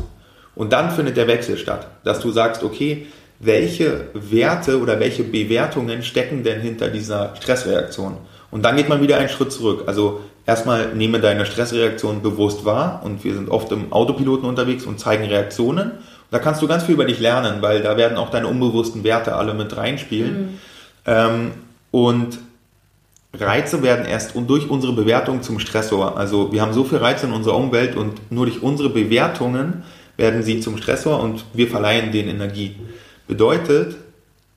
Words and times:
Und 0.55 0.73
dann 0.73 0.91
findet 0.91 1.17
der 1.17 1.27
Wechsel 1.27 1.59
statt, 1.59 1.87
dass 2.05 2.21
du 2.21 2.31
sagst, 2.31 2.63
okay, 2.63 3.07
welche 3.39 4.09
Werte 4.15 4.81
oder 4.81 4.99
welche 4.99 5.23
Bewertungen 5.23 6.03
stecken 6.03 6.43
denn 6.43 6.61
hinter 6.61 6.89
dieser 6.89 7.35
Stressreaktion? 7.37 8.17
Und 8.51 8.65
dann 8.65 8.77
geht 8.77 8.89
man 8.89 9.03
wieder 9.03 9.19
einen 9.19 9.29
Schritt 9.29 9.53
zurück. 9.53 9.85
Also 9.87 10.21
erstmal 10.47 10.95
nehme 10.95 11.21
deine 11.21 11.45
Stressreaktion 11.45 12.23
bewusst 12.23 12.65
wahr 12.65 13.03
und 13.05 13.25
wir 13.25 13.35
sind 13.35 13.51
oft 13.51 13.71
im 13.73 13.93
Autopiloten 13.93 14.49
unterwegs 14.49 14.85
und 14.85 14.99
zeigen 15.01 15.25
Reaktionen. 15.25 15.93
Da 16.31 16.39
kannst 16.39 16.63
du 16.63 16.69
ganz 16.69 16.85
viel 16.85 16.95
über 16.95 17.05
dich 17.05 17.21
lernen, 17.21 17.63
weil 17.63 17.83
da 17.83 17.97
werden 17.97 18.17
auch 18.17 18.31
deine 18.31 18.47
unbewussten 18.47 19.05
Werte 19.05 19.37
alle 19.37 19.55
mit 19.55 19.77
reinspielen. 19.77 20.39
Mhm. 20.39 20.59
Ähm, 21.07 21.51
und 21.91 22.39
Reize 23.33 23.83
werden 23.83 24.07
erst 24.07 24.33
durch 24.35 24.71
unsere 24.71 24.93
Bewertung 24.93 25.43
zum 25.43 25.59
Stressor. 25.59 26.17
Also 26.17 26.53
wir 26.53 26.63
haben 26.63 26.73
so 26.73 26.85
viel 26.85 26.99
Reize 26.99 27.27
in 27.27 27.33
unserer 27.33 27.57
Umwelt 27.57 27.97
und 27.97 28.31
nur 28.31 28.47
durch 28.47 28.63
unsere 28.63 28.89
Bewertungen 28.89 29.83
werden 30.17 30.43
sie 30.43 30.61
zum 30.61 30.79
Stressor 30.79 31.21
und 31.21 31.45
wir 31.53 31.69
verleihen 31.69 32.13
denen 32.13 32.31
Energie. 32.31 32.77
Bedeutet, 33.29 33.97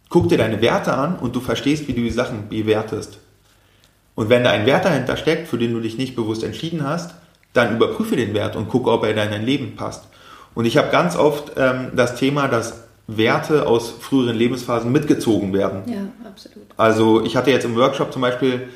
guck 0.08 0.30
dir 0.30 0.38
deine 0.38 0.62
Werte 0.62 0.94
an 0.94 1.18
und 1.18 1.36
du 1.36 1.42
verstehst, 1.42 1.88
wie 1.88 1.94
du 1.94 2.02
die 2.02 2.10
Sachen 2.10 2.48
bewertest. 2.50 3.20
Und 4.20 4.28
wenn 4.28 4.44
da 4.44 4.50
ein 4.50 4.66
Wert 4.66 4.84
dahinter 4.84 5.16
steckt, 5.16 5.48
für 5.48 5.58
den 5.58 5.72
du 5.72 5.80
dich 5.80 5.98
nicht 5.98 6.14
bewusst 6.14 6.44
entschieden 6.44 6.86
hast, 6.86 7.12
dann 7.54 7.74
überprüfe 7.74 8.18
den 8.18 8.34
Wert 8.34 8.58
und 8.58 8.68
gucke, 8.68 8.92
ob 8.92 9.06
er 9.06 9.12
in 9.12 9.16
dein 9.16 9.46
Leben 9.46 9.78
passt. 9.78 10.10
Und 10.54 10.66
ich 10.66 10.76
habe 10.76 10.92
ganz 10.92 11.16
oft 11.16 11.54
ähm, 11.56 11.92
das 11.96 12.16
Thema, 12.16 12.50
dass 12.50 12.84
Werte 13.08 13.66
aus 13.66 13.90
früheren 13.98 14.36
Lebensphasen 14.36 14.92
mitgezogen 14.92 15.54
werden. 15.54 15.84
Ja, 15.86 16.02
absolut. 16.30 16.66
Also 16.76 17.24
ich 17.24 17.38
hatte 17.38 17.52
jetzt 17.52 17.64
im 17.64 17.78
Workshop 17.78 18.12
zum 18.12 18.22
Beispiel 18.22 18.68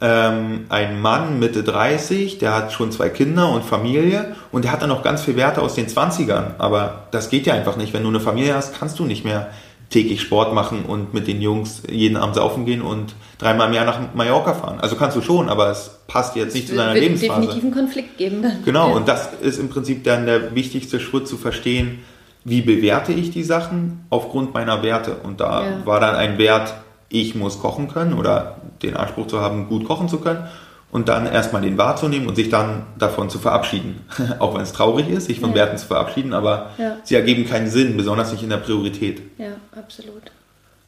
ähm, 0.00 0.66
einen 0.68 1.00
Mann 1.02 1.40
Mitte 1.40 1.64
30, 1.64 2.38
der 2.38 2.54
hat 2.54 2.72
schon 2.72 2.92
zwei 2.92 3.08
Kinder 3.08 3.50
und 3.50 3.64
Familie 3.64 4.36
und 4.52 4.62
der 4.62 4.70
hat 4.70 4.82
dann 4.82 4.88
noch 4.90 5.02
ganz 5.02 5.22
viel 5.22 5.34
Werte 5.34 5.62
aus 5.62 5.74
den 5.74 5.88
20ern. 5.88 6.58
Aber 6.58 7.08
das 7.10 7.28
geht 7.28 7.46
ja 7.46 7.54
einfach 7.54 7.74
nicht. 7.74 7.92
Wenn 7.92 8.04
du 8.04 8.08
eine 8.08 8.20
Familie 8.20 8.54
hast, 8.54 8.78
kannst 8.78 9.00
du 9.00 9.04
nicht 9.04 9.24
mehr 9.24 9.50
täglich 9.92 10.20
Sport 10.20 10.54
machen 10.54 10.84
und 10.84 11.14
mit 11.14 11.26
den 11.26 11.40
Jungs 11.40 11.82
jeden 11.88 12.16
Abend 12.16 12.34
saufen 12.34 12.66
gehen 12.66 12.82
und 12.82 13.14
dreimal 13.38 13.68
im 13.68 13.74
Jahr 13.74 13.84
nach 13.84 14.00
Mallorca 14.14 14.54
fahren. 14.54 14.80
Also 14.80 14.96
kannst 14.96 15.16
du 15.16 15.20
schon, 15.20 15.48
aber 15.48 15.70
es 15.70 15.98
passt 16.08 16.34
jetzt 16.34 16.54
nicht 16.54 16.68
zu 16.68 16.74
deiner 16.74 16.94
wird 16.94 17.04
Lebensphase. 17.04 17.40
definitiv 17.40 17.62
einen 17.62 17.74
Konflikt 17.74 18.18
geben 18.18 18.42
dann. 18.42 18.64
Genau, 18.64 18.88
ja. 18.88 18.94
und 18.96 19.06
das 19.06 19.30
ist 19.40 19.58
im 19.58 19.68
Prinzip 19.68 20.02
dann 20.04 20.26
der 20.26 20.54
wichtigste 20.54 20.98
Schritt 20.98 21.28
zu 21.28 21.36
verstehen, 21.36 22.00
wie 22.44 22.62
bewerte 22.62 23.12
ich 23.12 23.30
die 23.30 23.44
Sachen 23.44 24.04
aufgrund 24.10 24.54
meiner 24.54 24.82
Werte. 24.82 25.16
Und 25.22 25.40
da 25.40 25.64
ja. 25.64 25.86
war 25.86 26.00
dann 26.00 26.16
ein 26.16 26.38
Wert, 26.38 26.74
ich 27.08 27.34
muss 27.34 27.60
kochen 27.60 27.88
können 27.88 28.14
oder 28.14 28.56
den 28.82 28.96
Anspruch 28.96 29.26
zu 29.26 29.40
haben, 29.40 29.68
gut 29.68 29.84
kochen 29.84 30.08
zu 30.08 30.18
können 30.18 30.48
und 30.92 31.08
dann 31.08 31.26
erstmal 31.26 31.62
den 31.62 31.78
wahrzunehmen 31.78 32.28
und 32.28 32.36
sich 32.36 32.50
dann 32.50 32.84
davon 32.98 33.30
zu 33.30 33.38
verabschieden. 33.38 34.04
Auch 34.38 34.54
wenn 34.54 34.60
es 34.60 34.72
traurig 34.72 35.08
ist, 35.08 35.26
sich 35.26 35.40
von 35.40 35.50
ja. 35.50 35.56
Werten 35.56 35.78
zu 35.78 35.86
verabschieden, 35.86 36.34
aber 36.34 36.70
ja. 36.78 36.98
sie 37.02 37.16
ergeben 37.16 37.46
keinen 37.48 37.68
Sinn, 37.68 37.96
besonders 37.96 38.30
nicht 38.30 38.44
in 38.44 38.50
der 38.50 38.58
Priorität. 38.58 39.22
Ja, 39.38 39.52
absolut. 39.76 40.22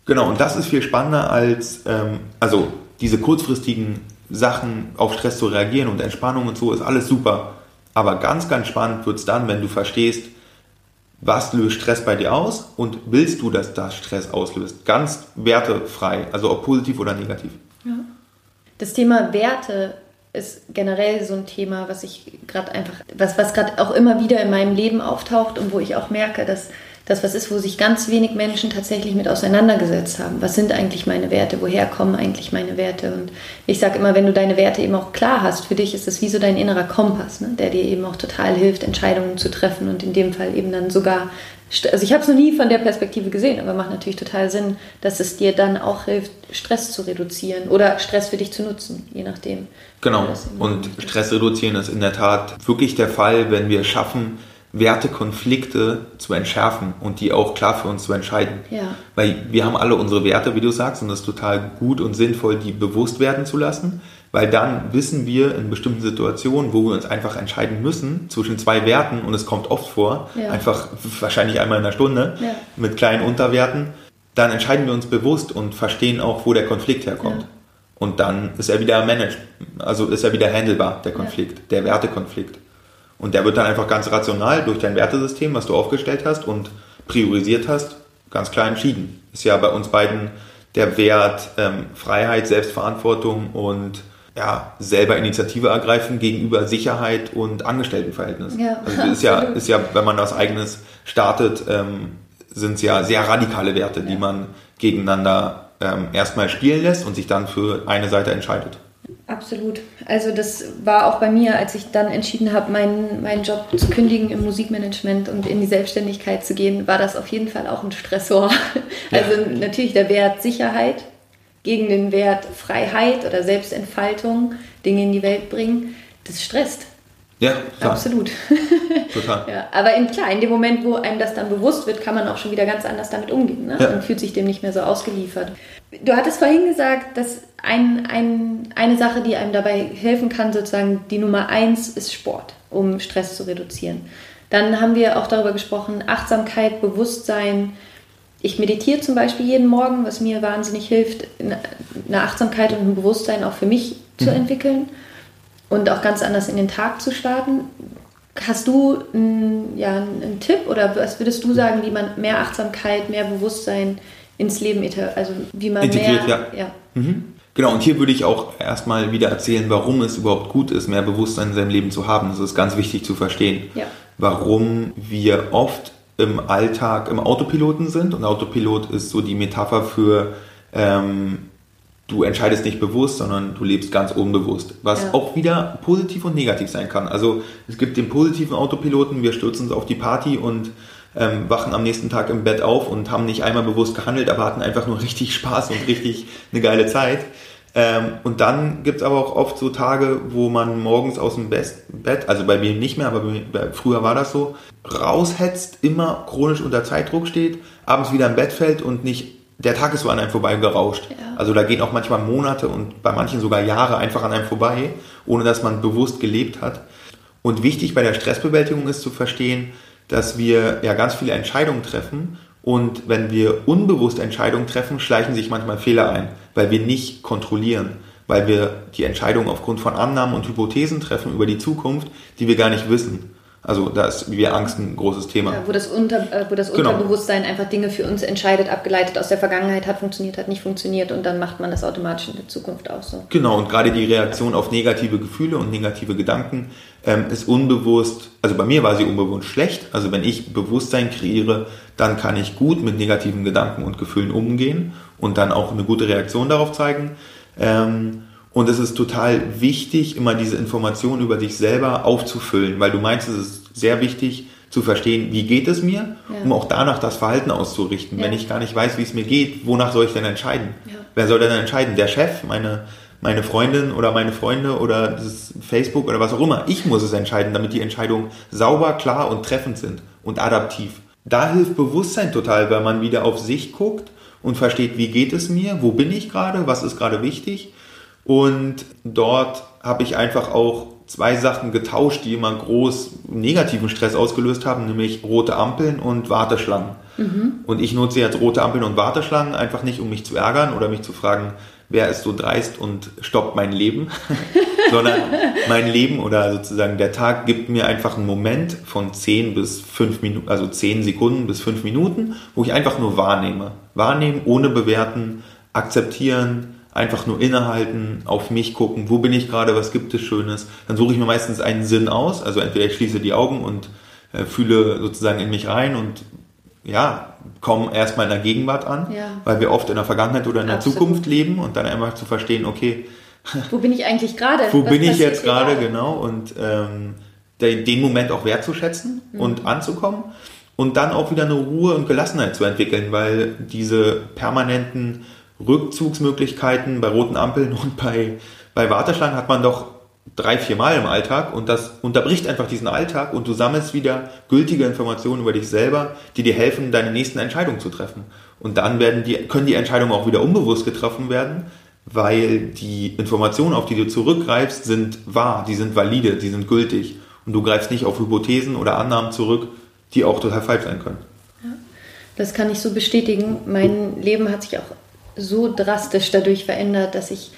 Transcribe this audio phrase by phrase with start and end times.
[0.04, 2.68] Genau, und das ist viel spannender als, ähm, also
[3.00, 7.54] diese kurzfristigen Sachen auf Stress zu reagieren und Entspannung und so ist alles super.
[7.94, 10.28] Aber ganz, ganz spannend wird es dann, wenn du verstehst,
[11.22, 14.84] was löst Stress bei dir aus und willst du, dass das Stress auslöst?
[14.84, 17.52] Ganz wertefrei, also ob positiv oder negativ.
[18.78, 19.94] Das Thema Werte
[20.32, 24.40] ist generell so ein Thema, was ich gerade einfach, was, was gerade auch immer wieder
[24.40, 26.70] in meinem Leben auftaucht und wo ich auch merke, dass
[27.06, 30.40] das was ist, wo sich ganz wenig Menschen tatsächlich mit auseinandergesetzt haben.
[30.40, 31.60] Was sind eigentlich meine Werte?
[31.60, 33.12] Woher kommen eigentlich meine Werte?
[33.12, 33.30] Und
[33.66, 36.22] ich sage immer, wenn du deine Werte eben auch klar hast, für dich ist es
[36.22, 37.50] wie so dein innerer Kompass, ne?
[37.58, 40.88] der dir eben auch total hilft, Entscheidungen zu treffen und in dem Fall eben dann
[40.90, 41.30] sogar
[41.90, 44.76] also ich habe es noch nie von der Perspektive gesehen, aber macht natürlich total Sinn,
[45.00, 49.08] dass es dir dann auch hilft, Stress zu reduzieren oder Stress für dich zu nutzen,
[49.12, 49.66] je nachdem.
[50.00, 50.28] Genau.
[50.60, 54.38] Und Stress reduzieren ist in der Tat wirklich der Fall, wenn wir schaffen,
[54.74, 58.60] Wertekonflikte zu entschärfen und die auch klar für uns zu entscheiden.
[58.70, 58.94] Ja.
[59.14, 62.14] Weil wir haben alle unsere Werte, wie du sagst, und es ist total gut und
[62.14, 64.00] sinnvoll, die bewusst werden zu lassen
[64.34, 68.84] weil dann wissen wir in bestimmten Situationen, wo wir uns einfach entscheiden müssen zwischen zwei
[68.84, 70.50] Werten und es kommt oft vor, ja.
[70.50, 70.88] einfach
[71.20, 72.48] wahrscheinlich einmal in der Stunde ja.
[72.74, 73.90] mit kleinen Unterwerten,
[74.34, 77.46] dann entscheiden wir uns bewusst und verstehen auch, wo der Konflikt herkommt.
[77.94, 79.38] Und dann ist er wieder managed,
[79.78, 82.58] also ist er wieder handelbar, der Konflikt, der Wertekonflikt.
[83.18, 86.70] Und der wird dann einfach ganz rational durch dein Wertesystem, was du aufgestellt hast und
[87.06, 87.96] priorisiert hast,
[88.30, 89.22] ganz klar entschieden.
[89.32, 90.30] Ist ja bei uns beiden
[90.74, 94.02] der Wert ähm, Freiheit, Selbstverantwortung und
[94.36, 98.56] ja, selber Initiative ergreifen gegenüber Sicherheit und Angestelltenverhältnis.
[98.58, 102.16] Ja, also ist ja, ist ja, wenn man was eigenes startet, ähm,
[102.50, 104.06] sind es ja sehr radikale Werte, ja.
[104.06, 104.48] die man
[104.78, 108.78] gegeneinander ähm, erstmal spielen lässt und sich dann für eine Seite entscheidet.
[109.34, 109.80] Absolut.
[110.06, 113.88] Also das war auch bei mir, als ich dann entschieden habe, meinen, meinen Job zu
[113.88, 117.82] kündigen im Musikmanagement und in die Selbstständigkeit zu gehen, war das auf jeden Fall auch
[117.82, 118.50] ein Stressor.
[119.10, 119.58] Also ja.
[119.58, 121.04] natürlich der Wert Sicherheit,
[121.62, 124.54] gegen den Wert Freiheit oder Selbstentfaltung,
[124.84, 126.86] Dinge in die Welt bringen, das stresst.
[127.40, 127.92] Ja, klar.
[127.92, 128.30] absolut.
[129.12, 129.44] Total.
[129.48, 132.28] ja, aber in, klar, in dem Moment, wo einem das dann bewusst wird, kann man
[132.28, 133.76] auch schon wieder ganz anders damit umgehen ne?
[133.78, 133.88] ja.
[133.88, 135.52] und fühlt sich dem nicht mehr so ausgeliefert.
[136.02, 141.04] Du hattest vorhin gesagt, dass ein, ein, eine Sache, die einem dabei helfen kann, sozusagen
[141.10, 144.02] die Nummer eins ist Sport, um Stress zu reduzieren.
[144.50, 147.72] Dann haben wir auch darüber gesprochen, Achtsamkeit, Bewusstsein,
[148.44, 153.42] ich meditiere zum Beispiel jeden Morgen, was mir wahnsinnig hilft, eine Achtsamkeit und ein Bewusstsein
[153.42, 154.24] auch für mich mhm.
[154.24, 154.90] zu entwickeln
[155.70, 157.60] und auch ganz anders in den Tag zu starten.
[158.46, 163.08] Hast du einen, ja, einen Tipp oder was würdest du sagen, wie man mehr Achtsamkeit,
[163.08, 163.98] mehr Bewusstsein
[164.38, 166.58] ins Leben, also wie man Integriert, mehr, ja.
[166.58, 166.70] ja.
[166.94, 167.24] Mhm.
[167.54, 171.02] Genau, und hier würde ich auch erstmal wieder erzählen, warum es überhaupt gut ist, mehr
[171.02, 172.30] Bewusstsein in seinem Leben zu haben.
[172.30, 173.70] Das ist ganz wichtig zu verstehen.
[173.74, 173.84] Ja.
[174.18, 178.14] Warum wir oft im Alltag im Autopiloten sind.
[178.14, 180.34] Und Autopilot ist so die Metapher für,
[180.72, 181.50] ähm,
[182.06, 184.74] du entscheidest nicht bewusst, sondern du lebst ganz unbewusst.
[184.82, 185.14] Was ja.
[185.14, 187.08] auch wieder positiv und negativ sein kann.
[187.08, 190.70] Also es gibt den positiven Autopiloten, wir stürzen uns auf die Party und
[191.16, 194.44] ähm, wachen am nächsten Tag im Bett auf und haben nicht einmal bewusst gehandelt, aber
[194.44, 197.20] hatten einfach nur richtig Spaß und richtig eine geile Zeit.
[197.76, 201.50] Ähm, und dann gibt es aber auch oft so Tage, wo man morgens aus dem
[201.50, 204.54] Bett, also bei mir nicht mehr, aber bei, früher war das so,
[204.88, 209.92] raushetzt, immer chronisch unter Zeitdruck steht, abends wieder im Bett fällt und nicht, der Tag
[209.92, 211.08] ist so an einem vorbei gerauscht.
[211.10, 211.16] Ja.
[211.36, 214.90] Also da gehen auch manchmal Monate und bei manchen sogar Jahre einfach an einem vorbei,
[215.26, 216.82] ohne dass man bewusst gelebt hat.
[217.42, 219.72] Und wichtig bei der Stressbewältigung ist zu verstehen,
[220.08, 225.50] dass wir ja ganz viele Entscheidungen treffen und wenn wir unbewusst Entscheidungen treffen, schleichen sich
[225.50, 227.96] manchmal Fehler ein, weil wir nicht kontrollieren,
[228.26, 232.56] weil wir die Entscheidung aufgrund von Annahmen und Hypothesen treffen über die Zukunft, die wir
[232.56, 233.34] gar nicht wissen.
[233.66, 235.52] Also da ist wie Angst ein großes Thema.
[235.54, 236.90] Ja, wo das, Unter, äh, wo das genau.
[236.90, 241.10] Unterbewusstsein einfach Dinge für uns entscheidet, abgeleitet aus der Vergangenheit, hat funktioniert, hat nicht funktioniert
[241.12, 243.24] und dann macht man das automatisch in der Zukunft auch so.
[243.30, 246.72] Genau, und gerade die Reaktion auf negative Gefühle und negative Gedanken
[247.06, 249.88] ähm, ist unbewusst, also bei mir war sie unbewusst schlecht.
[249.92, 254.92] Also wenn ich Bewusstsein kreiere, dann kann ich gut mit negativen Gedanken und Gefühlen umgehen
[255.18, 257.12] und dann auch eine gute Reaktion darauf zeigen.
[257.58, 262.98] Ähm, und es ist total wichtig, immer diese Informationen über sich selber aufzufüllen, weil du
[262.98, 266.42] meinst, es ist sehr wichtig zu verstehen, wie geht es mir, ja.
[266.42, 268.18] um auch danach das Verhalten auszurichten.
[268.18, 268.24] Ja.
[268.24, 270.68] Wenn ich gar nicht weiß, wie es mir geht, wonach soll ich denn entscheiden?
[270.86, 270.94] Ja.
[271.14, 271.96] Wer soll denn entscheiden?
[271.96, 272.84] Der Chef, meine,
[273.24, 276.64] meine Freundin oder meine Freunde oder das Facebook oder was auch immer.
[276.68, 281.00] Ich muss es entscheiden, damit die Entscheidungen sauber, klar und treffend sind und adaptiv.
[281.24, 284.10] Da hilft Bewusstsein total, weil man wieder auf sich guckt
[284.42, 287.72] und versteht, wie geht es mir, wo bin ich gerade, was ist gerade wichtig.
[288.26, 294.66] Und dort habe ich einfach auch zwei Sachen getauscht, die immer groß negativen Stress ausgelöst
[294.66, 296.90] haben, nämlich rote Ampeln und Warteschlangen.
[297.16, 297.60] Mhm.
[297.64, 300.88] Und ich nutze jetzt rote Ampeln und Warteschlangen einfach nicht, um mich zu ärgern oder
[300.88, 301.54] mich zu fragen,
[301.88, 304.08] wer ist so dreist und stoppt mein Leben,
[304.90, 305.20] sondern
[305.68, 310.22] mein Leben oder sozusagen der Tag gibt mir einfach einen Moment von 10 bis 5
[310.22, 313.72] Minuten, also 10 Sekunden bis 5 Minuten, wo ich einfach nur wahrnehme.
[313.94, 319.92] Wahrnehmen, ohne bewerten, akzeptieren, einfach nur innehalten, auf mich gucken, wo bin ich gerade, was
[319.92, 320.68] gibt es Schönes.
[320.86, 323.88] Dann suche ich mir meistens einen Sinn aus, also entweder ich schließe die Augen und
[324.32, 326.22] äh, fühle sozusagen in mich rein und
[326.84, 329.40] ja, komme erstmal in der Gegenwart an, ja.
[329.44, 330.98] weil wir oft in der Vergangenheit oder in der Absolut.
[330.98, 333.06] Zukunft leben und dann einfach zu verstehen, okay,
[333.70, 334.64] wo bin ich eigentlich gerade?
[334.70, 337.14] Wo was bin ich jetzt gerade, genau, und ähm,
[337.60, 339.40] den Moment auch wertzuschätzen mhm.
[339.40, 340.24] und anzukommen
[340.76, 345.24] und dann auch wieder eine Ruhe und Gelassenheit zu entwickeln, weil diese permanenten
[345.66, 348.38] Rückzugsmöglichkeiten bei roten Ampeln und bei,
[348.74, 349.93] bei Warteschlangen hat man doch
[350.36, 354.30] drei, vier Mal im Alltag und das unterbricht einfach diesen Alltag und du sammelst wieder
[354.48, 358.24] gültige Informationen über dich selber, die dir helfen, deine nächsten Entscheidungen zu treffen.
[358.58, 361.64] Und dann werden die, können die Entscheidungen auch wieder unbewusst getroffen werden,
[362.06, 367.16] weil die Informationen, auf die du zurückgreifst, sind wahr, die sind valide, die sind gültig.
[367.46, 369.68] Und du greifst nicht auf Hypothesen oder Annahmen zurück,
[370.14, 371.18] die auch total falsch sein können.
[371.62, 371.70] Ja,
[372.36, 373.58] das kann ich so bestätigen.
[373.66, 374.96] Mein Leben hat sich auch
[375.36, 377.50] so drastisch dadurch verändert, dass ich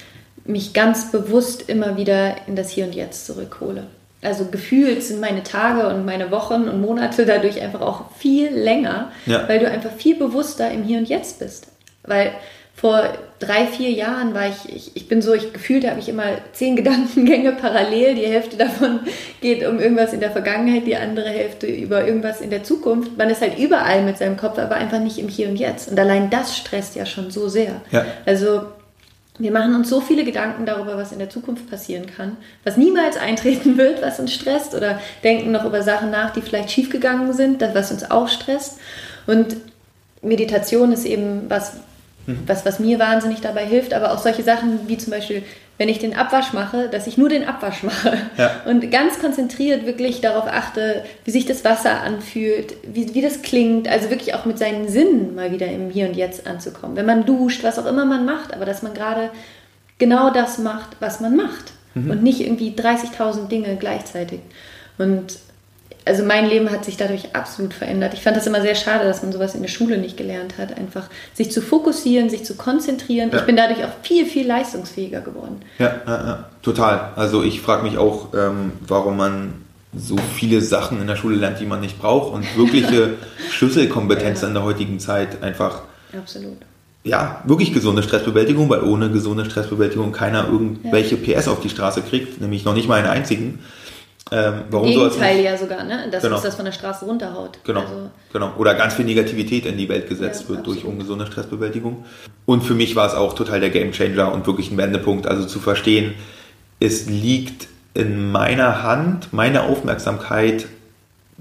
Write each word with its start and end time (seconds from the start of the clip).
mich 0.47 0.73
ganz 0.73 1.11
bewusst 1.11 1.69
immer 1.69 1.97
wieder 1.97 2.35
in 2.47 2.55
das 2.55 2.69
Hier 2.69 2.85
und 2.85 2.95
Jetzt 2.95 3.25
zurückhole. 3.25 3.83
Also 4.21 4.45
gefühlt 4.45 5.03
sind 5.03 5.21
meine 5.21 5.43
Tage 5.43 5.87
und 5.87 6.05
meine 6.05 6.31
Wochen 6.31 6.67
und 6.67 6.81
Monate 6.81 7.25
dadurch 7.25 7.61
einfach 7.61 7.81
auch 7.81 8.11
viel 8.17 8.49
länger, 8.49 9.11
ja. 9.25 9.47
weil 9.47 9.59
du 9.59 9.69
einfach 9.69 9.91
viel 9.91 10.15
bewusster 10.15 10.71
im 10.71 10.83
Hier 10.83 10.97
und 10.97 11.07
Jetzt 11.07 11.39
bist. 11.39 11.67
Weil 12.03 12.31
vor 12.73 13.03
drei, 13.39 13.65
vier 13.65 13.89
Jahren 13.89 14.33
war 14.33 14.47
ich, 14.47 14.75
ich, 14.75 14.95
ich 14.95 15.07
bin 15.07 15.21
so, 15.21 15.33
ich 15.33 15.51
gefühlt 15.51 15.87
habe 15.87 15.99
ich 15.99 16.09
immer 16.09 16.25
zehn 16.53 16.75
Gedankengänge 16.77 17.53
parallel. 17.53 18.15
Die 18.15 18.25
Hälfte 18.25 18.57
davon 18.57 19.01
geht 19.41 19.65
um 19.65 19.79
irgendwas 19.79 20.13
in 20.13 20.19
der 20.19 20.31
Vergangenheit, 20.31 20.87
die 20.87 20.95
andere 20.95 21.29
Hälfte 21.29 21.67
über 21.67 22.05
irgendwas 22.05 22.41
in 22.41 22.49
der 22.49 22.63
Zukunft. 22.63 23.17
Man 23.17 23.29
ist 23.29 23.41
halt 23.41 23.57
überall 23.59 24.03
mit 24.03 24.17
seinem 24.17 24.37
Kopf, 24.37 24.57
aber 24.57 24.75
einfach 24.75 24.99
nicht 24.99 25.19
im 25.19 25.27
Hier 25.27 25.49
und 25.49 25.57
Jetzt. 25.57 25.89
Und 25.89 25.99
allein 25.99 26.29
das 26.29 26.55
stresst 26.55 26.95
ja 26.95 27.05
schon 27.05 27.29
so 27.29 27.49
sehr. 27.49 27.81
Ja. 27.91 28.05
Also 28.25 28.61
wir 29.39 29.51
machen 29.51 29.75
uns 29.75 29.89
so 29.89 30.01
viele 30.01 30.23
Gedanken 30.23 30.65
darüber, 30.65 30.97
was 30.97 31.11
in 31.11 31.19
der 31.19 31.29
Zukunft 31.29 31.69
passieren 31.69 32.05
kann, 32.07 32.37
was 32.63 32.77
niemals 32.77 33.17
eintreten 33.17 33.77
wird, 33.77 34.01
was 34.01 34.19
uns 34.19 34.33
stresst, 34.33 34.73
oder 34.73 34.99
denken 35.23 35.51
noch 35.51 35.65
über 35.65 35.83
Sachen 35.83 36.09
nach, 36.09 36.31
die 36.31 36.41
vielleicht 36.41 36.71
schiefgegangen 36.71 37.33
sind, 37.33 37.61
was 37.73 37.91
uns 37.91 38.09
auch 38.09 38.27
stresst. 38.27 38.79
Und 39.27 39.57
Meditation 40.21 40.91
ist 40.91 41.05
eben 41.05 41.49
was, 41.49 41.73
Mhm. 42.27 42.39
was, 42.45 42.65
was 42.65 42.79
mir 42.79 42.99
wahnsinnig 42.99 43.39
dabei 43.39 43.65
hilft, 43.65 43.93
aber 43.93 44.11
auch 44.11 44.19
solche 44.19 44.43
Sachen 44.43 44.87
wie 44.87 44.97
zum 44.97 45.11
Beispiel, 45.11 45.43
wenn 45.77 45.89
ich 45.89 45.99
den 45.99 46.15
Abwasch 46.15 46.53
mache, 46.53 46.89
dass 46.89 47.05
ich 47.05 47.17
nur 47.17 47.29
den 47.29 47.47
Abwasch 47.47 47.83
mache 47.83 48.17
ja. 48.37 48.51
und 48.65 48.89
ganz 48.91 49.19
konzentriert 49.19 49.85
wirklich 49.85 50.21
darauf 50.21 50.47
achte, 50.47 51.03
wie 51.23 51.31
sich 51.31 51.45
das 51.45 51.63
Wasser 51.63 52.01
anfühlt, 52.01 52.75
wie, 52.83 53.13
wie 53.13 53.21
das 53.21 53.41
klingt, 53.41 53.87
also 53.87 54.09
wirklich 54.09 54.33
auch 54.33 54.45
mit 54.45 54.57
seinen 54.57 54.87
Sinnen 54.87 55.35
mal 55.35 55.51
wieder 55.51 55.67
im 55.67 55.89
Hier 55.89 56.07
und 56.07 56.15
Jetzt 56.15 56.47
anzukommen. 56.47 56.95
Wenn 56.95 57.05
man 57.05 57.25
duscht, 57.25 57.63
was 57.63 57.77
auch 57.77 57.85
immer 57.85 58.05
man 58.05 58.25
macht, 58.25 58.53
aber 58.53 58.65
dass 58.65 58.81
man 58.81 58.93
gerade 58.93 59.29
genau 59.99 60.31
das 60.31 60.57
macht, 60.57 60.97
was 60.99 61.19
man 61.19 61.35
macht 61.35 61.73
mhm. 61.93 62.11
und 62.11 62.23
nicht 62.23 62.41
irgendwie 62.41 62.71
30.000 62.71 63.47
Dinge 63.47 63.75
gleichzeitig. 63.75 64.39
Und 64.97 65.37
also 66.07 66.23
mein 66.23 66.47
Leben 66.47 66.71
hat 66.71 66.85
sich 66.85 66.97
dadurch 66.97 67.35
absolut 67.35 67.73
verändert. 67.73 68.13
Ich 68.13 68.21
fand 68.21 68.37
das 68.37 68.47
immer 68.47 68.61
sehr 68.61 68.75
schade, 68.75 69.05
dass 69.05 69.21
man 69.21 69.31
sowas 69.31 69.55
in 69.55 69.61
der 69.61 69.69
Schule 69.69 69.97
nicht 69.97 70.17
gelernt 70.17 70.57
hat. 70.57 70.77
Einfach 70.77 71.09
sich 71.33 71.51
zu 71.51 71.61
fokussieren, 71.61 72.29
sich 72.29 72.43
zu 72.45 72.55
konzentrieren. 72.55 73.29
Ja. 73.31 73.39
Ich 73.39 73.45
bin 73.45 73.55
dadurch 73.55 73.83
auch 73.83 73.91
viel, 74.01 74.25
viel 74.25 74.47
leistungsfähiger 74.47 75.21
geworden. 75.21 75.61
Ja, 75.79 75.95
ja, 76.05 76.27
ja. 76.27 76.49
total. 76.61 77.11
Also 77.15 77.43
ich 77.43 77.61
frage 77.61 77.83
mich 77.83 77.97
auch, 77.97 78.33
ähm, 78.33 78.73
warum 78.87 79.17
man 79.17 79.53
so 79.95 80.17
viele 80.17 80.61
Sachen 80.61 81.01
in 81.01 81.07
der 81.07 81.15
Schule 81.15 81.37
lernt, 81.37 81.59
die 81.59 81.65
man 81.65 81.79
nicht 81.79 81.99
braucht 81.99 82.33
und 82.33 82.57
wirkliche 82.57 83.15
Schlüsselkompetenzen 83.51 84.49
in 84.49 84.53
der 84.53 84.63
heutigen 84.63 84.99
Zeit 84.99 85.41
einfach. 85.43 85.83
Absolut. 86.17 86.57
Ja, 87.03 87.41
wirklich 87.45 87.73
gesunde 87.73 88.03
Stressbewältigung, 88.03 88.69
weil 88.69 88.83
ohne 88.83 89.09
gesunde 89.09 89.45
Stressbewältigung 89.45 90.11
keiner 90.11 90.47
irgendwelche 90.47 91.15
PS 91.15 91.47
auf 91.47 91.61
die 91.61 91.69
Straße 91.69 92.01
kriegt, 92.01 92.41
nämlich 92.41 92.65
noch 92.65 92.73
nicht 92.73 92.89
mal 92.89 92.95
einen 92.95 93.07
einzigen. 93.07 93.59
Ähm, 94.31 94.63
warum 94.69 94.87
Gegenteil 94.87 95.37
so 95.37 95.43
ja 95.43 95.57
sogar, 95.57 95.83
ne? 95.83 96.07
dass 96.11 96.23
genau. 96.23 96.35
uns 96.35 96.43
das 96.43 96.55
von 96.55 96.65
der 96.65 96.71
Straße 96.71 97.05
runterhaut. 97.05 97.59
Genau, 97.63 97.81
also. 97.81 98.09
genau. 98.33 98.53
Oder 98.57 98.75
ganz 98.75 98.95
viel 98.95 99.05
Negativität 99.05 99.65
in 99.65 99.77
die 99.77 99.87
Welt 99.89 100.09
gesetzt 100.09 100.43
ja, 100.43 100.49
wird 100.49 100.59
absolut. 100.59 100.83
durch 100.83 100.91
ungesunde 100.91 101.27
Stressbewältigung. 101.27 102.05
Und 102.45 102.63
für 102.63 102.73
mich 102.73 102.95
war 102.95 103.07
es 103.07 103.13
auch 103.13 103.33
total 103.33 103.59
der 103.59 103.69
Gamechanger 103.69 104.31
und 104.31 104.45
wirklich 104.47 104.71
ein 104.71 104.77
Wendepunkt. 104.77 105.27
Also 105.27 105.45
zu 105.45 105.59
verstehen, 105.59 106.13
es 106.79 107.07
liegt 107.07 107.67
in 107.93 108.31
meiner 108.31 108.83
Hand, 108.83 109.33
meine 109.33 109.63
Aufmerksamkeit 109.63 110.67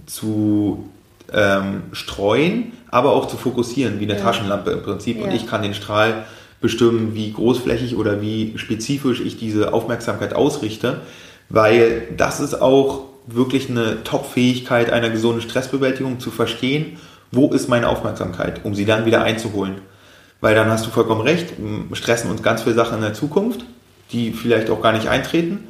zu 0.07 0.89
ähm, 1.33 1.83
streuen, 1.93 2.73
aber 2.91 3.13
auch 3.13 3.27
zu 3.27 3.37
fokussieren, 3.37 4.01
wie 4.01 4.05
eine 4.05 4.15
ja. 4.15 4.21
Taschenlampe 4.21 4.71
im 4.71 4.83
Prinzip. 4.83 5.19
Ja. 5.19 5.25
Und 5.25 5.33
ich 5.33 5.47
kann 5.47 5.63
den 5.63 5.75
Strahl 5.75 6.25
bestimmen, 6.61 7.15
wie 7.15 7.33
großflächig 7.33 7.97
oder 7.97 8.23
wie 8.23 8.55
spezifisch 8.57 9.21
ich 9.21 9.39
diese 9.39 9.73
Aufmerksamkeit 9.73 10.35
ausrichte 10.35 11.01
weil 11.49 12.09
das 12.17 12.41
ist 12.41 12.61
auch 12.61 13.05
wirklich 13.27 13.71
eine 13.71 14.05
Top-Fähigkeit 14.05 14.91
einer 14.91 15.11
gesunden 15.11 15.43
Stressbewältigung 15.43 16.21
zu 16.21 16.31
verstehen, 16.31 16.99
wo 17.33 17.51
ist 17.53 17.69
meine 17.69 17.89
Aufmerksamkeit, 17.89 18.65
um 18.65 18.75
sie 18.75 18.85
dann 18.85 19.05
wieder 19.05 19.23
einzuholen. 19.23 19.81
Weil 20.41 20.55
dann 20.55 20.71
hast 20.71 20.87
du 20.87 20.91
vollkommen 20.91 21.23
recht, 21.23 21.55
stressen 21.93 22.31
uns 22.31 22.43
ganz 22.43 22.63
viele 22.63 22.75
Sachen 22.75 22.97
in 22.97 23.03
der 23.03 23.15
Zukunft, 23.15 23.65
die 24.13 24.33
vielleicht 24.33 24.71
auch 24.71 24.81
gar 24.81 24.93
nicht 24.93 25.09
eintreten. 25.09 25.67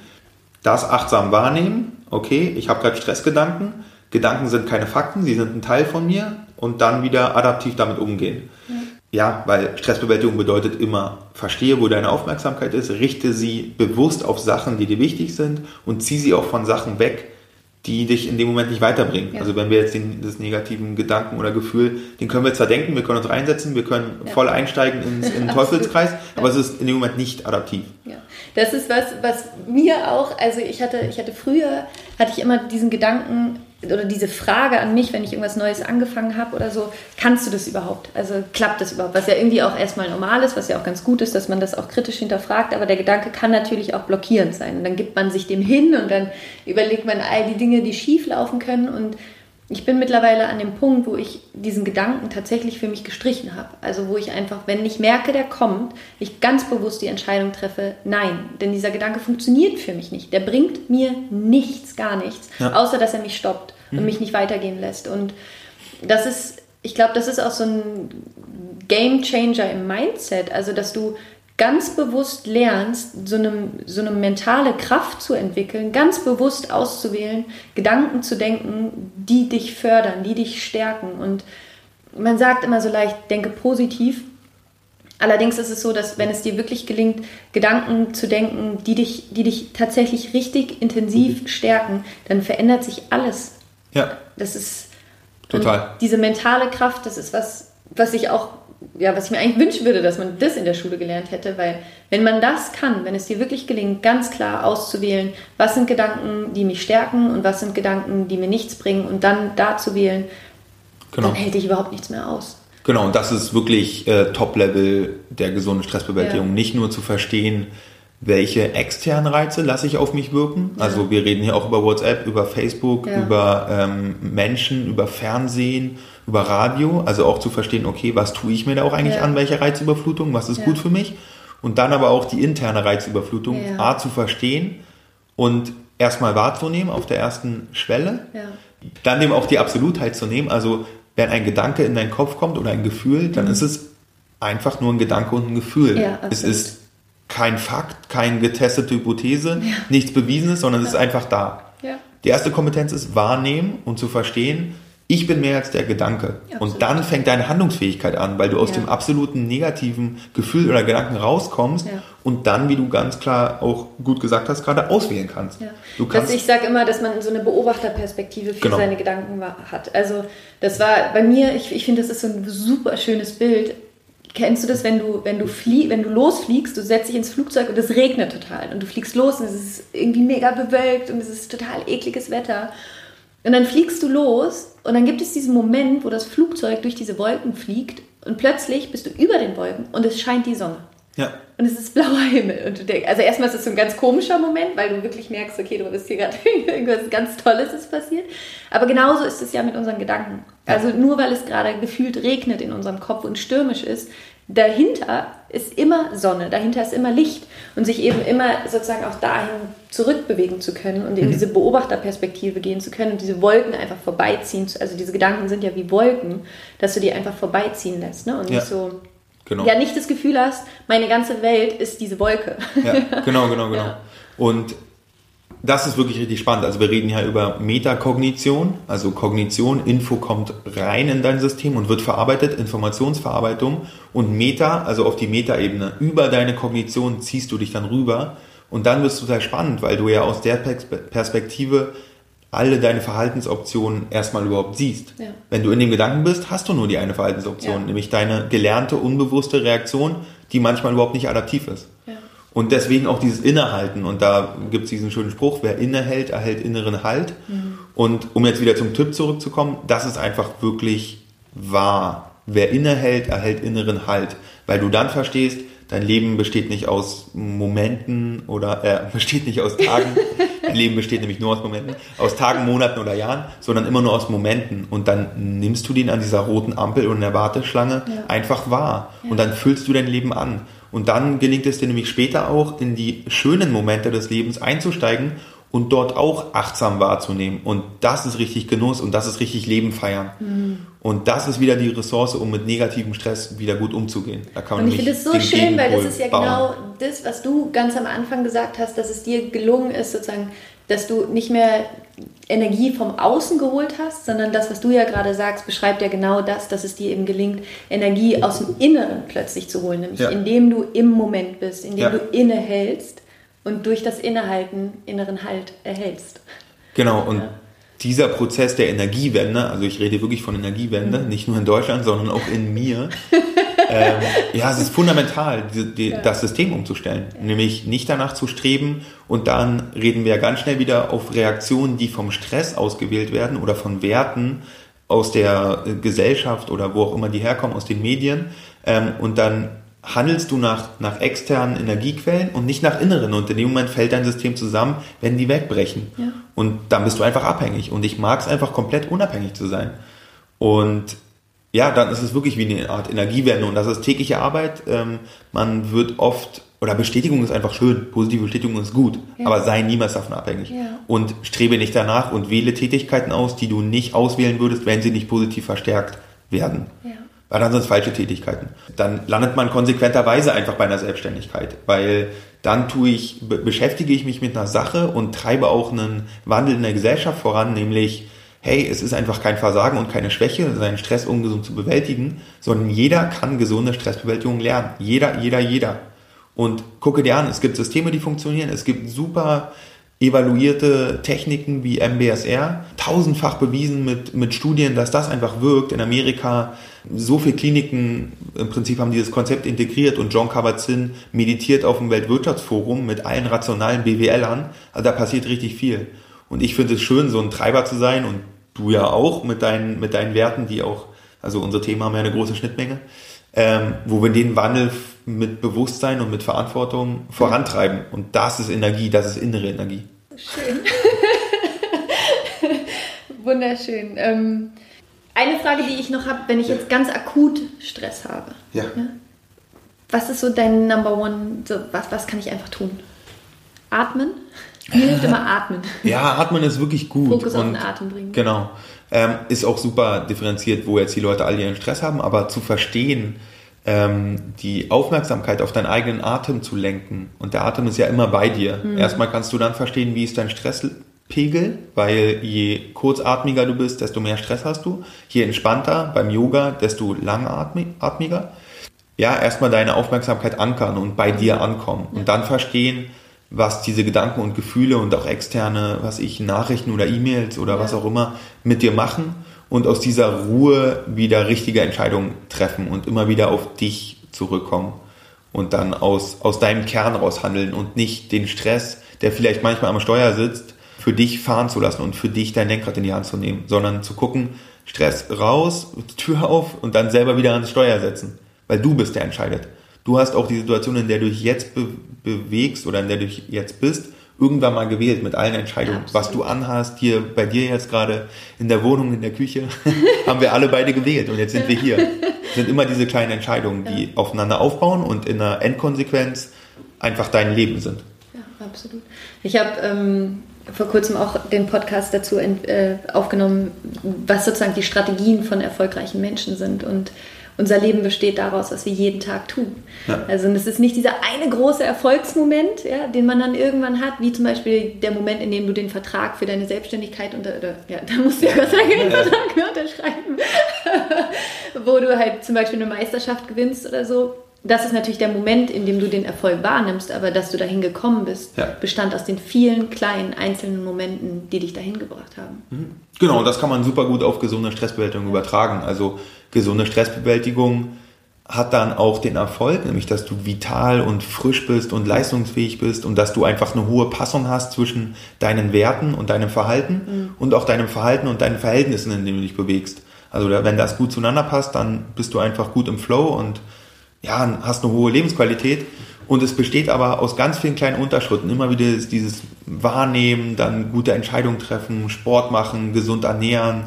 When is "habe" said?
2.69-2.83, 36.37-36.57, 53.57-53.71, 426.27-426.41, 428.25-428.55, 509.57-509.71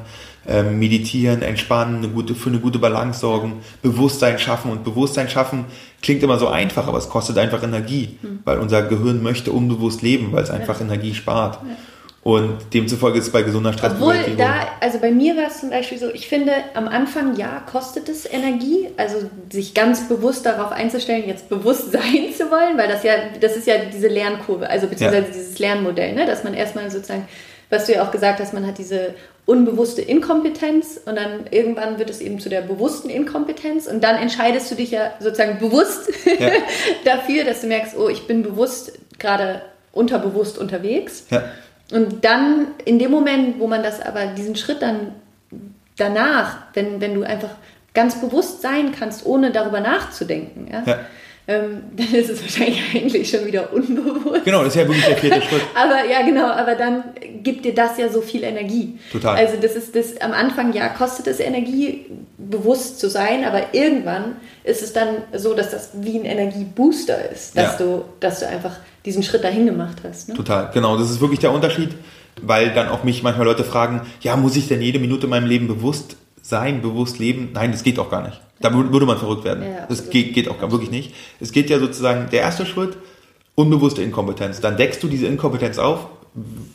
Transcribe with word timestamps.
ähm, 0.47 0.79
meditieren, 0.79 1.41
entspannen, 1.41 1.97
eine 1.97 2.07
gute, 2.07 2.35
für 2.35 2.49
eine 2.49 2.59
gute 2.59 2.79
Balance 2.79 3.19
sorgen, 3.19 3.61
Bewusstsein 3.81 4.39
schaffen. 4.39 4.71
Und 4.71 4.85
Bewusstsein 4.85 5.29
schaffen 5.29 5.65
klingt 6.01 6.23
immer 6.23 6.39
so 6.39 6.47
einfach, 6.47 6.87
aber 6.87 6.97
es 6.97 7.09
kostet 7.09 7.37
einfach 7.37 7.61
Energie, 7.61 8.17
mhm. 8.21 8.39
weil 8.45 8.59
unser 8.59 8.83
Gehirn 8.83 9.21
möchte 9.21 9.51
unbewusst 9.51 10.01
leben, 10.01 10.31
weil 10.31 10.43
es 10.43 10.49
einfach 10.49 10.79
ja. 10.79 10.85
Energie 10.85 11.13
spart. 11.13 11.59
Ja. 11.61 11.75
Und 12.21 12.57
demzufolge 12.73 13.17
ist 13.17 13.27
es 13.27 13.31
bei 13.31 13.43
gesunder 13.43 13.71
Stressbewältigung. 13.71 14.33
Obwohl 14.33 14.45
da, 14.45 14.67
also 14.81 14.99
bei 14.99 15.09
mir 15.09 15.37
war 15.37 15.47
es 15.47 15.61
zum 15.61 15.69
Beispiel 15.69 15.97
so, 15.97 16.09
ich 16.13 16.27
finde, 16.27 16.51
am 16.73 16.89
Anfang 16.89 17.37
ja, 17.37 17.63
kostet 17.71 18.09
es 18.09 18.31
Energie, 18.31 18.89
also 18.97 19.17
sich 19.49 19.73
ganz 19.73 20.09
bewusst 20.09 20.45
darauf 20.45 20.71
einzustellen, 20.71 21.23
jetzt 21.27 21.47
bewusst 21.47 21.91
sein 21.91 22.33
zu 22.35 22.51
wollen, 22.51 22.77
weil 22.77 22.89
das 22.89 23.03
ja, 23.03 23.13
das 23.39 23.55
ist 23.55 23.67
ja 23.67 23.75
diese 23.91 24.09
Lernkurve, 24.09 24.69
also 24.69 24.87
beziehungsweise 24.87 25.27
ja. 25.27 25.33
dieses 25.33 25.59
Lernmodell, 25.59 26.13
ne? 26.13 26.25
dass 26.25 26.43
man 26.43 26.53
erstmal 26.53 26.91
sozusagen, 26.91 27.25
was 27.69 27.85
du 27.85 27.93
ja 27.93 28.03
auch 28.03 28.11
gesagt 28.11 28.39
hast, 28.41 28.53
man 28.53 28.67
hat 28.67 28.77
diese 28.77 29.13
unbewusste 29.45 30.01
Inkompetenz 30.01 30.99
und 31.05 31.15
dann 31.15 31.47
irgendwann 31.51 31.99
wird 31.99 32.09
es 32.09 32.19
eben 32.19 32.39
zu 32.39 32.49
der 32.49 32.61
bewussten 32.61 33.09
Inkompetenz 33.09 33.87
und 33.87 34.03
dann 34.03 34.17
entscheidest 34.17 34.69
du 34.69 34.75
dich 34.75 34.91
ja 34.91 35.13
sozusagen 35.19 35.57
bewusst 35.57 36.11
ja. 36.37 36.49
dafür, 37.05 37.45
dass 37.45 37.61
du 37.61 37.67
merkst, 37.67 37.97
oh, 37.97 38.09
ich 38.09 38.27
bin 38.27 38.43
bewusst 38.43 38.99
gerade 39.17 39.61
unterbewusst 39.91 40.57
unterwegs. 40.57 41.25
Ja. 41.29 41.43
Und 41.91 42.23
dann 42.23 42.67
in 42.85 42.99
dem 42.99 43.11
Moment, 43.11 43.59
wo 43.59 43.67
man 43.67 43.83
das 43.83 44.01
aber 44.01 44.27
diesen 44.27 44.55
Schritt 44.55 44.81
dann 44.81 45.13
danach, 45.97 46.57
wenn, 46.73 47.01
wenn 47.01 47.15
du 47.15 47.23
einfach 47.23 47.51
ganz 47.93 48.21
bewusst 48.21 48.61
sein 48.61 48.93
kannst, 48.97 49.25
ohne 49.25 49.51
darüber 49.51 49.79
nachzudenken, 49.79 50.67
ja, 50.71 50.83
ja 50.85 50.99
ähm, 51.49 51.81
dann 51.97 52.13
ist 52.13 52.29
es 52.29 52.41
wahrscheinlich 52.41 52.81
eigentlich 52.93 53.29
schon 53.29 53.45
wieder 53.45 53.73
unbewusst. 53.73 54.45
Genau, 54.45 54.63
das 54.63 54.75
ist 54.75 54.81
ja 54.81 54.87
wirklich 54.87 55.05
der 55.05 55.17
vierte 55.17 55.41
Schritt. 55.47 55.61
aber 55.73 56.05
ja, 56.05 56.21
genau, 56.21 56.45
aber 56.45 56.75
dann 56.75 57.03
gibt 57.41 57.65
dir 57.65 57.73
das 57.73 57.97
ja 57.97 58.09
so 58.09 58.21
viel 58.21 58.43
Energie. 58.43 58.99
Total. 59.11 59.35
Also 59.35 59.57
das 59.59 59.75
ist 59.75 59.95
das 59.95 60.21
am 60.21 60.31
Anfang 60.31 60.73
ja 60.73 60.89
kostet 60.89 61.25
es 61.25 61.39
Energie, 61.39 62.05
bewusst 62.37 62.99
zu 62.99 63.09
sein, 63.09 63.43
aber 63.43 63.73
irgendwann 63.73 64.35
ist 64.63 64.83
es 64.83 64.93
dann 64.93 65.23
so, 65.33 65.55
dass 65.55 65.71
das 65.71 65.89
wie 65.93 66.19
ein 66.19 66.25
Energiebooster 66.25 67.31
ist, 67.31 67.57
dass 67.57 67.79
ja. 67.79 67.85
du, 67.85 68.05
dass 68.19 68.41
du 68.41 68.47
einfach 68.47 68.77
diesen 69.05 69.23
Schritt 69.23 69.43
dahin 69.43 69.65
gemacht 69.65 69.97
hast. 70.03 70.29
Ne? 70.29 70.35
Total, 70.35 70.69
genau. 70.73 70.97
Das 70.97 71.09
ist 71.09 71.21
wirklich 71.21 71.39
der 71.39 71.51
Unterschied, 71.51 71.89
weil 72.41 72.73
dann 72.73 72.89
auch 72.89 73.03
mich 73.03 73.23
manchmal 73.23 73.45
Leute 73.45 73.63
fragen, 73.63 74.01
ja, 74.21 74.35
muss 74.35 74.55
ich 74.55 74.67
denn 74.67 74.81
jede 74.81 74.99
Minute 74.99 75.25
in 75.25 75.29
meinem 75.29 75.47
Leben 75.47 75.67
bewusst 75.67 76.17
sein, 76.41 76.81
bewusst 76.81 77.19
leben? 77.19 77.49
Nein, 77.53 77.71
das 77.71 77.83
geht 77.83 77.99
auch 77.99 78.09
gar 78.09 78.23
nicht. 78.23 78.41
Da 78.61 78.73
würde 78.73 79.05
man 79.05 79.17
verrückt 79.17 79.45
werden. 79.45 79.63
Ja, 79.63 79.85
das 79.87 80.09
geht, 80.09 80.33
geht 80.33 80.49
auch 80.49 80.59
wirklich 80.71 80.91
nicht. 80.91 81.13
Es 81.39 81.51
geht 81.51 81.69
ja 81.69 81.79
sozusagen, 81.79 82.29
der 82.29 82.41
erste 82.41 82.65
Schritt, 82.65 82.97
unbewusste 83.55 84.01
Inkompetenz. 84.01 84.59
Dann 84.59 84.75
deckst 84.75 85.01
du 85.01 85.07
diese 85.07 85.27
Inkompetenz 85.27 85.77
auf, 85.77 86.07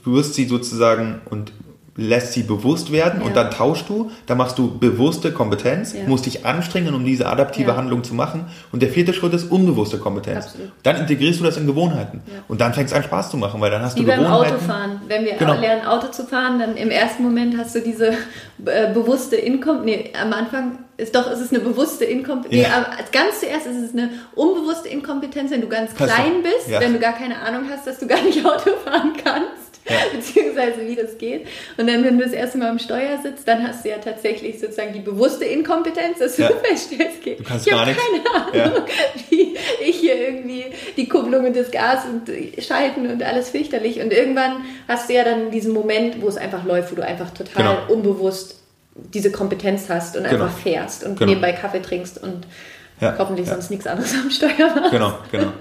wirst 0.04 0.34
sie 0.34 0.46
sozusagen 0.46 1.20
und 1.26 1.52
lässt 1.96 2.32
sie 2.32 2.42
bewusst 2.42 2.90
werden 2.90 3.20
ja. 3.20 3.26
und 3.26 3.36
dann 3.36 3.50
tauschst 3.50 3.88
du, 3.88 4.10
dann 4.26 4.38
machst 4.38 4.58
du 4.58 4.78
bewusste 4.78 5.32
Kompetenz, 5.32 5.92
ja. 5.92 6.00
musst 6.06 6.26
dich 6.26 6.44
anstrengen, 6.44 6.94
um 6.94 7.04
diese 7.04 7.26
adaptive 7.26 7.70
ja. 7.70 7.76
Handlung 7.76 8.02
zu 8.02 8.14
machen. 8.14 8.46
Und 8.72 8.82
der 8.82 8.88
vierte 8.88 9.14
Schritt 9.14 9.32
ist 9.32 9.50
unbewusste 9.50 9.98
Kompetenz. 9.98 10.46
Absolut. 10.46 10.72
Dann 10.82 10.96
integrierst 10.96 11.40
du 11.40 11.44
das 11.44 11.56
in 11.56 11.66
Gewohnheiten. 11.66 12.22
Und 12.48 12.60
dann 12.60 12.74
fängst 12.74 12.92
es 12.92 12.96
an 12.96 13.04
Spaß 13.04 13.30
zu 13.30 13.36
machen, 13.36 13.60
weil 13.60 13.70
dann 13.70 13.82
hast 13.82 13.96
Wie 13.96 14.00
du 14.00 14.06
beim 14.06 14.26
Autofahren. 14.26 15.02
Wenn 15.06 15.24
wir 15.24 15.34
genau. 15.34 15.54
lernen, 15.54 15.86
Auto 15.86 16.08
zu 16.08 16.24
fahren, 16.24 16.58
dann 16.58 16.76
im 16.76 16.90
ersten 16.90 17.22
Moment 17.22 17.56
hast 17.56 17.74
du 17.76 17.80
diese 17.80 18.08
äh, 18.64 18.92
bewusste 18.92 19.36
Inkompetenz. 19.36 19.84
Nee, 19.84 20.12
am 20.20 20.32
Anfang 20.32 20.78
ist 20.96 21.14
doch, 21.14 21.30
ist 21.30 21.40
es 21.40 21.50
eine 21.50 21.60
bewusste 21.60 22.04
Inkompetenz. 22.04 22.68
Nee, 22.68 22.68
ganz 23.12 23.40
zuerst 23.40 23.66
ist 23.66 23.76
es 23.76 23.92
eine 23.92 24.10
unbewusste 24.34 24.88
Inkompetenz, 24.88 25.52
wenn 25.52 25.60
du 25.60 25.68
ganz 25.68 25.94
klein 25.94 26.42
bist, 26.42 26.68
wenn 26.80 26.92
du 26.92 26.98
gar 26.98 27.12
keine 27.12 27.38
Ahnung 27.40 27.62
hast, 27.70 27.86
dass 27.86 27.98
du 27.98 28.08
gar 28.08 28.22
nicht 28.22 28.38
Auto 28.44 28.70
fahren 28.84 29.12
kannst 29.22 29.63
ja. 29.88 29.96
beziehungsweise 30.12 30.86
wie 30.86 30.96
das 30.96 31.18
geht. 31.18 31.46
Und 31.76 31.86
dann, 31.88 32.04
wenn 32.04 32.18
du 32.18 32.24
das 32.24 32.32
erste 32.32 32.58
Mal 32.58 32.68
am 32.68 32.78
Steuer 32.78 33.18
sitzt, 33.22 33.46
dann 33.46 33.66
hast 33.66 33.84
du 33.84 33.90
ja 33.90 33.98
tatsächlich 33.98 34.58
sozusagen 34.58 34.92
die 34.92 35.00
bewusste 35.00 35.44
Inkompetenz, 35.44 36.18
dass 36.18 36.36
du 36.36 36.42
ja. 36.42 36.50
feststellst, 36.62 37.22
geht. 37.22 37.40
Du 37.40 37.44
kannst 37.44 37.66
ich 37.66 37.72
gar 37.72 37.86
nichts. 37.86 38.02
keine 38.02 38.44
Ahnung, 38.44 38.74
ja. 38.76 38.86
wie 39.30 39.56
ich 39.80 39.96
hier 39.96 40.16
irgendwie 40.16 40.66
die 40.96 41.08
Kupplung 41.08 41.46
und 41.46 41.56
das 41.56 41.70
Gas 41.70 42.04
und 42.06 42.30
Schalten 42.62 43.06
und 43.08 43.22
alles 43.22 43.50
fürchterlich. 43.50 44.00
Und 44.00 44.12
irgendwann 44.12 44.64
hast 44.88 45.08
du 45.08 45.14
ja 45.14 45.24
dann 45.24 45.50
diesen 45.50 45.72
Moment, 45.72 46.20
wo 46.20 46.28
es 46.28 46.36
einfach 46.36 46.64
läuft, 46.64 46.92
wo 46.92 46.96
du 46.96 47.04
einfach 47.04 47.30
total 47.30 47.76
genau. 47.78 47.92
unbewusst 47.92 48.60
diese 48.94 49.32
Kompetenz 49.32 49.88
hast 49.88 50.16
und 50.16 50.24
genau. 50.24 50.44
einfach 50.44 50.56
fährst 50.56 51.04
und 51.04 51.18
genau. 51.18 51.30
nebenbei 51.30 51.52
Kaffee 51.52 51.82
trinkst 51.82 52.22
und 52.22 52.46
ja, 53.00 53.14
hoffentlich 53.18 53.46
ja. 53.46 53.54
sonst 53.54 53.70
nichts 53.70 53.86
anderes 53.86 54.14
am 54.14 54.30
Steuer 54.30 54.74
machst. 54.74 54.90
Genau, 54.90 55.18
genau. 55.30 55.52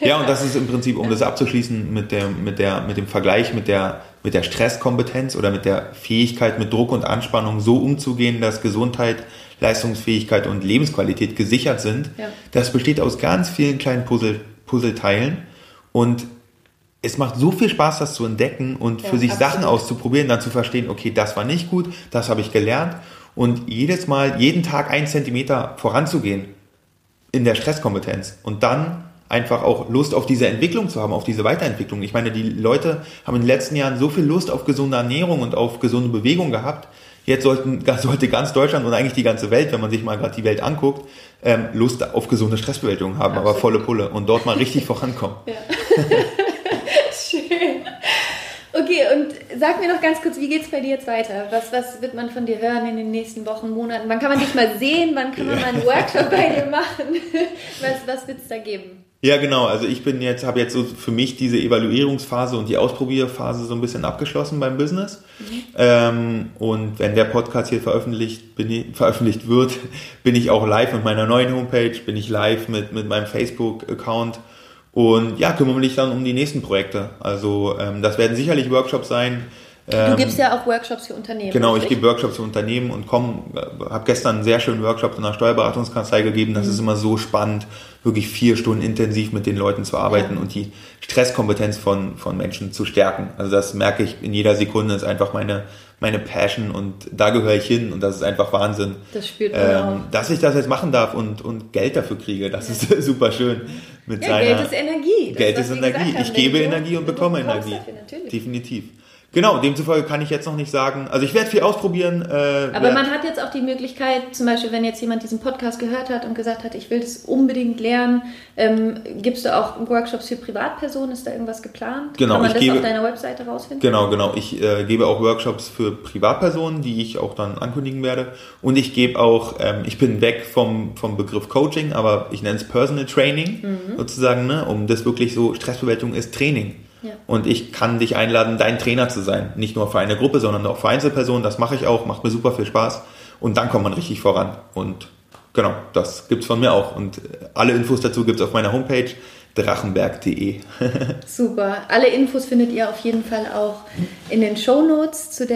Ja, 0.00 0.18
und 0.18 0.28
das 0.28 0.44
ist 0.44 0.56
im 0.56 0.66
Prinzip, 0.66 0.98
um 0.98 1.08
das 1.08 1.22
abzuschließen, 1.22 1.92
mit, 1.92 2.12
der, 2.12 2.28
mit, 2.28 2.58
der, 2.58 2.82
mit 2.82 2.96
dem 2.96 3.06
Vergleich 3.06 3.54
mit 3.54 3.66
der, 3.66 4.02
mit 4.22 4.34
der 4.34 4.42
Stresskompetenz 4.42 5.36
oder 5.36 5.50
mit 5.50 5.64
der 5.64 5.94
Fähigkeit, 5.94 6.58
mit 6.58 6.72
Druck 6.72 6.92
und 6.92 7.04
Anspannung 7.04 7.60
so 7.60 7.78
umzugehen, 7.78 8.40
dass 8.40 8.60
Gesundheit, 8.60 9.16
Leistungsfähigkeit 9.60 10.46
und 10.46 10.64
Lebensqualität 10.64 11.34
gesichert 11.34 11.80
sind. 11.80 12.10
Ja. 12.18 12.28
Das 12.52 12.72
besteht 12.72 13.00
aus 13.00 13.18
ganz 13.18 13.48
vielen 13.48 13.78
kleinen 13.78 14.04
Puzzle, 14.04 14.40
Puzzleteilen 14.66 15.38
und 15.92 16.26
es 17.00 17.18
macht 17.18 17.36
so 17.36 17.52
viel 17.52 17.68
Spaß, 17.68 18.00
das 18.00 18.14
zu 18.14 18.26
entdecken 18.26 18.76
und 18.76 19.02
ja, 19.02 19.08
für 19.08 19.18
sich 19.18 19.30
absolut. 19.32 19.52
Sachen 19.52 19.64
auszuprobieren, 19.64 20.28
dann 20.28 20.40
zu 20.40 20.50
verstehen, 20.50 20.90
okay, 20.90 21.10
das 21.10 21.36
war 21.36 21.44
nicht 21.44 21.70
gut, 21.70 21.88
das 22.10 22.28
habe 22.28 22.40
ich 22.40 22.52
gelernt 22.52 22.96
und 23.34 23.68
jedes 23.68 24.08
Mal, 24.08 24.40
jeden 24.40 24.62
Tag 24.62 24.90
einen 24.90 25.06
Zentimeter 25.06 25.74
voranzugehen 25.78 26.55
in 27.36 27.44
der 27.44 27.54
Stresskompetenz 27.54 28.38
und 28.42 28.62
dann 28.62 29.04
einfach 29.28 29.62
auch 29.62 29.88
Lust 29.90 30.14
auf 30.14 30.26
diese 30.26 30.46
Entwicklung 30.46 30.88
zu 30.88 31.00
haben, 31.00 31.12
auf 31.12 31.24
diese 31.24 31.44
Weiterentwicklung. 31.44 32.02
Ich 32.02 32.12
meine, 32.12 32.30
die 32.30 32.42
Leute 32.42 33.02
haben 33.26 33.36
in 33.36 33.42
den 33.42 33.48
letzten 33.48 33.76
Jahren 33.76 33.98
so 33.98 34.08
viel 34.08 34.24
Lust 34.24 34.50
auf 34.50 34.64
gesunde 34.64 34.96
Ernährung 34.96 35.40
und 35.40 35.54
auf 35.54 35.80
gesunde 35.80 36.08
Bewegung 36.08 36.50
gehabt. 36.50 36.88
Jetzt 37.24 37.42
sollten, 37.42 37.84
sollte 38.00 38.28
ganz 38.28 38.52
Deutschland 38.52 38.86
und 38.86 38.94
eigentlich 38.94 39.14
die 39.14 39.24
ganze 39.24 39.50
Welt, 39.50 39.72
wenn 39.72 39.80
man 39.80 39.90
sich 39.90 40.02
mal 40.02 40.16
gerade 40.16 40.34
die 40.34 40.44
Welt 40.44 40.62
anguckt, 40.62 41.08
ähm, 41.42 41.66
Lust 41.74 42.14
auf 42.14 42.28
gesunde 42.28 42.56
Stressbewältigung 42.56 43.18
haben, 43.18 43.34
Absolut. 43.34 43.48
aber 43.48 43.58
volle 43.58 43.78
Pulle 43.80 44.08
und 44.10 44.28
dort 44.28 44.46
mal 44.46 44.56
richtig 44.56 44.86
vorankommen. 44.86 45.36
Ja. 45.46 45.54
Okay, 48.78 49.02
und 49.14 49.28
sag 49.58 49.80
mir 49.80 49.92
noch 49.92 50.02
ganz 50.02 50.20
kurz, 50.20 50.38
wie 50.38 50.48
geht 50.48 50.62
es 50.62 50.68
bei 50.68 50.80
dir 50.80 50.90
jetzt 50.90 51.06
weiter? 51.06 51.46
Was, 51.50 51.72
was 51.72 52.02
wird 52.02 52.14
man 52.14 52.30
von 52.30 52.44
dir 52.44 52.58
hören 52.58 52.86
in 52.86 52.96
den 52.96 53.10
nächsten 53.10 53.46
Wochen, 53.46 53.70
Monaten? 53.70 54.08
Wann 54.08 54.18
kann 54.18 54.30
man 54.30 54.38
dich 54.38 54.54
mal 54.54 54.76
sehen? 54.78 55.12
Wann 55.14 55.32
kann 55.32 55.46
man 55.46 55.60
mal 55.60 55.68
einen 55.68 55.84
Workshop 55.84 56.30
bei 56.30 56.50
dir 56.50 56.66
machen? 56.66 57.16
Was, 57.80 58.06
was 58.06 58.26
wird 58.26 58.38
es 58.38 58.48
da 58.48 58.58
geben? 58.58 59.04
Ja, 59.22 59.38
genau. 59.38 59.66
Also 59.66 59.86
ich 59.86 60.04
bin 60.04 60.20
jetzt, 60.22 60.44
habe 60.44 60.60
jetzt 60.60 60.72
so 60.72 60.84
für 60.84 61.10
mich 61.10 61.36
diese 61.36 61.58
Evaluierungsphase 61.58 62.56
und 62.56 62.68
die 62.68 62.76
Ausprobierphase 62.76 63.64
so 63.64 63.74
ein 63.74 63.80
bisschen 63.80 64.04
abgeschlossen 64.04 64.60
beim 64.60 64.76
Business. 64.76 65.22
Mhm. 65.38 65.62
Ähm, 65.76 66.50
und 66.58 66.98
wenn 66.98 67.14
der 67.14 67.24
Podcast 67.24 67.70
hier 67.70 67.80
veröffentlicht, 67.80 68.42
ich, 68.58 68.96
veröffentlicht 68.96 69.48
wird, 69.48 69.72
bin 70.22 70.34
ich 70.34 70.50
auch 70.50 70.66
live 70.66 70.92
mit 70.92 71.04
meiner 71.04 71.26
neuen 71.26 71.54
Homepage, 71.54 71.98
bin 72.04 72.16
ich 72.16 72.28
live 72.28 72.68
mit, 72.68 72.92
mit 72.92 73.08
meinem 73.08 73.26
Facebook-Account 73.26 74.38
und 74.96 75.38
ja, 75.38 75.52
kümmere 75.52 75.78
mich 75.78 75.94
dann 75.94 76.10
um 76.10 76.24
die 76.24 76.32
nächsten 76.32 76.62
Projekte. 76.62 77.10
Also 77.20 77.76
ähm, 77.78 78.00
das 78.00 78.16
werden 78.16 78.34
sicherlich 78.34 78.70
Workshops 78.70 79.08
sein. 79.08 79.44
du 79.86 79.94
ähm, 79.94 80.16
gibst 80.16 80.38
ja 80.38 80.56
auch 80.56 80.66
Workshops 80.66 81.08
für 81.08 81.12
Unternehmen. 81.12 81.50
Genau, 81.50 81.74
richtig? 81.74 81.90
ich 81.90 81.96
gebe 81.98 82.08
Workshops 82.08 82.36
für 82.36 82.42
Unternehmen 82.42 82.90
und 82.90 83.06
komm, 83.06 83.42
äh, 83.54 83.90
habe 83.90 84.04
gestern 84.06 84.36
einen 84.36 84.44
sehr 84.44 84.58
schönen 84.58 84.82
Workshop 84.82 85.18
in 85.18 85.22
einer 85.22 85.34
Steuerberatungskanzlei 85.34 86.22
gegeben. 86.22 86.54
Das 86.54 86.64
mhm. 86.64 86.70
ist 86.72 86.78
immer 86.78 86.96
so 86.96 87.18
spannend, 87.18 87.66
wirklich 88.04 88.26
vier 88.28 88.56
Stunden 88.56 88.82
intensiv 88.82 89.32
mit 89.32 89.44
den 89.44 89.58
Leuten 89.58 89.84
zu 89.84 89.98
arbeiten 89.98 90.36
ja. 90.36 90.40
und 90.40 90.54
die 90.54 90.72
Stresskompetenz 91.00 91.76
von, 91.76 92.16
von 92.16 92.38
Menschen 92.38 92.72
zu 92.72 92.86
stärken. 92.86 93.28
Also 93.36 93.50
das 93.50 93.74
merke 93.74 94.02
ich 94.02 94.16
in 94.22 94.32
jeder 94.32 94.54
Sekunde, 94.54 94.94
ist 94.94 95.04
einfach 95.04 95.34
meine, 95.34 95.64
meine 95.98 96.18
Passion 96.18 96.70
und 96.70 97.08
da 97.10 97.30
gehöre 97.30 97.54
ich 97.54 97.64
hin 97.64 97.92
und 97.92 98.00
das 98.00 98.16
ist 98.16 98.22
einfach 98.22 98.52
Wahnsinn. 98.52 98.96
Das 99.14 99.28
spürt 99.28 99.52
man 99.52 99.62
ähm, 99.62 99.76
auch. 99.76 100.10
Dass 100.10 100.28
ich 100.28 100.40
das 100.40 100.54
jetzt 100.54 100.68
machen 100.68 100.92
darf 100.92 101.14
und, 101.14 101.42
und 101.42 101.72
Geld 101.72 101.96
dafür 101.96 102.18
kriege, 102.18 102.50
das 102.50 102.68
ja. 102.68 102.96
ist 102.96 103.04
super 103.06 103.32
schön. 103.32 103.62
Mit 104.06 104.22
ja, 104.22 104.28
seiner, 104.28 104.44
Geld 104.44 104.60
ist 104.60 104.72
Energie. 104.72 105.32
Geld 105.32 105.58
ist 105.58 105.70
Energie. 105.70 106.14
Ich 106.20 106.32
gebe 106.32 106.58
Energie 106.58 106.96
und 106.96 107.06
bekomme 107.06 107.40
Energie. 107.40 107.76
Dafür, 108.06 108.28
Definitiv. 108.30 108.84
Genau, 109.32 109.58
demzufolge 109.58 110.06
kann 110.06 110.22
ich 110.22 110.30
jetzt 110.30 110.46
noch 110.46 110.56
nicht 110.56 110.70
sagen. 110.70 111.08
Also 111.10 111.26
ich 111.26 111.34
werde 111.34 111.50
viel 111.50 111.60
ausprobieren. 111.60 112.22
Äh, 112.22 112.74
Aber 112.74 112.92
man 112.92 113.10
hat 113.10 113.22
jetzt 113.24 113.42
auch 113.42 113.50
die 113.50 113.60
Möglichkeit, 113.60 114.34
zum 114.34 114.46
Beispiel, 114.46 114.72
wenn 114.72 114.82
jetzt 114.82 115.00
jemand 115.02 115.22
diesen 115.22 115.40
Podcast 115.40 115.78
gehört 115.78 116.08
hat 116.08 116.24
und 116.24 116.34
gesagt 116.34 116.64
hat, 116.64 116.74
ich 116.74 116.88
will 116.88 117.00
das 117.00 117.18
unbedingt 117.18 117.78
lernen, 117.78 118.22
ähm, 118.56 119.00
gibst 119.20 119.44
du 119.44 119.54
auch 119.54 119.74
Workshops 119.90 120.28
für 120.28 120.36
Privatpersonen? 120.36 121.12
Ist 121.12 121.26
da 121.26 121.32
irgendwas 121.32 121.62
geplant? 121.62 122.16
Genau, 122.16 122.34
kann 122.34 122.42
man 122.42 122.50
ich 122.50 122.54
das 122.54 122.62
gebe, 122.62 122.76
auf 122.76 122.82
deiner 122.82 123.02
Webseite 123.02 123.44
rausfinden? 123.44 123.80
Genau, 123.80 124.08
genau. 124.08 124.32
Ich 124.36 124.62
äh, 124.62 124.84
gebe 124.84 125.06
auch 125.06 125.20
Workshops 125.20 125.68
für 125.68 125.92
Privatpersonen, 125.92 126.80
die 126.80 127.02
ich 127.02 127.18
auch 127.18 127.34
dann 127.34 127.58
ankündigen 127.58 128.02
werde. 128.02 128.32
Und 128.62 128.76
ich 128.76 128.94
gebe 128.94 129.18
auch, 129.18 129.56
ähm, 129.60 129.82
ich 129.84 129.98
bin 129.98 130.22
weg 130.22 130.46
vom, 130.46 130.96
vom 130.96 131.18
Begriff 131.18 131.50
Coaching, 131.50 131.92
aber 131.92 132.28
ich 132.30 132.42
nenne 132.42 132.56
es 132.56 132.64
Personal 132.64 133.04
Training 133.04 133.60
mhm. 133.62 133.96
sozusagen, 133.98 134.46
ne, 134.46 134.64
um 134.64 134.86
das 134.86 135.04
wirklich 135.04 135.34
so, 135.34 135.52
Stressbewältigung 135.52 136.14
ist 136.14 136.34
Training. 136.34 136.76
Und 137.26 137.46
ich 137.46 137.72
kann 137.72 137.98
dich 137.98 138.16
einladen, 138.16 138.58
dein 138.58 138.78
Trainer 138.78 139.08
zu 139.08 139.22
sein. 139.22 139.52
Nicht 139.56 139.76
nur 139.76 139.90
für 139.90 139.98
eine 139.98 140.16
Gruppe, 140.16 140.40
sondern 140.40 140.66
auch 140.66 140.78
für 140.78 140.88
Einzelpersonen. 140.88 141.42
Das 141.42 141.58
mache 141.58 141.74
ich 141.74 141.86
auch, 141.86 142.06
macht 142.06 142.24
mir 142.24 142.30
super 142.30 142.52
viel 142.52 142.66
Spaß. 142.66 143.02
Und 143.40 143.56
dann 143.56 143.68
kommt 143.68 143.84
man 143.84 143.92
richtig 143.92 144.20
voran. 144.20 144.56
Und 144.74 145.08
genau, 145.52 145.74
das 145.92 146.28
gibt 146.28 146.42
es 146.42 146.46
von 146.46 146.60
mir 146.60 146.72
auch. 146.72 146.96
Und 146.96 147.20
alle 147.54 147.72
Infos 147.72 148.00
dazu 148.00 148.24
gibt 148.24 148.40
es 148.40 148.46
auf 148.46 148.52
meiner 148.52 148.72
Homepage 148.72 149.10
drachenberg.de. 149.54 150.60
Super. 151.26 151.78
Alle 151.88 152.08
Infos 152.08 152.44
findet 152.44 152.70
ihr 152.72 152.88
auf 152.88 153.00
jeden 153.00 153.24
Fall 153.24 153.46
auch 153.54 153.80
in 154.28 154.40
den 154.40 154.56
Show 154.56 154.82
Notes 154.82 155.30
zu, 155.30 155.46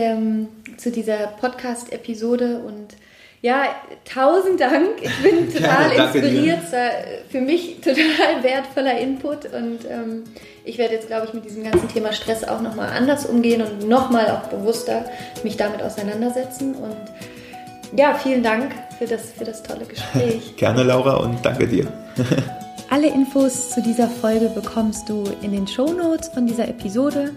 zu 0.76 0.90
dieser 0.90 1.26
Podcast-Episode. 1.40 2.62
Und 2.66 2.96
ja, 3.42 3.64
tausend 4.04 4.60
Dank. 4.60 5.00
Ich 5.00 5.22
bin 5.22 5.52
total 5.52 5.96
ja, 5.96 6.04
inspiriert. 6.04 6.72
War 6.72 6.90
für 7.30 7.40
mich 7.40 7.80
total 7.84 8.42
wertvoller 8.42 8.98
Input 8.98 9.46
und 9.46 9.84
ähm, 9.88 10.24
ich 10.64 10.76
werde 10.78 10.94
jetzt, 10.94 11.06
glaube 11.06 11.26
ich, 11.26 11.34
mit 11.34 11.44
diesem 11.44 11.64
ganzen 11.64 11.88
Thema 11.88 12.12
Stress 12.12 12.44
auch 12.44 12.60
nochmal 12.60 12.90
anders 12.90 13.26
umgehen 13.26 13.62
und 13.62 13.88
nochmal 13.88 14.30
auch 14.30 14.48
bewusster 14.48 15.04
mich 15.42 15.56
damit 15.56 15.82
auseinandersetzen. 15.82 16.74
Und 16.74 17.98
ja, 17.98 18.14
vielen 18.14 18.42
Dank 18.42 18.72
für 18.98 19.06
das, 19.06 19.32
für 19.32 19.44
das 19.44 19.62
tolle 19.62 19.86
Gespräch. 19.86 20.54
Gerne, 20.56 20.82
Laura, 20.82 21.16
und 21.16 21.44
danke 21.44 21.66
dir. 21.66 21.86
Alle 22.90 23.06
Infos 23.06 23.70
zu 23.70 23.80
dieser 23.80 24.08
Folge 24.08 24.48
bekommst 24.48 25.08
du 25.08 25.22
in 25.42 25.52
den 25.52 25.68
Show 25.68 25.92
Notes 25.92 26.26
von 26.26 26.44
dieser 26.44 26.66
Episode. 26.66 27.30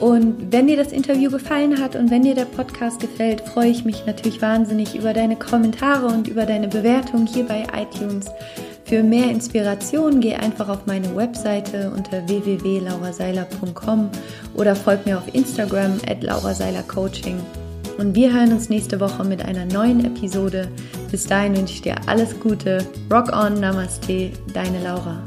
Und 0.00 0.52
wenn 0.52 0.66
dir 0.66 0.76
das 0.76 0.92
Interview 0.92 1.30
gefallen 1.30 1.80
hat 1.80 1.96
und 1.96 2.10
wenn 2.10 2.24
dir 2.24 2.34
der 2.34 2.44
Podcast 2.44 3.00
gefällt, 3.00 3.40
freue 3.40 3.70
ich 3.70 3.86
mich 3.86 4.04
natürlich 4.04 4.42
wahnsinnig 4.42 4.94
über 4.94 5.14
deine 5.14 5.36
Kommentare 5.36 6.06
und 6.08 6.28
über 6.28 6.44
deine 6.44 6.68
Bewertung 6.68 7.26
hier 7.26 7.46
bei 7.46 7.66
iTunes. 7.74 8.26
Für 8.84 9.02
mehr 9.02 9.30
Inspiration 9.30 10.20
geh 10.20 10.34
einfach 10.34 10.68
auf 10.68 10.84
meine 10.84 11.16
Webseite 11.16 11.90
unter 11.90 12.28
www.lauraseiler.com 12.28 14.10
oder 14.56 14.76
folg 14.76 15.06
mir 15.06 15.16
auf 15.16 15.34
Instagram 15.34 15.98
at 16.06 16.22
lauraseilercoaching. 16.22 17.40
Und 17.98 18.14
wir 18.14 18.32
hören 18.32 18.52
uns 18.52 18.68
nächste 18.68 19.00
Woche 19.00 19.24
mit 19.24 19.44
einer 19.44 19.66
neuen 19.66 20.04
Episode. 20.04 20.68
Bis 21.10 21.26
dahin 21.26 21.56
wünsche 21.56 21.74
ich 21.74 21.82
dir 21.82 21.96
alles 22.06 22.38
Gute. 22.38 22.86
Rock 23.12 23.32
on, 23.36 23.58
Namaste, 23.58 24.30
deine 24.54 24.82
Laura. 24.84 25.20